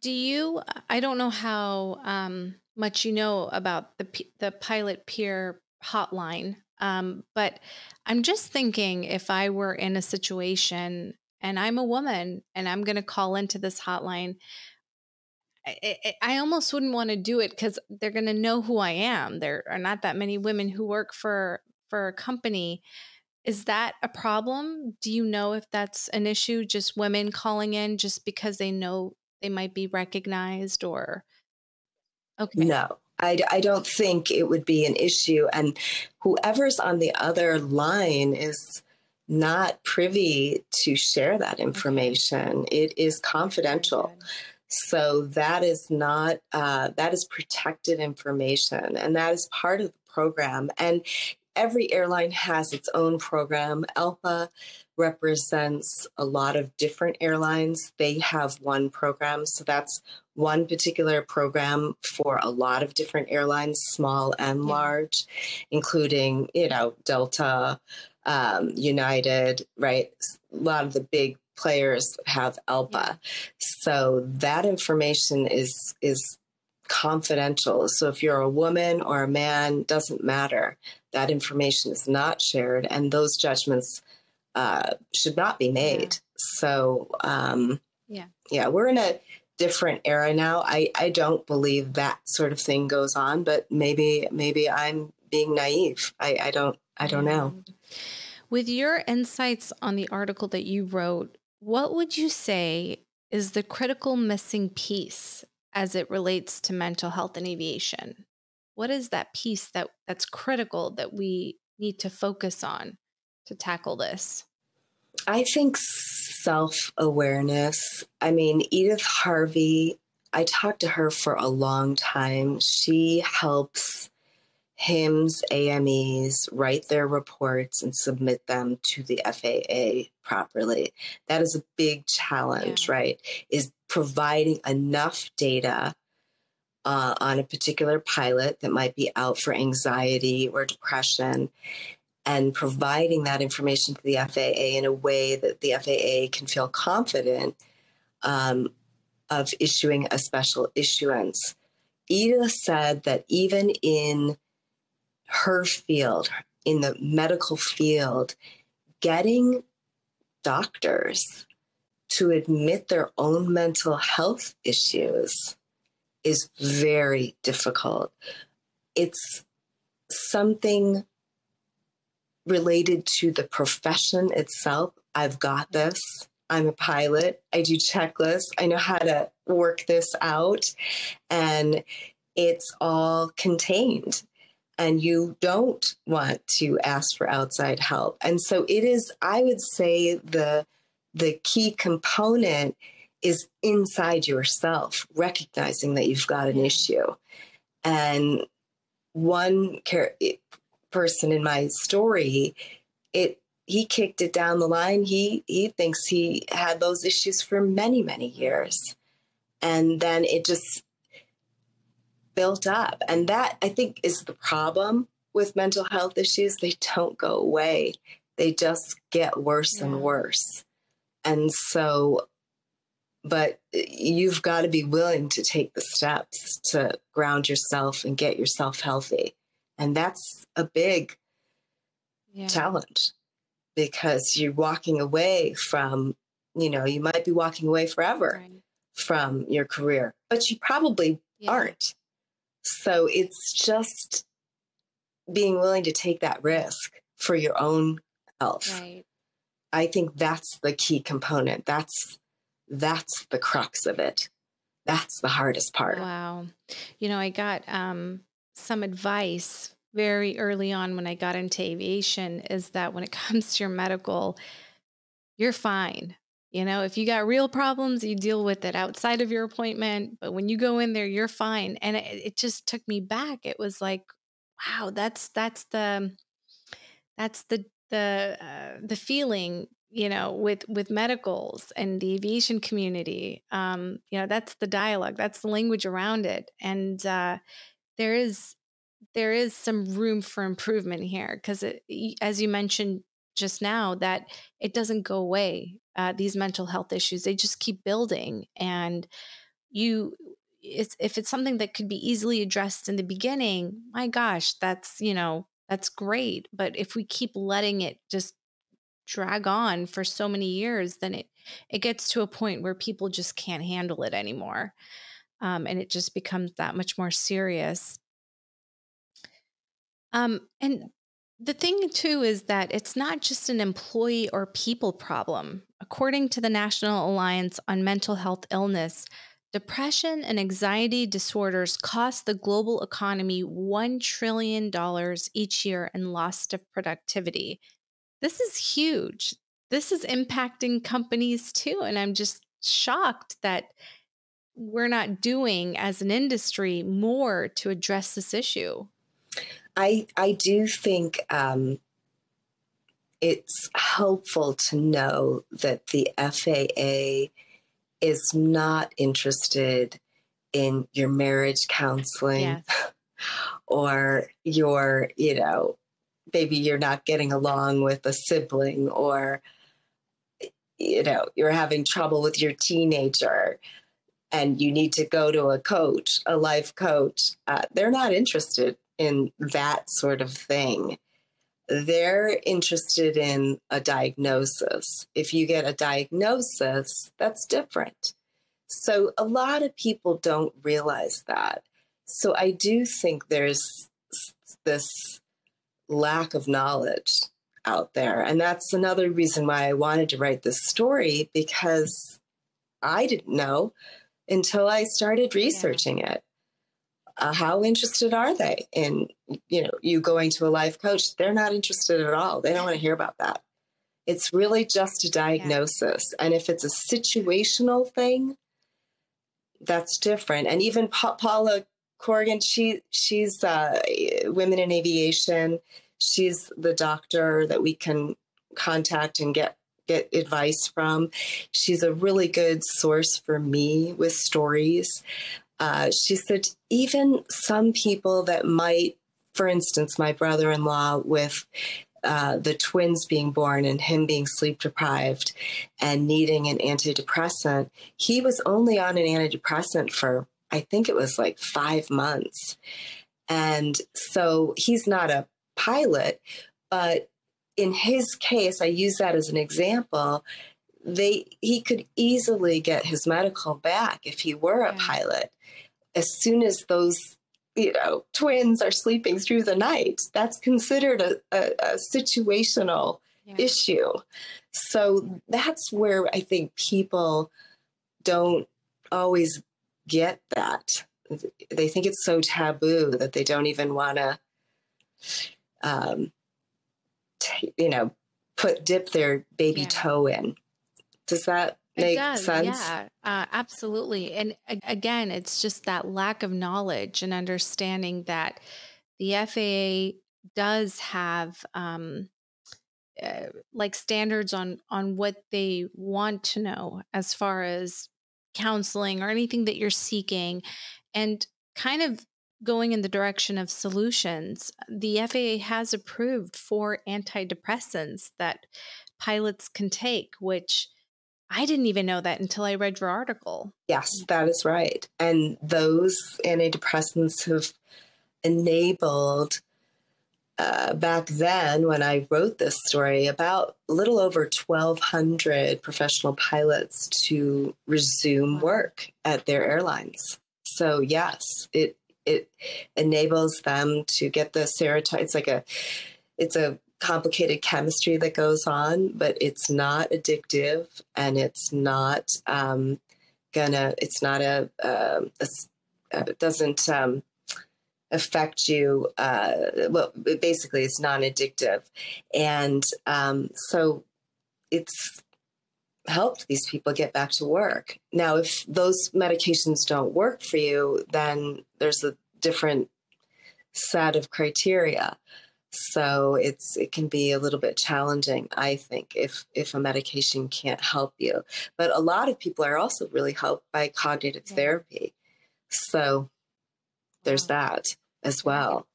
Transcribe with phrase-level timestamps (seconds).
[0.01, 4.07] Do you, I don't know how um, much you know about the,
[4.39, 7.60] the pilot peer hotline, um, but
[8.05, 12.84] I'm just thinking if I were in a situation and I'm a woman and I'm
[12.84, 14.36] going to call into this hotline,
[15.68, 18.91] I, I almost wouldn't want to do it because they're going to know who I
[18.91, 19.39] am.
[19.39, 22.82] There are not that many women who work for for a company.
[23.43, 24.95] Is that a problem?
[25.01, 26.66] Do you know if that's an issue?
[26.66, 31.24] Just women calling in just because they know they might be recognized or
[32.39, 35.78] okay no I, I don't think it would be an issue and
[36.20, 38.82] whoever's on the other line is
[39.28, 42.78] not privy to share that information okay.
[42.78, 44.14] it is confidential
[44.70, 49.99] so that is not uh, that is protected information and that is part of the
[50.07, 51.05] program and
[51.55, 54.49] every airline has its own program ALPA
[54.99, 57.93] represents a lot of different airlines.
[57.97, 59.45] They have one program.
[59.45, 60.01] So that's
[60.36, 65.26] one particular program for a lot of different airlines, small and large,
[65.72, 67.80] including, you know, Delta,
[68.26, 70.11] um, United, right?
[70.53, 72.57] A lot of the big players have.
[72.68, 73.14] Yeah.
[73.60, 76.38] So that information is is
[76.88, 77.88] confidential.
[77.88, 80.78] So if you're a woman or a man, doesn't matter.
[81.14, 84.01] That information is not shared, and those judgments
[84.55, 86.14] uh, should not be made.
[86.14, 86.20] Yeah.
[86.36, 89.20] So, um, yeah, yeah, we're in a
[89.57, 90.64] different era now.
[90.66, 95.53] I, I don't believe that sort of thing goes on, but maybe maybe I'm being
[95.55, 96.14] naive.
[96.20, 97.64] I, I don't I don't know.
[98.49, 103.64] With your insights on the article that you wrote, what would you say is the
[103.64, 105.43] critical missing piece
[105.74, 108.26] as it relates to mental health and aviation?
[108.76, 112.97] What is that piece that that's critical that we need to focus on
[113.45, 114.45] to tackle this?
[115.28, 118.05] I think self awareness.
[118.22, 119.99] I mean, Edith Harvey,
[120.32, 122.60] I talked to her for a long time.
[122.62, 124.10] She helps
[124.80, 130.94] HIMS, AMEs write their reports and submit them to the FAA properly.
[131.28, 132.96] That is a big challenge, yeah.
[132.96, 133.22] right?
[133.50, 135.94] Is providing enough data
[136.86, 141.50] uh, on a particular pilot that might be out for anxiety or depression
[142.26, 146.70] and providing that information to the FAA in a way that the FAA can feel
[146.70, 147.58] confident
[148.24, 148.70] um,
[149.30, 151.56] of issuing a special issuance.
[152.08, 154.38] Edith said that even in
[155.30, 156.30] her field,
[156.66, 158.36] in the medical field,
[159.02, 159.64] getting
[160.44, 161.46] doctors
[162.10, 165.56] to admit their own mental health issues
[166.24, 168.12] is very difficult.
[168.96, 169.46] It's
[170.12, 171.06] something
[172.46, 176.00] related to the profession itself, I've got this.
[176.50, 177.42] I'm a pilot.
[177.54, 178.50] I do checklists.
[178.58, 180.66] I know how to work this out.
[181.30, 181.84] And
[182.36, 184.24] it's all contained.
[184.80, 188.18] And you don't want to ask for outside help.
[188.22, 190.66] And so it is, I would say, the
[191.14, 192.78] the key component
[193.22, 197.16] is inside yourself, recognizing that you've got an issue.
[197.84, 198.46] And
[199.14, 199.80] one
[200.92, 202.56] person in my story,
[203.14, 205.04] it he kicked it down the line.
[205.04, 208.96] He he thinks he had those issues for many many years,
[209.62, 210.84] and then it just
[212.36, 213.02] built up.
[213.08, 216.56] And that I think is the problem with mental health issues.
[216.56, 217.94] They don't go away.
[218.38, 219.86] They just get worse yeah.
[219.86, 220.64] and worse.
[221.26, 222.28] And so,
[223.24, 228.40] but you've got to be willing to take the steps to ground yourself and get
[228.40, 229.36] yourself healthy.
[229.78, 231.18] And that's a big
[232.34, 232.48] yeah.
[232.48, 233.12] challenge
[233.76, 236.16] because you're walking away from,
[236.56, 238.62] you know, you might be walking away forever right.
[238.94, 241.52] from your career, but you probably yeah.
[241.52, 241.96] aren't.
[242.82, 244.26] So it's just
[245.32, 247.99] being willing to take that risk for your own
[248.39, 248.80] health.
[248.80, 249.03] Right.
[249.72, 251.65] I think that's the key component.
[251.65, 252.17] That's
[252.67, 254.30] that's the crux of it.
[254.86, 255.99] That's the hardest part.
[255.99, 256.47] Wow.
[256.99, 258.22] You know, I got um
[258.55, 263.55] some advice very early on when I got into aviation is that when it comes
[263.55, 264.38] to your medical,
[265.38, 266.15] you're fine.
[266.52, 270.18] You know, if you got real problems, you deal with it outside of your appointment.
[270.20, 271.78] But when you go in there, you're fine.
[271.82, 273.39] And it, it just took me back.
[273.43, 274.02] It was like,
[274.68, 276.12] wow, that's that's the
[277.18, 283.43] that's the the uh, the feeling you know with with medicals and the aviation community
[283.52, 287.38] um you know that's the dialogue that's the language around it and uh
[287.97, 288.56] there is
[289.16, 291.64] there is some room for improvement here because
[292.22, 293.02] as you mentioned
[293.40, 294.24] just now that
[294.60, 299.08] it doesn't go away uh, these mental health issues they just keep building and
[299.72, 300.14] you
[300.62, 305.00] it's if it's something that could be easily addressed in the beginning my gosh that's
[305.00, 308.36] you know that's great but if we keep letting it just
[309.08, 311.28] drag on for so many years then it
[311.70, 314.74] it gets to a point where people just can't handle it anymore
[315.42, 317.98] um, and it just becomes that much more serious.
[320.12, 320.90] Um, and
[321.40, 325.64] the thing, too, is that it's not just an employee or people problem.
[325.80, 329.06] According to the National Alliance on Mental Health Illness,
[329.52, 334.72] depression and anxiety disorders cost the global economy $1 trillion
[335.34, 337.60] each year in loss of productivity.
[338.22, 339.34] This is huge.
[339.70, 341.82] This is impacting companies too.
[341.84, 343.66] And I'm just shocked that
[344.56, 348.86] we're not doing as an industry more to address this issue.
[349.80, 351.80] I I do think um,
[353.22, 357.32] it's helpful to know that the FAA
[358.02, 360.02] is not interested
[360.52, 362.92] in your marriage counseling yes.
[363.68, 365.78] or your, you know,
[366.34, 369.42] maybe you're not getting along with a sibling or
[370.78, 373.60] you know, you're having trouble with your teenager
[374.30, 377.38] and you need to go to a coach, a life coach.
[377.48, 381.00] Uh, they're not interested in that sort of thing.
[381.68, 385.08] They're interested in a diagnosis.
[385.16, 388.14] If you get a diagnosis, that's different.
[388.68, 391.64] So a lot of people don't realize that.
[392.06, 393.89] So I do think there's
[394.66, 395.22] this
[395.88, 397.22] lack of knowledge
[397.66, 398.22] out there.
[398.22, 402.20] And that's another reason why I wanted to write this story because
[402.82, 403.74] I didn't know
[404.28, 406.14] until I started researching yeah.
[406.14, 406.24] it
[407.20, 409.07] uh, how interested are they in
[409.47, 411.15] you know you going to a life coach?
[411.15, 412.41] They're not interested at all.
[412.41, 413.41] They don't want to hear about that.
[414.07, 416.26] It's really just a diagnosis yeah.
[416.26, 418.38] and if it's a situational thing
[419.61, 420.47] that's different.
[420.47, 421.65] And even pa- paula
[421.99, 423.80] corrigan she she's uh,
[424.26, 425.59] women in aviation.
[425.99, 428.15] She's the doctor that we can
[428.55, 429.57] contact and get
[429.88, 431.09] get advice from.
[431.51, 435.03] She's a really good source for me with stories
[435.60, 438.97] uh, she said, even some people that might,
[439.34, 441.45] for instance, my brother in law with
[442.03, 445.34] uh, the twins being born and him being sleep deprived
[445.82, 451.20] and needing an antidepressant, he was only on an antidepressant for, I think it was
[451.20, 452.57] like five months.
[453.28, 456.22] And so he's not a pilot,
[456.72, 457.10] but
[457.57, 460.24] in his case, I use that as an example.
[460.84, 465.32] They he could easily get his medical back if he were a pilot.
[465.96, 467.18] As soon as those
[467.56, 473.36] you know twins are sleeping through the night that's considered a, a, a situational yeah.
[473.38, 473.92] issue.
[474.52, 477.32] So that's where i think people
[478.04, 478.48] don't
[478.92, 479.44] always
[479.88, 480.86] get that.
[481.50, 484.20] They think it's so taboo that they don't even want to
[485.62, 486.12] um,
[487.20, 487.92] t- you know
[488.38, 489.68] put dip their baby yeah.
[489.70, 490.36] toe in
[491.10, 492.45] does that make does, sense?
[492.45, 494.14] Yeah, uh, absolutely.
[494.14, 498.39] And again, it's just that lack of knowledge and understanding that
[498.99, 499.97] the FAA
[500.36, 502.10] does have um,
[503.01, 507.89] uh, like standards on on what they want to know as far as
[508.34, 510.41] counseling or anything that you're seeking,
[510.93, 512.05] and kind of
[512.43, 514.51] going in the direction of solutions.
[514.70, 518.45] The FAA has approved for antidepressants that
[518.99, 520.70] pilots can take, which
[521.30, 523.54] I didn't even know that until I read your article.
[523.68, 524.88] Yes, that is right.
[525.00, 527.54] And those antidepressants have
[528.24, 529.42] enabled,
[530.38, 536.90] uh, back then when I wrote this story, about a little over 1,200 professional pilots
[537.08, 540.18] to resume work at their airlines.
[540.44, 541.76] So, yes, it
[542.06, 542.28] it
[542.76, 545.02] enables them to get the serotonin.
[545.02, 545.44] It's like a
[546.18, 552.80] it's a complicated chemistry that goes on, but it's not addictive and it's not um,
[553.34, 555.28] gonna, it's not a, uh, a,
[555.92, 557.04] a doesn't um,
[557.92, 558.90] affect you.
[558.98, 559.34] Uh,
[559.70, 561.64] well, basically, it's non addictive.
[562.14, 563.84] And um, so
[564.52, 565.02] it's
[565.88, 567.78] helped these people get back to work.
[567.92, 572.70] Now, if those medications don't work for you, then there's a different
[573.54, 574.98] set of criteria.
[575.52, 580.28] So it's it can be a little bit challenging, I think, if if a medication
[580.28, 581.24] can't help you.
[581.58, 584.36] But a lot of people are also really helped by cognitive yeah.
[584.36, 584.93] therapy.
[585.50, 586.10] So
[587.04, 587.66] there's that
[588.04, 588.68] as well.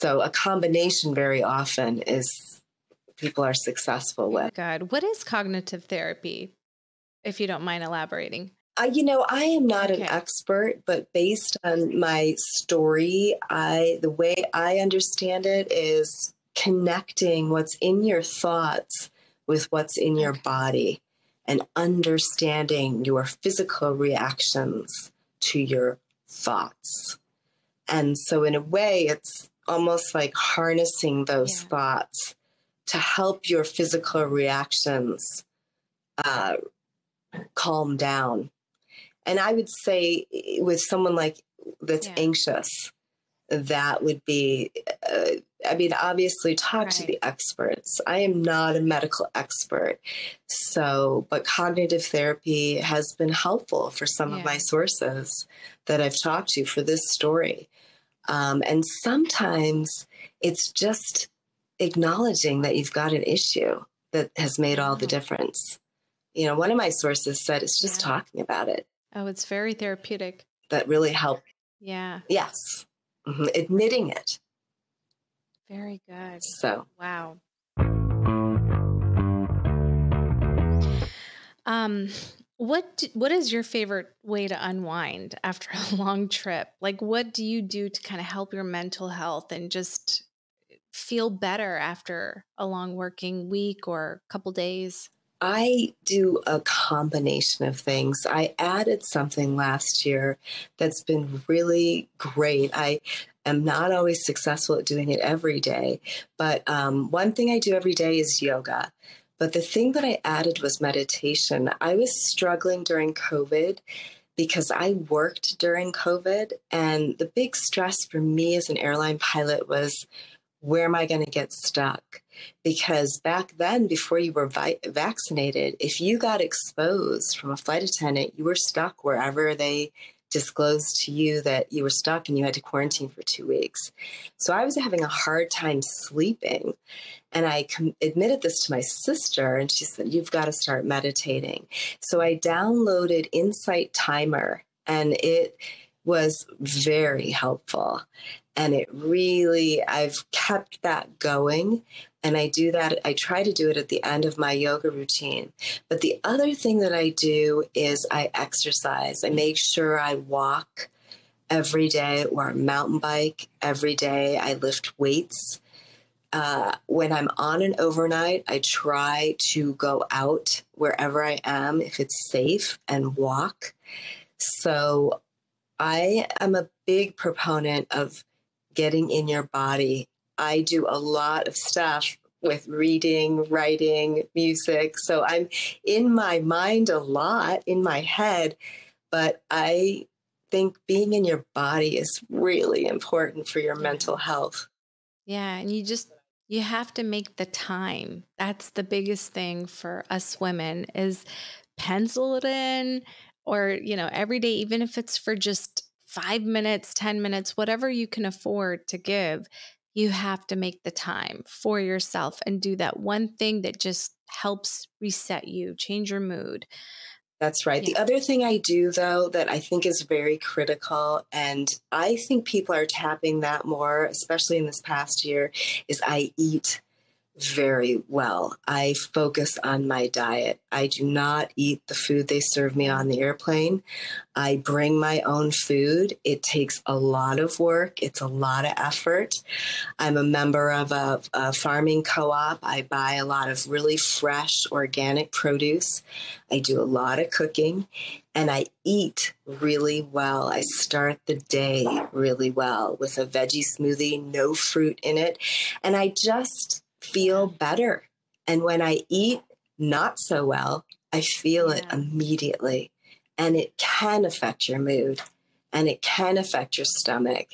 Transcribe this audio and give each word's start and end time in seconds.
So 0.00 0.20
a 0.20 0.30
combination 0.30 1.14
very 1.14 1.44
often 1.44 2.02
is 2.02 2.60
people 3.16 3.44
are 3.44 3.54
successful 3.54 4.32
with. 4.32 4.54
God, 4.54 4.90
what 4.90 5.04
is 5.04 5.22
cognitive 5.22 5.84
therapy? 5.84 6.52
If 7.22 7.40
you 7.40 7.46
don't 7.46 7.62
mind 7.62 7.84
elaborating. 7.84 8.50
Uh, 8.80 8.90
you 8.90 9.04
know, 9.04 9.26
I 9.28 9.44
am 9.44 9.66
not 9.66 9.90
okay. 9.90 10.02
an 10.02 10.08
expert, 10.08 10.82
but 10.86 11.12
based 11.12 11.58
on 11.62 11.98
my 11.98 12.34
story, 12.38 13.36
I 13.50 13.98
the 14.00 14.10
way 14.10 14.44
I 14.54 14.78
understand 14.78 15.44
it 15.44 15.70
is 15.70 16.32
connecting 16.54 17.50
what's 17.50 17.76
in 17.80 18.02
your 18.02 18.22
thoughts 18.22 19.10
with 19.46 19.70
what's 19.70 19.98
in 19.98 20.16
your 20.16 20.32
body 20.32 21.02
and 21.44 21.62
understanding 21.76 23.04
your 23.04 23.24
physical 23.24 23.92
reactions 23.94 25.12
to 25.40 25.58
your 25.58 25.98
thoughts. 26.28 27.18
And 27.88 28.16
so, 28.16 28.44
in 28.44 28.54
a 28.54 28.60
way, 28.60 29.06
it's 29.06 29.50
almost 29.68 30.14
like 30.14 30.34
harnessing 30.34 31.26
those 31.26 31.62
yeah. 31.62 31.68
thoughts 31.68 32.34
to 32.86 32.98
help 32.98 33.48
your 33.48 33.64
physical 33.64 34.24
reactions 34.24 35.44
uh, 36.24 36.56
calm 37.54 37.96
down. 37.96 38.50
And 39.26 39.38
I 39.38 39.52
would 39.52 39.68
say, 39.68 40.26
with 40.58 40.80
someone 40.80 41.14
like 41.14 41.42
that's 41.80 42.08
yeah. 42.08 42.14
anxious, 42.16 42.92
that 43.48 44.02
would 44.02 44.24
be, 44.24 44.72
uh, 45.08 45.36
I 45.68 45.74
mean, 45.74 45.92
obviously, 45.92 46.54
talk 46.54 46.84
right. 46.84 46.90
to 46.92 47.06
the 47.06 47.18
experts. 47.22 48.00
I 48.06 48.18
am 48.20 48.42
not 48.42 48.76
a 48.76 48.80
medical 48.80 49.26
expert. 49.34 50.00
So, 50.48 51.26
but 51.30 51.44
cognitive 51.44 52.04
therapy 52.04 52.76
has 52.78 53.14
been 53.18 53.28
helpful 53.28 53.90
for 53.90 54.06
some 54.06 54.30
yeah. 54.30 54.38
of 54.38 54.44
my 54.44 54.58
sources 54.58 55.46
that 55.86 56.00
I've 56.00 56.20
talked 56.20 56.48
to 56.50 56.64
for 56.64 56.82
this 56.82 57.02
story. 57.10 57.68
Um, 58.28 58.62
and 58.66 58.84
sometimes 59.02 60.06
it's 60.40 60.70
just 60.72 61.28
acknowledging 61.78 62.62
that 62.62 62.76
you've 62.76 62.92
got 62.92 63.12
an 63.12 63.22
issue 63.22 63.82
that 64.12 64.30
has 64.36 64.58
made 64.58 64.78
all 64.78 64.96
the 64.96 65.06
difference. 65.06 65.78
You 66.34 66.46
know, 66.46 66.54
one 66.54 66.70
of 66.70 66.76
my 66.76 66.90
sources 66.90 67.44
said 67.44 67.62
it's 67.62 67.80
just 67.80 68.00
yeah. 68.00 68.06
talking 68.06 68.40
about 68.40 68.68
it. 68.68 68.86
Oh, 69.14 69.26
it's 69.26 69.44
very 69.44 69.74
therapeutic. 69.74 70.46
That 70.70 70.88
really 70.88 71.12
helped. 71.12 71.42
Yeah. 71.80 72.20
Yes. 72.28 72.86
Mm-hmm. 73.26 73.46
Admitting 73.54 74.08
it. 74.08 74.38
Very 75.68 76.00
good. 76.08 76.42
So, 76.42 76.86
wow. 76.98 77.36
Um, 81.64 82.08
what 82.56 83.04
what 83.14 83.32
is 83.32 83.52
your 83.52 83.62
favorite 83.62 84.08
way 84.22 84.48
to 84.48 84.68
unwind 84.68 85.34
after 85.44 85.70
a 85.92 85.96
long 85.96 86.28
trip? 86.28 86.68
Like 86.80 87.02
what 87.02 87.32
do 87.32 87.44
you 87.44 87.62
do 87.62 87.88
to 87.88 88.02
kind 88.02 88.20
of 88.20 88.26
help 88.26 88.54
your 88.54 88.64
mental 88.64 89.08
health 89.08 89.52
and 89.52 89.70
just 89.70 90.24
feel 90.92 91.30
better 91.30 91.76
after 91.76 92.44
a 92.58 92.66
long 92.66 92.94
working 92.94 93.48
week 93.48 93.86
or 93.86 94.22
couple 94.28 94.52
days? 94.52 95.10
I 95.44 95.92
do 96.04 96.40
a 96.46 96.60
combination 96.60 97.66
of 97.66 97.78
things. 97.78 98.24
I 98.30 98.54
added 98.60 99.04
something 99.04 99.56
last 99.56 100.06
year 100.06 100.38
that's 100.78 101.02
been 101.02 101.42
really 101.48 102.08
great. 102.16 102.70
I 102.72 103.00
am 103.44 103.64
not 103.64 103.90
always 103.90 104.24
successful 104.24 104.76
at 104.76 104.86
doing 104.86 105.08
it 105.08 105.18
every 105.18 105.58
day, 105.58 106.00
but 106.38 106.62
um, 106.70 107.10
one 107.10 107.32
thing 107.32 107.50
I 107.50 107.58
do 107.58 107.74
every 107.74 107.92
day 107.92 108.20
is 108.20 108.40
yoga. 108.40 108.92
But 109.40 109.52
the 109.52 109.60
thing 109.60 109.92
that 109.92 110.04
I 110.04 110.20
added 110.24 110.62
was 110.62 110.80
meditation. 110.80 111.70
I 111.80 111.96
was 111.96 112.30
struggling 112.30 112.84
during 112.84 113.12
COVID 113.12 113.78
because 114.36 114.70
I 114.70 114.92
worked 114.92 115.58
during 115.58 115.90
COVID. 115.90 116.52
And 116.70 117.18
the 117.18 117.26
big 117.34 117.56
stress 117.56 118.04
for 118.08 118.20
me 118.20 118.54
as 118.54 118.70
an 118.70 118.76
airline 118.76 119.18
pilot 119.18 119.68
was 119.68 120.06
where 120.60 120.84
am 120.84 120.94
I 120.94 121.06
going 121.06 121.24
to 121.24 121.30
get 121.30 121.52
stuck? 121.52 122.21
Because 122.64 123.20
back 123.22 123.54
then, 123.56 123.86
before 123.86 124.18
you 124.18 124.32
were 124.32 124.46
vi- 124.46 124.78
vaccinated, 124.86 125.76
if 125.80 126.00
you 126.00 126.18
got 126.18 126.40
exposed 126.40 127.36
from 127.36 127.50
a 127.50 127.56
flight 127.56 127.82
attendant, 127.82 128.34
you 128.36 128.44
were 128.44 128.54
stuck 128.54 129.04
wherever 129.04 129.54
they 129.54 129.92
disclosed 130.32 131.02
to 131.02 131.12
you 131.12 131.42
that 131.42 131.72
you 131.72 131.82
were 131.82 131.90
stuck 131.90 132.28
and 132.28 132.38
you 132.38 132.44
had 132.44 132.54
to 132.54 132.60
quarantine 132.60 133.08
for 133.08 133.22
two 133.22 133.46
weeks. 133.46 133.92
So 134.38 134.54
I 134.54 134.64
was 134.64 134.76
having 134.76 135.04
a 135.04 135.08
hard 135.08 135.50
time 135.50 135.82
sleeping. 135.82 136.74
And 137.34 137.46
I 137.46 137.64
com- 137.64 137.96
admitted 138.02 138.42
this 138.42 138.60
to 138.64 138.72
my 138.72 138.80
sister, 138.80 139.56
and 139.56 139.70
she 139.70 139.86
said, 139.86 140.12
You've 140.12 140.30
got 140.30 140.44
to 140.44 140.52
start 140.52 140.84
meditating. 140.84 141.66
So 142.00 142.20
I 142.20 142.36
downloaded 142.36 143.28
Insight 143.32 143.94
Timer, 143.94 144.64
and 144.86 145.14
it 145.14 145.56
was 146.04 146.46
very 146.60 147.30
helpful. 147.30 148.02
And 148.54 148.74
it 148.74 148.88
really, 148.92 149.82
I've 149.82 150.30
kept 150.30 150.82
that 150.82 151.18
going. 151.18 151.82
And 152.24 152.36
I 152.36 152.48
do 152.48 152.70
that, 152.72 153.00
I 153.04 153.14
try 153.14 153.42
to 153.42 153.52
do 153.52 153.68
it 153.68 153.76
at 153.76 153.88
the 153.88 154.02
end 154.04 154.24
of 154.24 154.38
my 154.38 154.52
yoga 154.52 154.90
routine. 154.90 155.52
But 155.88 156.00
the 156.00 156.20
other 156.22 156.54
thing 156.54 156.78
that 156.78 156.94
I 156.94 157.08
do 157.08 157.64
is 157.74 158.06
I 158.10 158.30
exercise. 158.34 159.24
I 159.24 159.30
make 159.30 159.58
sure 159.58 159.98
I 159.98 160.14
walk 160.14 160.88
every 161.50 161.88
day 161.88 162.24
or 162.24 162.54
mountain 162.54 162.98
bike 162.98 163.48
every 163.60 163.94
day. 163.94 164.38
I 164.38 164.54
lift 164.54 164.98
weights. 164.98 165.60
Uh, 166.32 166.76
when 166.86 167.12
I'm 167.12 167.28
on 167.36 167.60
an 167.60 167.74
overnight, 167.78 168.44
I 168.48 168.60
try 168.64 169.36
to 169.50 169.74
go 169.74 170.04
out 170.10 170.62
wherever 170.72 171.22
I 171.22 171.40
am 171.44 171.82
if 171.82 172.00
it's 172.00 172.30
safe 172.30 172.78
and 172.88 173.16
walk. 173.16 173.74
So 174.38 175.20
I 175.78 176.26
am 176.40 176.54
a 176.54 176.68
big 176.86 177.16
proponent 177.16 177.88
of 177.90 178.24
getting 178.72 179.10
in 179.10 179.28
your 179.28 179.42
body. 179.42 180.08
I 180.42 180.62
do 180.62 180.86
a 180.88 180.98
lot 180.98 181.46
of 181.46 181.56
stuff 181.56 182.18
with 182.42 182.66
reading, 182.66 183.44
writing, 183.48 184.24
music. 184.34 184.98
So 184.98 185.24
I'm 185.24 185.48
in 185.84 186.12
my 186.12 186.40
mind 186.40 186.88
a 186.88 186.98
lot, 186.98 187.62
in 187.66 187.82
my 187.82 188.00
head, 188.00 188.56
but 189.12 189.42
I 189.50 190.08
think 190.50 190.78
being 190.88 191.12
in 191.12 191.24
your 191.24 191.44
body 191.54 191.96
is 191.96 192.20
really 192.28 192.86
important 192.86 193.46
for 193.46 193.60
your 193.60 193.76
mental 193.76 194.16
health. 194.16 194.66
Yeah, 195.26 195.56
and 195.58 195.70
you 195.70 195.84
just 195.84 196.10
you 196.48 196.60
have 196.62 196.92
to 196.94 197.04
make 197.04 197.36
the 197.36 197.46
time. 197.46 198.24
That's 198.36 198.70
the 198.70 198.82
biggest 198.82 199.32
thing 199.32 199.66
for 199.66 200.04
us 200.10 200.40
women 200.40 200.86
is 200.94 201.24
pencil 201.76 202.34
it 202.34 202.44
in 202.44 203.02
or, 203.46 203.78
you 203.80 203.96
know, 203.96 204.08
every 204.12 204.40
day 204.40 204.54
even 204.54 204.82
if 204.82 204.98
it's 204.98 205.16
for 205.16 205.36
just 205.36 205.84
five 206.04 206.42
minutes, 206.42 206.92
10 206.94 207.22
minutes, 207.22 207.56
whatever 207.56 207.88
you 207.88 208.06
can 208.06 208.26
afford 208.26 208.86
to 208.88 208.98
give, 208.98 209.46
you 209.94 210.10
have 210.10 210.46
to 210.48 210.56
make 210.56 210.82
the 210.82 210.90
time 210.90 211.42
for 211.46 211.78
yourself 211.78 212.40
and 212.46 212.60
do 212.60 212.76
that 212.76 212.98
one 212.98 213.28
thing 213.28 213.62
that 213.62 213.78
just 213.78 214.14
helps 214.28 214.88
reset 215.00 215.48
you, 215.48 215.74
change 215.76 216.10
your 216.10 216.20
mood. 216.20 216.66
That's 217.40 217.66
right. 217.66 217.82
Yeah. 217.82 217.94
The 217.94 218.00
other 218.00 218.20
thing 218.20 218.44
I 218.44 218.58
do, 218.58 218.92
though, 218.92 219.28
that 219.30 219.50
I 219.50 219.58
think 219.58 219.84
is 219.84 220.02
very 220.02 220.38
critical, 220.38 221.26
and 221.32 221.68
I 221.90 222.14
think 222.14 222.44
people 222.44 222.72
are 222.74 222.86
tapping 222.86 223.40
that 223.40 223.64
more, 223.64 224.04
especially 224.04 224.58
in 224.58 224.66
this 224.66 224.80
past 224.80 225.24
year, 225.24 225.50
is 225.88 226.00
I 226.06 226.32
eat 226.36 226.80
very 227.40 228.02
well. 228.08 228.56
I 228.66 228.94
focus 229.14 229.58
on 229.64 229.88
my 229.88 230.06
diet. 230.06 230.60
I 230.70 230.86
do 230.86 231.04
not 231.04 231.50
eat 231.56 231.82
the 231.86 231.94
food 231.94 232.28
they 232.28 232.40
serve 232.40 232.76
me 232.76 232.88
on 232.88 233.08
the 233.08 233.20
airplane. 233.20 233.82
I 234.34 234.56
bring 234.56 234.98
my 234.98 235.20
own 235.20 235.50
food. 235.50 236.16
It 236.24 236.42
takes 236.42 236.82
a 236.86 236.96
lot 236.96 237.38
of 237.38 237.58
work, 237.58 238.02
it's 238.02 238.20
a 238.20 238.26
lot 238.26 238.64
of 238.64 238.72
effort. 238.76 239.42
I'm 239.98 240.16
a 240.16 240.22
member 240.22 240.70
of 240.70 240.92
a, 240.92 241.20
a 241.32 241.52
farming 241.52 242.02
co 242.02 242.30
op. 242.30 242.58
I 242.62 242.82
buy 242.82 243.14
a 243.14 243.24
lot 243.24 243.48
of 243.48 243.68
really 243.68 243.96
fresh 243.96 244.66
organic 244.70 245.32
produce. 245.32 246.02
I 246.50 246.58
do 246.58 246.80
a 246.80 246.84
lot 246.84 247.18
of 247.18 247.30
cooking 247.30 247.86
and 248.34 248.50
I 248.50 248.66
eat 248.84 249.34
really 249.46 250.02
well. 250.02 250.48
I 250.48 250.62
start 250.62 251.18
the 251.26 251.36
day 251.36 251.86
really 252.12 252.50
well 252.50 252.96
with 252.98 253.18
a 253.18 253.26
veggie 253.26 253.64
smoothie, 253.78 254.22
no 254.22 254.54
fruit 254.54 254.98
in 255.02 255.18
it. 255.18 255.38
And 255.82 255.96
I 255.96 256.12
just 256.16 256.81
feel 257.02 257.46
better. 257.46 258.04
And 258.46 258.62
when 258.62 258.82
I 258.82 259.00
eat 259.08 259.42
not 259.78 260.18
so 260.18 260.44
well, 260.46 260.84
I 261.12 261.20
feel 261.20 261.68
yeah. 261.70 261.76
it 261.76 261.92
immediately. 261.92 262.90
And 263.38 263.56
it 263.56 263.76
can 263.76 264.24
affect 264.24 264.68
your 264.68 264.78
mood. 264.78 265.20
and 265.72 265.88
it 265.88 266.02
can 266.02 266.36
affect 266.36 266.76
your 266.76 266.84
stomach 266.84 267.46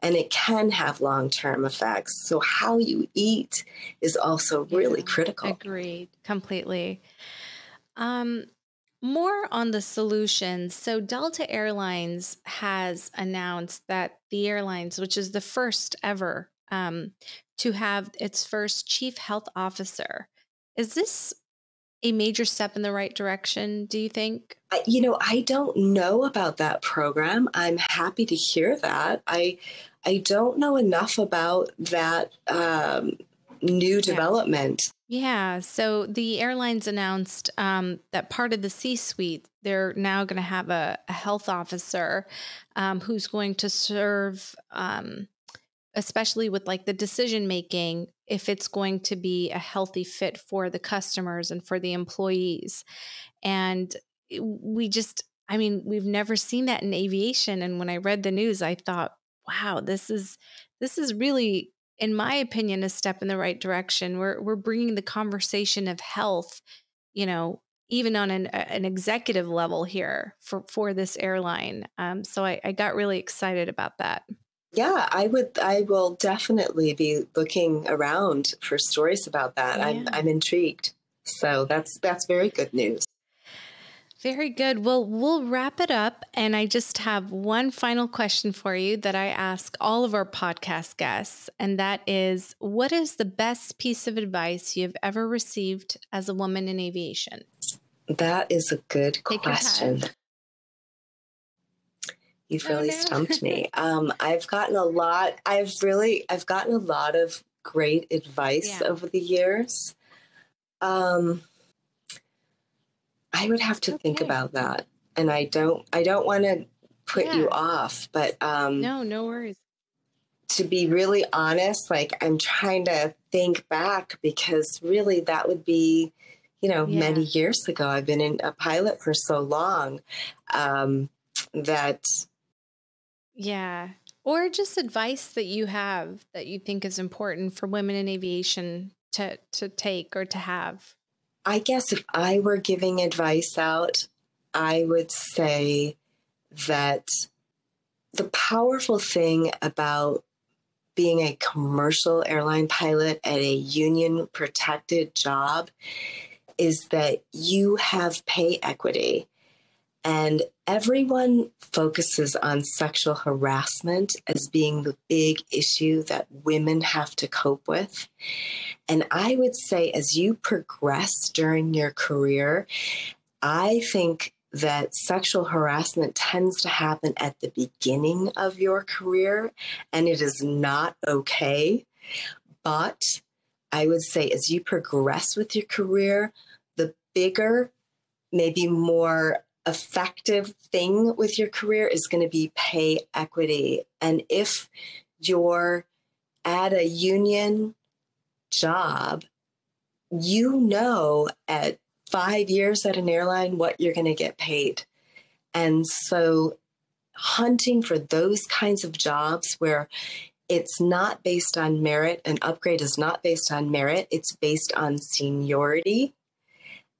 and 0.00 0.16
it 0.16 0.30
can 0.30 0.70
have 0.70 1.00
long 1.00 1.28
term 1.28 1.64
effects. 1.64 2.26
So, 2.26 2.40
how 2.40 2.78
you 2.78 3.08
eat 3.14 3.64
is 4.00 4.16
also 4.16 4.64
really 4.66 5.00
yeah, 5.00 5.06
critical. 5.06 5.50
Agreed, 5.50 6.08
completely. 6.24 7.02
Um, 7.96 8.46
more 9.02 9.46
on 9.50 9.72
the 9.72 9.82
solutions. 9.82 10.74
So, 10.74 11.00
Delta 11.00 11.48
Airlines 11.50 12.38
has 12.44 13.10
announced 13.14 13.82
that 13.88 14.20
the 14.30 14.48
airlines, 14.48 14.98
which 14.98 15.18
is 15.18 15.32
the 15.32 15.42
first 15.42 15.96
ever 16.02 16.48
um, 16.70 17.12
to 17.58 17.72
have 17.72 18.10
its 18.18 18.46
first 18.46 18.86
chief 18.86 19.18
health 19.18 19.48
officer, 19.54 20.28
is 20.76 20.94
this 20.94 21.34
a 22.02 22.12
major 22.12 22.44
step 22.44 22.76
in 22.76 22.82
the 22.82 22.92
right 22.92 23.14
direction, 23.14 23.86
do 23.86 23.98
you 23.98 24.08
think? 24.08 24.56
You 24.86 25.00
know, 25.00 25.18
I 25.20 25.40
don't 25.40 25.76
know 25.76 26.24
about 26.24 26.58
that 26.58 26.82
program. 26.82 27.48
I'm 27.54 27.78
happy 27.78 28.26
to 28.26 28.34
hear 28.34 28.76
that. 28.78 29.22
I 29.26 29.58
I 30.04 30.18
don't 30.18 30.58
know 30.58 30.76
enough 30.76 31.18
about 31.18 31.70
that 31.78 32.30
um, 32.46 33.18
new 33.60 34.00
development. 34.00 34.92
Yeah. 35.08 35.60
So 35.60 36.06
the 36.06 36.40
airlines 36.40 36.86
announced 36.86 37.50
um, 37.58 38.00
that 38.12 38.30
part 38.30 38.52
of 38.52 38.62
the 38.62 38.70
C 38.70 38.96
suite, 38.96 39.46
they're 39.62 39.94
now 39.96 40.24
going 40.24 40.36
to 40.36 40.42
have 40.42 40.70
a, 40.70 40.98
a, 41.08 41.12
health 41.12 41.48
officer 41.48 42.26
um, 42.74 43.00
who's 43.00 43.26
going 43.26 43.54
to 43.56 43.70
serve, 43.70 44.54
um, 44.72 45.28
especially 45.96 46.48
with 46.48 46.66
like 46.66 46.84
the 46.84 46.92
decision 46.92 47.48
making, 47.48 48.06
if 48.28 48.48
it's 48.48 48.68
going 48.68 49.00
to 49.00 49.16
be 49.16 49.50
a 49.50 49.58
healthy 49.58 50.04
fit 50.04 50.38
for 50.38 50.68
the 50.68 50.78
customers 50.78 51.50
and 51.50 51.66
for 51.66 51.80
the 51.80 51.94
employees. 51.94 52.84
And 53.42 53.94
we 54.40 54.88
just, 54.88 55.24
I 55.48 55.56
mean, 55.56 55.82
we've 55.86 56.04
never 56.04 56.36
seen 56.36 56.66
that 56.66 56.82
in 56.82 56.92
aviation. 56.92 57.62
And 57.62 57.78
when 57.78 57.88
I 57.88 57.96
read 57.96 58.22
the 58.22 58.30
news, 58.30 58.60
I 58.60 58.74
thought, 58.74 59.12
wow, 59.48 59.80
this 59.80 60.10
is 60.10 60.38
this 60.80 60.98
is 60.98 61.14
really 61.14 61.72
in 61.98 62.14
my 62.14 62.34
opinion 62.34 62.84
a 62.84 62.88
step 62.88 63.22
in 63.22 63.28
the 63.28 63.38
right 63.38 63.60
direction. 63.60 64.18
We're 64.18 64.40
we're 64.42 64.56
bringing 64.56 64.94
the 64.94 65.02
conversation 65.02 65.88
of 65.88 66.00
health, 66.00 66.60
you 67.14 67.26
know, 67.26 67.62
even 67.88 68.16
on 68.16 68.30
an, 68.30 68.48
an 68.48 68.84
executive 68.84 69.48
level 69.48 69.84
here 69.84 70.34
for 70.40 70.64
for 70.68 70.92
this 70.92 71.16
airline. 71.16 71.86
Um, 71.96 72.24
so 72.24 72.44
I, 72.44 72.60
I 72.64 72.72
got 72.72 72.94
really 72.94 73.18
excited 73.18 73.68
about 73.68 73.98
that. 73.98 74.24
Yeah, 74.76 75.08
I 75.10 75.26
would. 75.26 75.58
I 75.58 75.80
will 75.80 76.16
definitely 76.16 76.92
be 76.92 77.24
looking 77.34 77.88
around 77.88 78.54
for 78.60 78.76
stories 78.76 79.26
about 79.26 79.56
that. 79.56 79.78
Yeah. 79.78 79.86
I'm 79.86 80.08
I'm 80.12 80.28
intrigued. 80.28 80.92
So 81.24 81.64
that's 81.64 81.98
that's 81.98 82.26
very 82.26 82.50
good 82.50 82.72
news. 82.74 83.04
Very 84.22 84.50
good. 84.50 84.84
Well, 84.84 85.04
we'll 85.04 85.44
wrap 85.44 85.78
it 85.78 85.90
up. 85.90 86.24
And 86.34 86.56
I 86.56 86.66
just 86.66 86.98
have 86.98 87.30
one 87.30 87.70
final 87.70 88.08
question 88.08 88.52
for 88.52 88.74
you 88.74 88.96
that 88.98 89.14
I 89.14 89.26
ask 89.26 89.76
all 89.80 90.04
of 90.04 90.14
our 90.14 90.24
podcast 90.24 90.96
guests. 90.96 91.48
And 91.58 91.78
that 91.78 92.00
is 92.06 92.56
what 92.58 92.92
is 92.92 93.16
the 93.16 93.24
best 93.24 93.78
piece 93.78 94.06
of 94.06 94.16
advice 94.16 94.76
you've 94.76 94.96
ever 95.02 95.28
received 95.28 95.96
as 96.12 96.28
a 96.28 96.34
woman 96.34 96.66
in 96.66 96.80
aviation? 96.80 97.44
That 98.08 98.50
is 98.50 98.72
a 98.72 98.78
good 98.88 99.20
Take 99.28 99.42
question. 99.42 100.02
You've 102.48 102.66
oh, 102.68 102.74
really 102.74 102.90
oh, 102.90 102.94
no. 102.94 103.00
stumped 103.00 103.42
me. 103.42 103.68
Um, 103.74 104.12
I've 104.20 104.46
gotten 104.46 104.76
a 104.76 104.84
lot. 104.84 105.34
I've 105.44 105.72
really, 105.82 106.24
I've 106.28 106.46
gotten 106.46 106.74
a 106.74 106.78
lot 106.78 107.14
of 107.14 107.42
great 107.62 108.06
advice 108.10 108.80
yeah. 108.80 108.88
over 108.88 109.06
the 109.06 109.20
years. 109.20 109.94
Um, 110.80 111.42
I 113.32 113.48
would 113.48 113.60
have 113.60 113.80
to 113.82 113.94
okay. 113.94 114.02
think 114.02 114.20
about 114.20 114.52
that. 114.52 114.86
And 115.14 115.30
I 115.30 115.44
don't 115.44 115.86
I 115.92 116.02
don't 116.02 116.26
want 116.26 116.44
to 116.44 116.66
put 117.06 117.26
yeah. 117.26 117.34
you 117.34 117.48
off, 117.50 118.08
but 118.12 118.36
um 118.42 118.80
No, 118.80 119.02
no 119.02 119.26
worries. 119.26 119.56
To 120.50 120.64
be 120.64 120.86
really 120.86 121.24
honest, 121.32 121.90
like 121.90 122.12
I'm 122.22 122.38
trying 122.38 122.86
to 122.86 123.14
think 123.32 123.68
back 123.68 124.18
because 124.22 124.80
really 124.82 125.20
that 125.20 125.48
would 125.48 125.64
be, 125.64 126.12
you 126.62 126.68
know, 126.68 126.86
yeah. 126.86 126.98
many 126.98 127.24
years 127.24 127.66
ago. 127.68 127.88
I've 127.88 128.06
been 128.06 128.20
in 128.20 128.40
a 128.42 128.52
pilot 128.52 129.02
for 129.02 129.12
so 129.12 129.40
long 129.40 130.00
um 130.54 131.08
that 131.52 132.02
yeah. 133.36 133.90
Or 134.24 134.48
just 134.48 134.78
advice 134.78 135.28
that 135.34 135.44
you 135.44 135.66
have 135.66 136.24
that 136.34 136.46
you 136.46 136.58
think 136.58 136.84
is 136.84 136.98
important 136.98 137.56
for 137.56 137.66
women 137.68 137.94
in 137.94 138.08
aviation 138.08 138.92
to 139.12 139.38
to 139.52 139.68
take 139.68 140.16
or 140.16 140.24
to 140.24 140.38
have. 140.38 140.94
I 141.44 141.60
guess 141.60 141.92
if 141.92 142.04
I 142.12 142.40
were 142.40 142.56
giving 142.56 143.00
advice 143.00 143.56
out, 143.56 144.08
I 144.52 144.84
would 144.84 145.12
say 145.12 145.96
that 146.66 147.06
the 148.14 148.24
powerful 148.24 148.98
thing 148.98 149.52
about 149.62 150.24
being 150.96 151.20
a 151.20 151.36
commercial 151.38 152.24
airline 152.26 152.66
pilot 152.66 153.20
at 153.22 153.38
a 153.38 153.54
union 153.54 154.28
protected 154.32 155.14
job 155.14 155.70
is 156.58 156.88
that 156.90 157.22
you 157.32 157.76
have 157.76 158.24
pay 158.26 158.58
equity. 158.62 159.28
And 160.02 160.42
everyone 160.66 161.50
focuses 161.60 162.34
on 162.36 162.64
sexual 162.64 163.14
harassment 163.14 164.16
as 164.26 164.48
being 164.48 164.82
the 164.82 164.96
big 165.08 165.38
issue 165.52 166.02
that 166.04 166.26
women 166.30 166.80
have 166.80 167.14
to 167.16 167.28
cope 167.28 167.68
with. 167.68 168.08
And 168.88 169.06
I 169.10 169.36
would 169.36 169.56
say, 169.56 169.90
as 169.92 170.16
you 170.16 170.34
progress 170.34 171.28
during 171.28 171.74
your 171.74 171.90
career, 171.90 172.66
I 173.42 173.80
think 173.92 174.32
that 174.52 174.94
sexual 174.94 175.44
harassment 175.44 176.14
tends 176.14 176.62
to 176.62 176.68
happen 176.68 177.12
at 177.16 177.38
the 177.40 177.52
beginning 177.54 178.30
of 178.36 178.58
your 178.58 178.82
career, 178.82 179.52
and 179.92 180.08
it 180.08 180.20
is 180.20 180.42
not 180.42 180.96
okay. 181.06 181.84
But 182.64 183.02
I 183.70 183.86
would 183.86 184.02
say, 184.02 184.30
as 184.30 184.50
you 184.50 184.60
progress 184.60 185.36
with 185.36 185.54
your 185.54 185.66
career, 185.66 186.32
the 186.76 186.94
bigger, 187.14 187.70
maybe 188.32 188.66
more 188.66 189.44
effective 189.66 190.54
thing 190.70 191.16
with 191.16 191.38
your 191.38 191.48
career 191.48 191.86
is 191.86 192.06
going 192.06 192.22
to 192.22 192.28
be 192.28 192.52
pay 192.54 193.00
equity. 193.14 193.84
And 194.00 194.22
if 194.28 194.68
you're 195.18 195.84
at 196.44 196.72
a 196.72 196.86
union 196.86 197.74
job, 198.50 199.24
you 200.10 200.60
know 200.60 201.28
at 201.48 201.78
five 202.10 202.48
years 202.48 202.86
at 202.86 202.96
an 202.96 203.08
airline 203.08 203.58
what 203.58 203.80
you're 203.80 203.94
going 203.94 204.06
to 204.06 204.14
get 204.14 204.38
paid. 204.38 204.84
And 205.52 205.86
so 205.86 206.58
hunting 207.14 207.82
for 207.82 207.98
those 207.98 208.42
kinds 208.42 208.84
of 208.84 208.92
jobs 208.92 209.56
where 209.58 209.88
it's 210.48 210.80
not 210.80 211.24
based 211.24 211.58
on 211.58 211.82
merit, 211.82 212.20
an 212.24 212.38
upgrade 212.40 212.80
is 212.80 212.96
not 212.96 213.22
based 213.22 213.50
on 213.50 213.70
merit, 213.70 214.06
it's 214.10 214.36
based 214.36 214.72
on 214.76 214.98
seniority. 214.98 216.14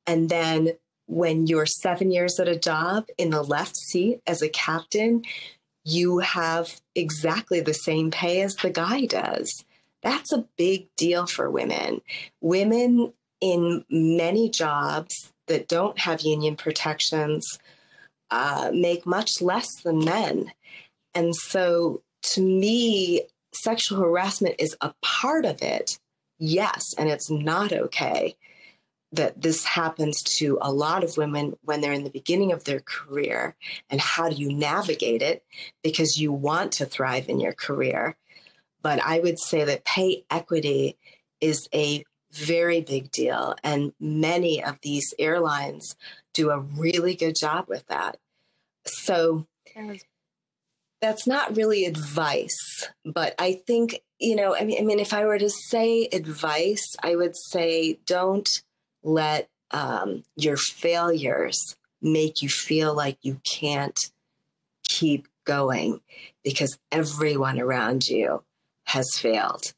And 0.07 0.29
then 0.29 0.73
when 1.07 1.47
you're 1.47 1.67
seven 1.67 2.11
years 2.11 2.39
at 2.41 2.49
a 2.49 2.59
job 2.59 3.07
in 3.17 3.31
the 3.31 3.43
left 3.43 3.77
seat 3.77 4.21
as 4.27 4.43
a 4.43 4.49
captain, 4.49 5.23
you 5.85 6.19
have 6.19 6.81
exactly 6.95 7.61
the 7.61 7.75
same 7.75 8.11
pay 8.11 8.43
as 8.43 8.55
the 8.57 8.71
guy 8.71 9.07
does. 9.07 9.65
That's 10.03 10.33
a 10.33 10.47
big 10.57 10.89
deal 10.97 11.27
for 11.27 11.51
women. 11.51 12.01
Women 12.41 13.13
in 13.41 13.85
many 13.89 14.51
jobs 14.51 15.33
that 15.47 15.69
don't 15.69 15.99
have 16.01 16.23
union 16.23 16.57
protections 16.57 17.59
uh, 18.31 18.71
make 18.73 19.07
much 19.07 19.41
less 19.41 19.69
than 19.85 20.05
men. 20.05 20.53
And 21.15 21.35
so 21.35 22.03
to 22.35 22.43
me, 22.43 23.23
sexual 23.55 24.01
harassment 24.01 24.57
is 24.59 24.77
a 24.81 24.93
part 25.03 25.45
of 25.45 25.63
it, 25.63 25.99
yes, 26.39 26.83
and 26.99 27.09
it's 27.09 27.31
not 27.31 27.73
okay 27.73 28.37
that 29.17 29.41
this 29.41 29.65
happens 29.65 30.23
to 30.23 30.59
a 30.61 30.73
lot 30.73 31.05
of 31.05 31.17
women 31.17 31.57
when 31.63 31.81
they're 31.81 31.93
in 31.93 32.05
the 32.05 32.11
beginning 32.11 32.53
of 32.53 32.65
their 32.65 32.81
career 32.81 33.57
and 33.91 34.01
how 34.01 34.29
do 34.29 34.37
you 34.37 34.53
navigate 34.53 35.23
it? 35.23 35.45
Because 35.83 36.19
you 36.19 36.33
want 36.33 36.73
to 36.73 36.87
thrive 36.87 37.29
in 37.29 37.41
your 37.41 37.53
career. 37.53 38.17
But 38.83 39.01
i 39.03 39.19
would 39.19 39.39
say 39.39 39.65
that 39.65 39.85
pay 39.85 40.25
equity 40.31 40.97
is 41.41 41.69
a 41.75 42.05
very 42.33 42.81
big 42.81 43.11
deal 43.11 43.55
and 43.65 43.93
many 43.99 44.63
of 44.63 44.79
these 44.83 45.15
airlines 45.19 45.97
do 46.35 46.51
a 46.51 46.61
really 46.61 47.15
good 47.15 47.35
job 47.35 47.67
with 47.69 47.87
that. 47.87 48.19
So 48.85 49.47
that's 51.01 51.27
not 51.27 51.57
really 51.57 51.85
advice 51.85 52.89
but 53.05 53.35
i 53.39 53.53
think 53.67 54.01
you 54.19 54.35
know 54.35 54.57
I 54.57 54.65
mean, 54.65 54.81
I 54.81 54.85
mean 54.85 54.99
if 54.99 55.13
i 55.13 55.25
were 55.25 55.39
to 55.39 55.51
say 55.51 56.09
advice 56.13 56.97
i 57.03 57.15
would 57.15 57.37
say 57.37 57.99
don't 58.07 58.63
let 59.07 59.49
um, 59.71 60.25
your 60.35 60.57
failures 60.57 61.77
make 62.03 62.43
you 62.43 62.49
feel 62.49 62.93
like 62.93 63.19
you 63.23 63.41
can't 63.45 64.11
keep 64.83 65.29
going 65.45 66.01
because 66.43 66.77
everyone 66.91 67.59
around 67.61 68.09
you 68.09 68.43
has 68.85 69.17
failed. 69.17 69.73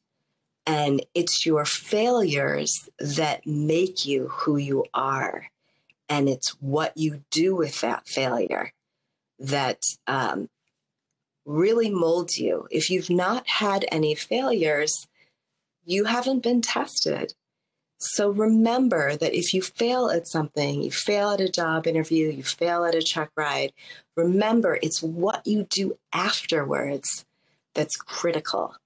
And 0.67 1.05
it's 1.15 1.47
your 1.47 1.65
failures 1.65 2.89
that 2.99 3.47
make 3.47 4.05
you 4.05 4.29
who 4.29 4.57
you 4.57 4.85
are. 4.93 5.47
And 6.09 6.29
it's 6.29 6.51
what 6.61 6.97
you 6.97 7.23
do 7.31 7.55
with 7.55 7.81
that 7.83 8.07
failure 8.09 8.73
that 9.39 9.83
um, 10.07 10.49
really 11.45 11.91
molds 11.91 12.39
you. 12.39 12.67
If 12.71 12.91
you've 12.91 13.11
not 13.11 13.47
had 13.47 13.87
any 13.93 14.15
failures, 14.15 15.07
you 15.85 16.05
haven't 16.05 16.43
been 16.43 16.61
tested. 16.61 17.35
So 17.99 18.31
remember 18.31 19.17
that 19.17 19.35
if 19.35 19.53
you 19.53 19.61
fail 19.61 20.09
at 20.09 20.29
something, 20.29 20.83
you 20.83 20.91
fail 20.93 21.31
at 21.31 21.41
a 21.41 21.49
job 21.49 21.87
interview, 21.87 22.29
you 22.29 22.45
fail 22.45 22.85
at 22.85 22.95
a 22.95 23.03
truck 23.03 23.31
ride, 23.37 23.73
remember 24.17 24.79
it's 24.83 25.03
what 25.03 25.45
you 25.45 25.65
do 25.65 25.99
afterwards 26.13 27.27
that's 27.75 27.97
critical. 27.97 28.77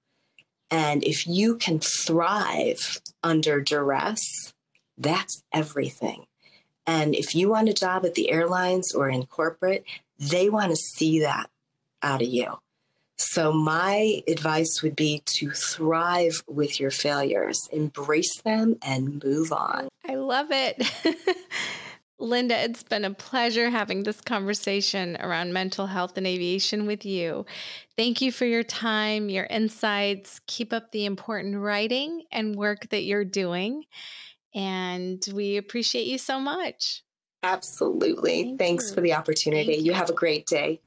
And 0.71 1.03
if 1.03 1.27
you 1.27 1.55
can 1.55 1.79
thrive 1.79 2.99
under 3.21 3.61
duress, 3.61 4.53
that's 4.97 5.43
everything. 5.53 6.25
And 6.87 7.13
if 7.13 7.35
you 7.35 7.49
want 7.49 7.69
a 7.69 7.73
job 7.73 8.05
at 8.05 8.15
the 8.15 8.31
airlines 8.31 8.93
or 8.93 9.09
in 9.09 9.27
corporate, 9.27 9.85
they 10.17 10.49
want 10.49 10.71
to 10.71 10.75
see 10.75 11.19
that 11.19 11.49
out 12.01 12.21
of 12.21 12.27
you. 12.27 12.59
So, 13.17 13.53
my 13.53 14.23
advice 14.27 14.81
would 14.81 14.95
be 14.95 15.21
to 15.37 15.51
thrive 15.51 16.43
with 16.47 16.79
your 16.79 16.91
failures, 16.91 17.69
embrace 17.71 18.41
them, 18.41 18.77
and 18.81 19.23
move 19.23 19.51
on. 19.51 19.87
I 20.07 20.15
love 20.15 20.47
it. 20.49 20.83
Linda, 22.19 22.57
it's 22.63 22.83
been 22.83 23.05
a 23.05 23.13
pleasure 23.13 23.69
having 23.69 24.03
this 24.03 24.21
conversation 24.21 25.17
around 25.19 25.51
mental 25.51 25.87
health 25.87 26.17
and 26.17 26.25
aviation 26.25 26.85
with 26.85 27.05
you. 27.05 27.45
Thank 27.97 28.21
you 28.21 28.31
for 28.31 28.45
your 28.45 28.63
time, 28.63 29.29
your 29.29 29.45
insights. 29.45 30.39
Keep 30.47 30.71
up 30.73 30.91
the 30.91 31.05
important 31.05 31.57
writing 31.57 32.23
and 32.31 32.55
work 32.55 32.89
that 32.89 33.03
you're 33.03 33.25
doing. 33.25 33.83
And 34.55 35.21
we 35.33 35.57
appreciate 35.57 36.07
you 36.07 36.17
so 36.17 36.39
much. 36.39 37.03
Absolutely. 37.43 38.43
Thank 38.43 38.59
Thanks 38.59 38.89
you. 38.89 38.95
for 38.95 39.01
the 39.01 39.13
opportunity. 39.13 39.73
You. 39.75 39.83
you 39.83 39.93
have 39.93 40.09
a 40.09 40.13
great 40.13 40.45
day. 40.45 40.79